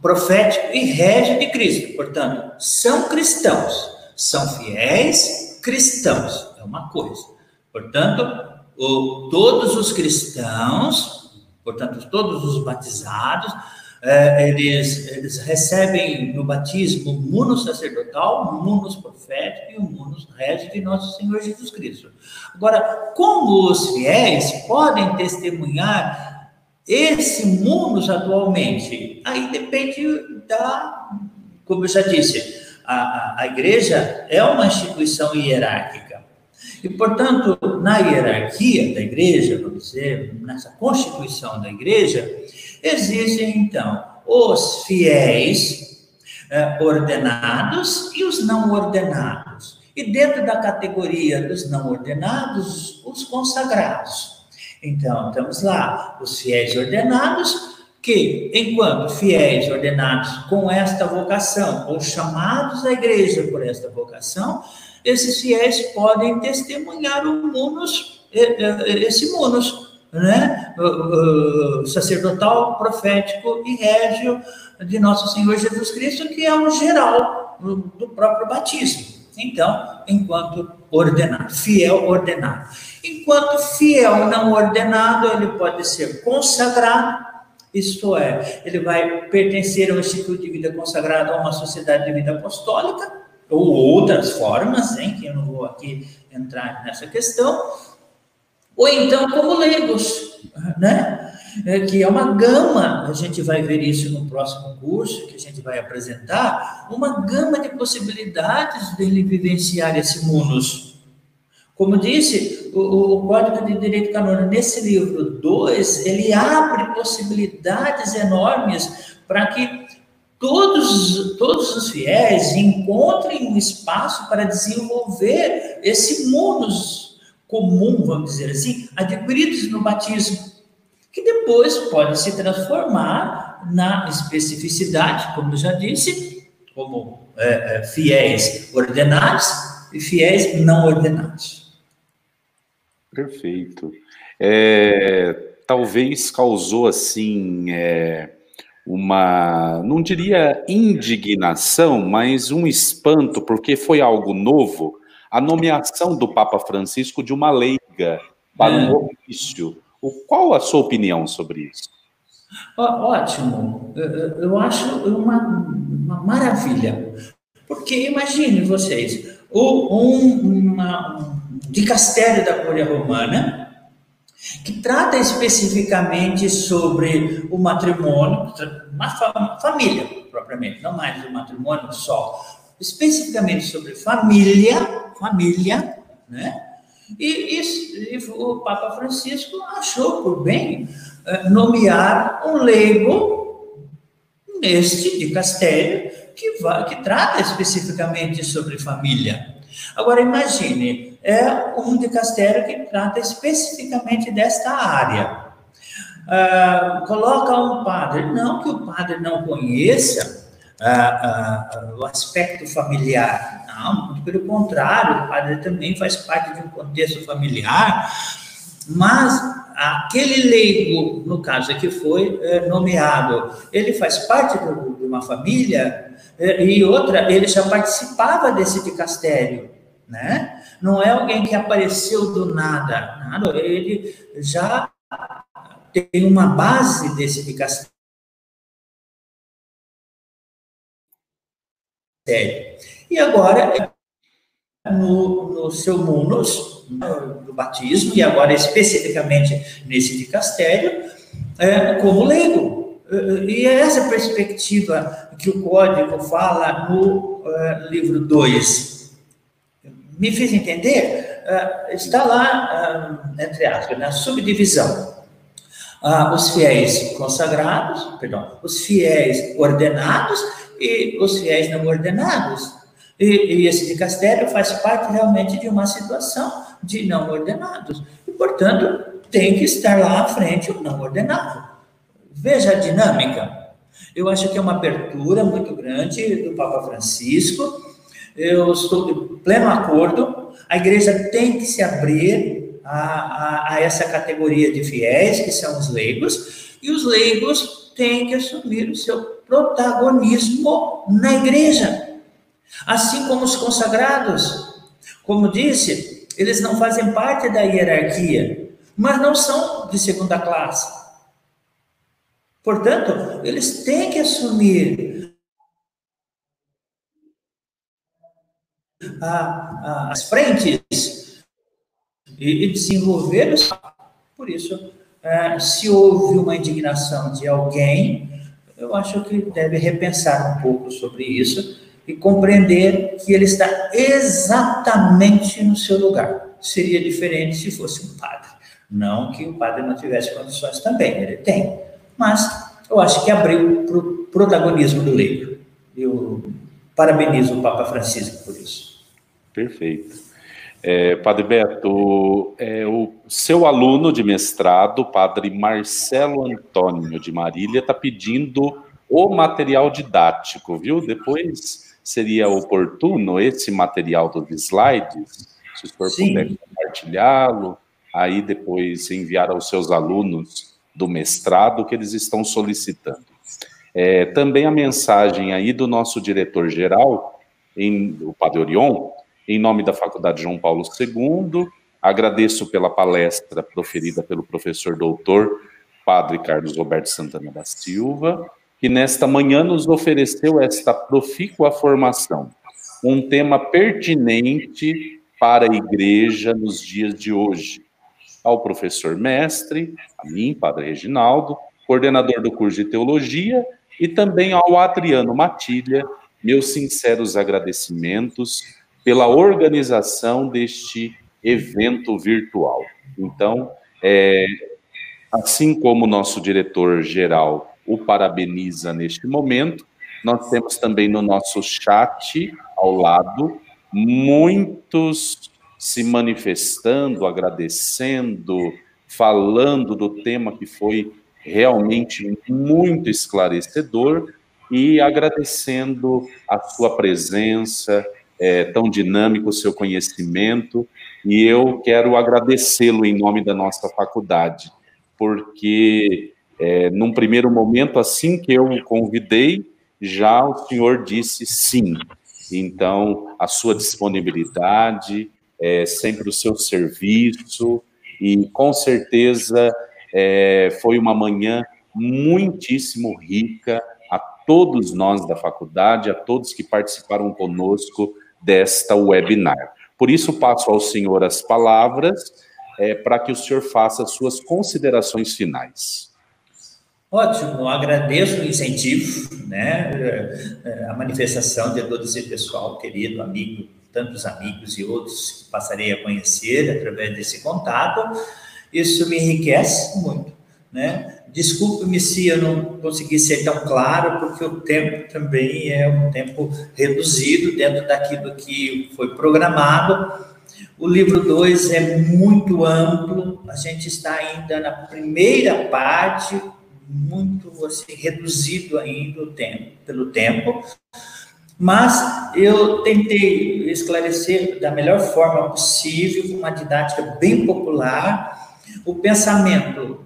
[0.00, 1.96] profético e régio de Cristo.
[1.96, 7.22] Portanto, são cristãos, são fiéis cristãos, é uma coisa.
[7.72, 8.45] Portanto,
[8.78, 11.30] o, todos os cristãos,
[11.64, 13.52] portanto, todos os batizados,
[14.02, 20.16] é, eles, eles recebem no batismo o muno sacerdotal, o muno profético e o muno
[20.36, 22.12] régio de nosso Senhor Jesus Cristo.
[22.54, 26.52] Agora, como os fiéis podem testemunhar
[26.86, 29.20] esse mundo atualmente?
[29.24, 30.06] Aí depende
[30.46, 31.10] da,
[31.64, 36.05] como eu já disse, a, a, a igreja é uma instituição hierárquica.
[36.86, 42.44] E, portanto, na hierarquia da igreja, vamos dizer, nessa constituição da igreja,
[42.80, 46.06] existem, então, os fiéis
[46.48, 49.80] eh, ordenados e os não ordenados.
[49.96, 54.46] E dentro da categoria dos não ordenados, os consagrados.
[54.80, 62.86] Então, temos lá os fiéis ordenados, que, enquanto fiéis ordenados com esta vocação, ou chamados
[62.86, 64.62] à igreja por esta vocação,
[65.06, 70.74] esses fiéis podem testemunhar o munus, esse munus, né?
[70.76, 74.42] O, sacerdotal, profético e régio
[74.84, 79.16] de nosso Senhor Jesus Cristo, que é um geral do próprio batismo.
[79.38, 82.68] então, enquanto ordenado, fiel ordenado.
[83.04, 87.24] Enquanto fiel não ordenado, ele pode ser consagrado,
[87.72, 92.12] isto é, ele vai pertencer a um instituto de vida consagrado, a uma sociedade de
[92.12, 97.72] vida apostólica, ou outras formas, hein, que eu não vou aqui entrar nessa questão,
[98.76, 100.38] ou então como leigos,
[100.78, 101.22] né?
[101.64, 105.38] É, que é uma gama, a gente vai ver isso no próximo curso, que a
[105.38, 110.98] gente vai apresentar, uma gama de possibilidades dele vivenciar esse munus.
[111.74, 119.16] Como disse, o, o Código de Direito Canônico, nesse livro 2, ele abre possibilidades enormes
[119.26, 119.85] para que
[120.38, 128.88] todos, todos os fiéis encontrem um espaço para desenvolver esse munus comum, vamos dizer assim,
[128.96, 130.56] adquiridos no batismo
[131.16, 138.70] que depois pode se transformar na especificidade, como eu já disse, como é, é, fiéis
[138.74, 139.46] ordenados
[139.94, 141.72] e fiéis não ordenados.
[143.14, 143.90] Perfeito.
[144.38, 145.32] É,
[145.66, 148.35] talvez causou assim é,
[148.86, 154.98] uma, não diria indignação, mas um espanto, porque foi algo novo,
[155.30, 158.20] a nomeação do Papa Francisco de uma leiga
[158.56, 158.92] para um é.
[158.92, 159.76] ofício
[160.26, 161.88] qual a sua opinião sobre isso?
[162.78, 167.14] Ótimo, eu acho uma, uma maravilha,
[167.66, 169.88] porque imagine vocês, um,
[170.72, 173.65] uma, um dicastério da Cúria Romana,
[174.64, 178.52] que trata especificamente sobre o matrimônio,
[178.92, 182.44] uma família propriamente, não mais o matrimônio só,
[182.78, 185.98] especificamente sobre família, família,
[186.28, 186.62] né?
[187.18, 190.88] E, e, e, o Papa Francisco achou por bem
[191.24, 193.86] uh, nomear um leigo
[194.60, 199.54] neste de Castério que, vai, que trata especificamente sobre família.
[199.94, 205.46] Agora imagine, é um de Castério que trata especificamente desta área.
[206.26, 210.48] Uh, coloca um padre, não que o padre não conheça
[210.80, 216.70] uh, uh, o aspecto familiar, não, pelo contrário, o padre também faz parte de um
[216.70, 218.10] contexto familiar,
[218.88, 219.40] mas
[219.76, 226.14] aquele leigo, no caso que foi é, nomeado, ele faz parte do, de uma família,
[226.38, 229.70] é, e outra, ele já participava desse dicastério,
[230.08, 230.55] né?
[230.80, 234.90] Não é alguém que apareceu do nada, nada, ele já
[235.92, 237.90] tem uma base desse dicastério.
[243.10, 243.92] E agora,
[244.84, 246.76] no, no seu munus,
[247.44, 251.10] do batismo, e agora especificamente nesse dicastério,
[251.58, 253.02] é, como leigo.
[253.48, 259.05] E é essa perspectiva que o código fala no uh, livro 2.
[260.18, 261.42] Me fiz entender?
[261.46, 265.14] Uh, está lá, uh, entre aspas, na subdivisão.
[266.34, 270.40] os fiéis consagrados, perdão, os fiéis ordenados
[270.78, 272.74] e os fiéis não ordenados.
[273.18, 278.02] E, e esse dicastério faz parte realmente de uma situação de não ordenados.
[278.26, 281.66] E, portanto, tem que estar lá à frente o não ordenado.
[282.30, 283.66] Veja a dinâmica.
[284.14, 287.85] Eu acho que é uma abertura muito grande do Papa Francisco.
[288.36, 290.52] Eu estou de pleno acordo.
[290.68, 295.78] A igreja tem que se abrir a, a, a essa categoria de fiéis, que são
[295.78, 302.18] os leigos, e os leigos têm que assumir o seu protagonismo na igreja.
[302.86, 304.82] Assim como os consagrados,
[305.22, 311.06] como disse, eles não fazem parte da hierarquia, mas não são de segunda classe.
[312.62, 315.35] Portanto, eles têm que assumir
[319.20, 321.44] a, a, as frentes
[322.38, 323.54] e, e desenvolver.
[324.36, 324.92] Por isso,
[325.22, 328.30] é, se houve uma indignação de alguém,
[328.76, 335.62] eu acho que deve repensar um pouco sobre isso e compreender que ele está exatamente
[335.64, 336.56] no seu lugar.
[336.60, 338.48] Seria diferente se fosse um padre.
[338.88, 341.80] Não que o padre não tivesse condições também, ele tem.
[342.16, 342.48] Mas
[342.88, 345.56] eu acho que abriu para o protagonismo do leigo.
[345.96, 346.44] Eu
[346.94, 348.85] parabenizo o Papa Francisco por isso.
[349.56, 350.14] Perfeito.
[350.82, 357.94] É, padre Beto, é, o seu aluno de mestrado, Padre Marcelo Antônio de Marília, está
[357.94, 361.00] pedindo o material didático, viu?
[361.00, 366.28] Depois seria oportuno esse material dos slides, se o senhor Sim.
[366.28, 367.78] puder compartilhá-lo,
[368.14, 373.24] aí depois enviar aos seus alunos do mestrado que eles estão solicitando.
[373.94, 377.40] É, também a mensagem aí do nosso diretor-geral,
[378.20, 379.15] o Padre Orion,
[379.48, 381.68] em nome da Faculdade João Paulo II,
[382.02, 385.60] agradeço pela palestra proferida pelo professor doutor
[386.04, 388.48] Padre Carlos Roberto Santana da Silva,
[388.80, 392.50] que nesta manhã nos ofereceu esta profícua formação,
[393.04, 397.84] um tema pertinente para a igreja nos dias de hoje.
[398.42, 401.56] Ao professor mestre, a mim, Padre Reginaldo,
[401.86, 403.64] coordenador do curso de teologia,
[403.98, 406.04] e também ao Adriano Matilha,
[406.42, 408.62] meus sinceros agradecimentos
[409.06, 412.82] pela organização deste evento virtual.
[413.16, 413.70] Então,
[414.02, 414.44] é,
[415.32, 419.86] assim como o nosso diretor-geral o parabeniza neste momento,
[420.24, 423.60] nós temos também no nosso chat ao lado
[423.92, 428.58] muitos se manifestando, agradecendo,
[429.06, 431.12] falando do tema que foi
[431.44, 434.34] realmente muito esclarecedor
[434.68, 438.04] e agradecendo a sua presença,
[438.38, 440.86] é, tão dinâmico o seu conhecimento,
[441.24, 444.70] e eu quero agradecê-lo em nome da nossa faculdade,
[445.18, 449.64] porque é, num primeiro momento, assim que eu o convidei,
[450.00, 451.94] já o senhor disse sim.
[452.52, 457.82] Então, a sua disponibilidade, é, sempre o seu serviço,
[458.20, 459.70] e com certeza
[460.14, 461.64] é, foi uma manhã
[461.94, 469.72] muitíssimo rica a todos nós da faculdade, a todos que participaram conosco desta webinar.
[469.98, 472.32] Por isso, passo ao senhor as palavras
[472.78, 476.10] é, para que o senhor faça as suas considerações finais.
[477.10, 479.90] Ótimo, agradeço o incentivo, né,
[480.90, 486.02] a manifestação de todo esse pessoal querido, amigo, tantos amigos e outros que passarei a
[486.02, 488.20] conhecer através desse contato.
[488.72, 490.32] Isso me enriquece muito,
[490.70, 491.15] né?
[491.32, 496.50] Desculpe-me se eu não consegui ser tão claro, porque o tempo também é um tempo
[496.74, 500.24] reduzido dentro daquilo que foi programado.
[500.78, 506.40] O livro 2 é muito amplo, a gente está ainda na primeira parte,
[506.88, 510.62] muito assim, reduzido ainda tempo, pelo tempo,
[511.58, 520.05] mas eu tentei esclarecer da melhor forma possível, com uma didática bem popular, o pensamento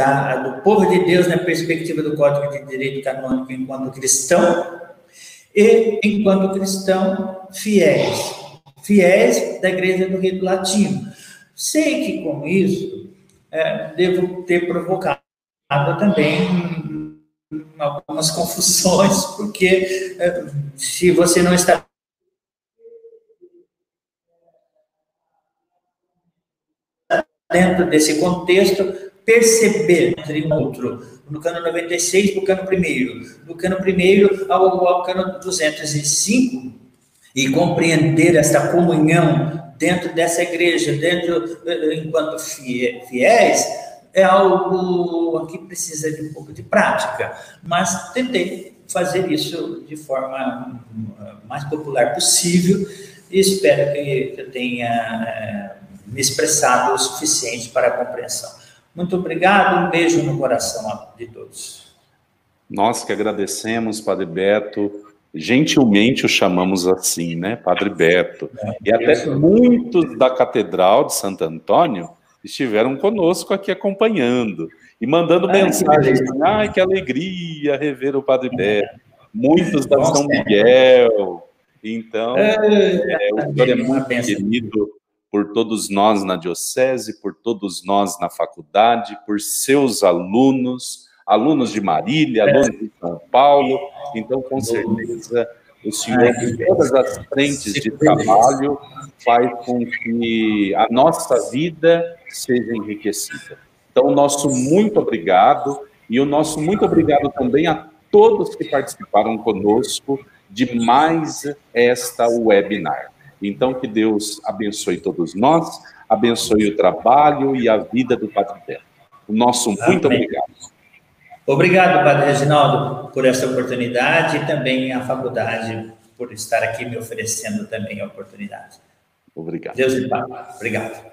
[0.00, 4.80] da, do povo de Deus na perspectiva do Código de Direito Canônico enquanto cristão
[5.54, 8.34] e enquanto cristão fiéis,
[8.82, 11.12] fiéis da Igreja do Rito Latino.
[11.54, 13.10] Sei que com isso
[13.50, 15.20] é, devo ter provocado
[15.98, 17.18] também
[17.78, 20.46] algumas confusões, porque é,
[20.76, 21.84] se você não está
[27.52, 33.54] dentro desse contexto, perceber entre um outro, no cano 96 para o cano primeiro, do
[33.54, 36.80] cano primeiro ao, ao cano 205,
[37.32, 43.64] e compreender esta comunhão dentro dessa igreja, dentro eh, enquanto fiéis,
[44.12, 47.32] é algo que precisa de um pouco de prática,
[47.62, 50.84] mas tentei fazer isso de forma
[51.46, 52.84] mais popular possível
[53.30, 58.59] e espero que eu tenha me expressado o suficiente para a compreensão.
[58.94, 61.94] Muito obrigado, um beijo no coração de todos.
[62.68, 64.90] Nós que agradecemos, Padre Beto,
[65.34, 71.44] gentilmente o chamamos assim, né, Padre Beto, é, e até muitos da Catedral de Santo
[71.44, 72.10] Antônio
[72.42, 74.68] estiveram conosco aqui acompanhando
[75.00, 76.20] e mandando ah, mensagens.
[76.42, 79.00] Ai, que alegria rever o Padre Beto.
[79.32, 81.46] Muitos da São Miguel.
[81.82, 84.99] Então, é, é, o senhor é muito querido
[85.30, 91.80] por todos nós na Diocese, por todos nós na faculdade, por seus alunos, alunos de
[91.80, 93.78] Marília, alunos de São Paulo.
[94.16, 95.48] Então, com certeza,
[95.84, 98.78] o senhor, em todas as frentes de trabalho,
[99.24, 103.58] faz com que a nossa vida seja enriquecida.
[103.92, 109.38] Então, o nosso muito obrigado e o nosso muito obrigado também a todos que participaram
[109.38, 110.18] conosco
[110.50, 113.12] de mais esta webinar.
[113.42, 118.84] Então, que Deus abençoe todos nós, abençoe o trabalho e a vida do Padre Beto.
[119.26, 120.24] O nosso muito Amém.
[120.24, 120.52] obrigado.
[121.46, 127.66] Obrigado, Padre Reginaldo, por essa oportunidade e também a faculdade por estar aqui me oferecendo
[127.66, 128.78] também a oportunidade.
[129.34, 129.74] Obrigado.
[129.74, 130.32] Deus lhe pague.
[130.56, 131.09] Obrigado.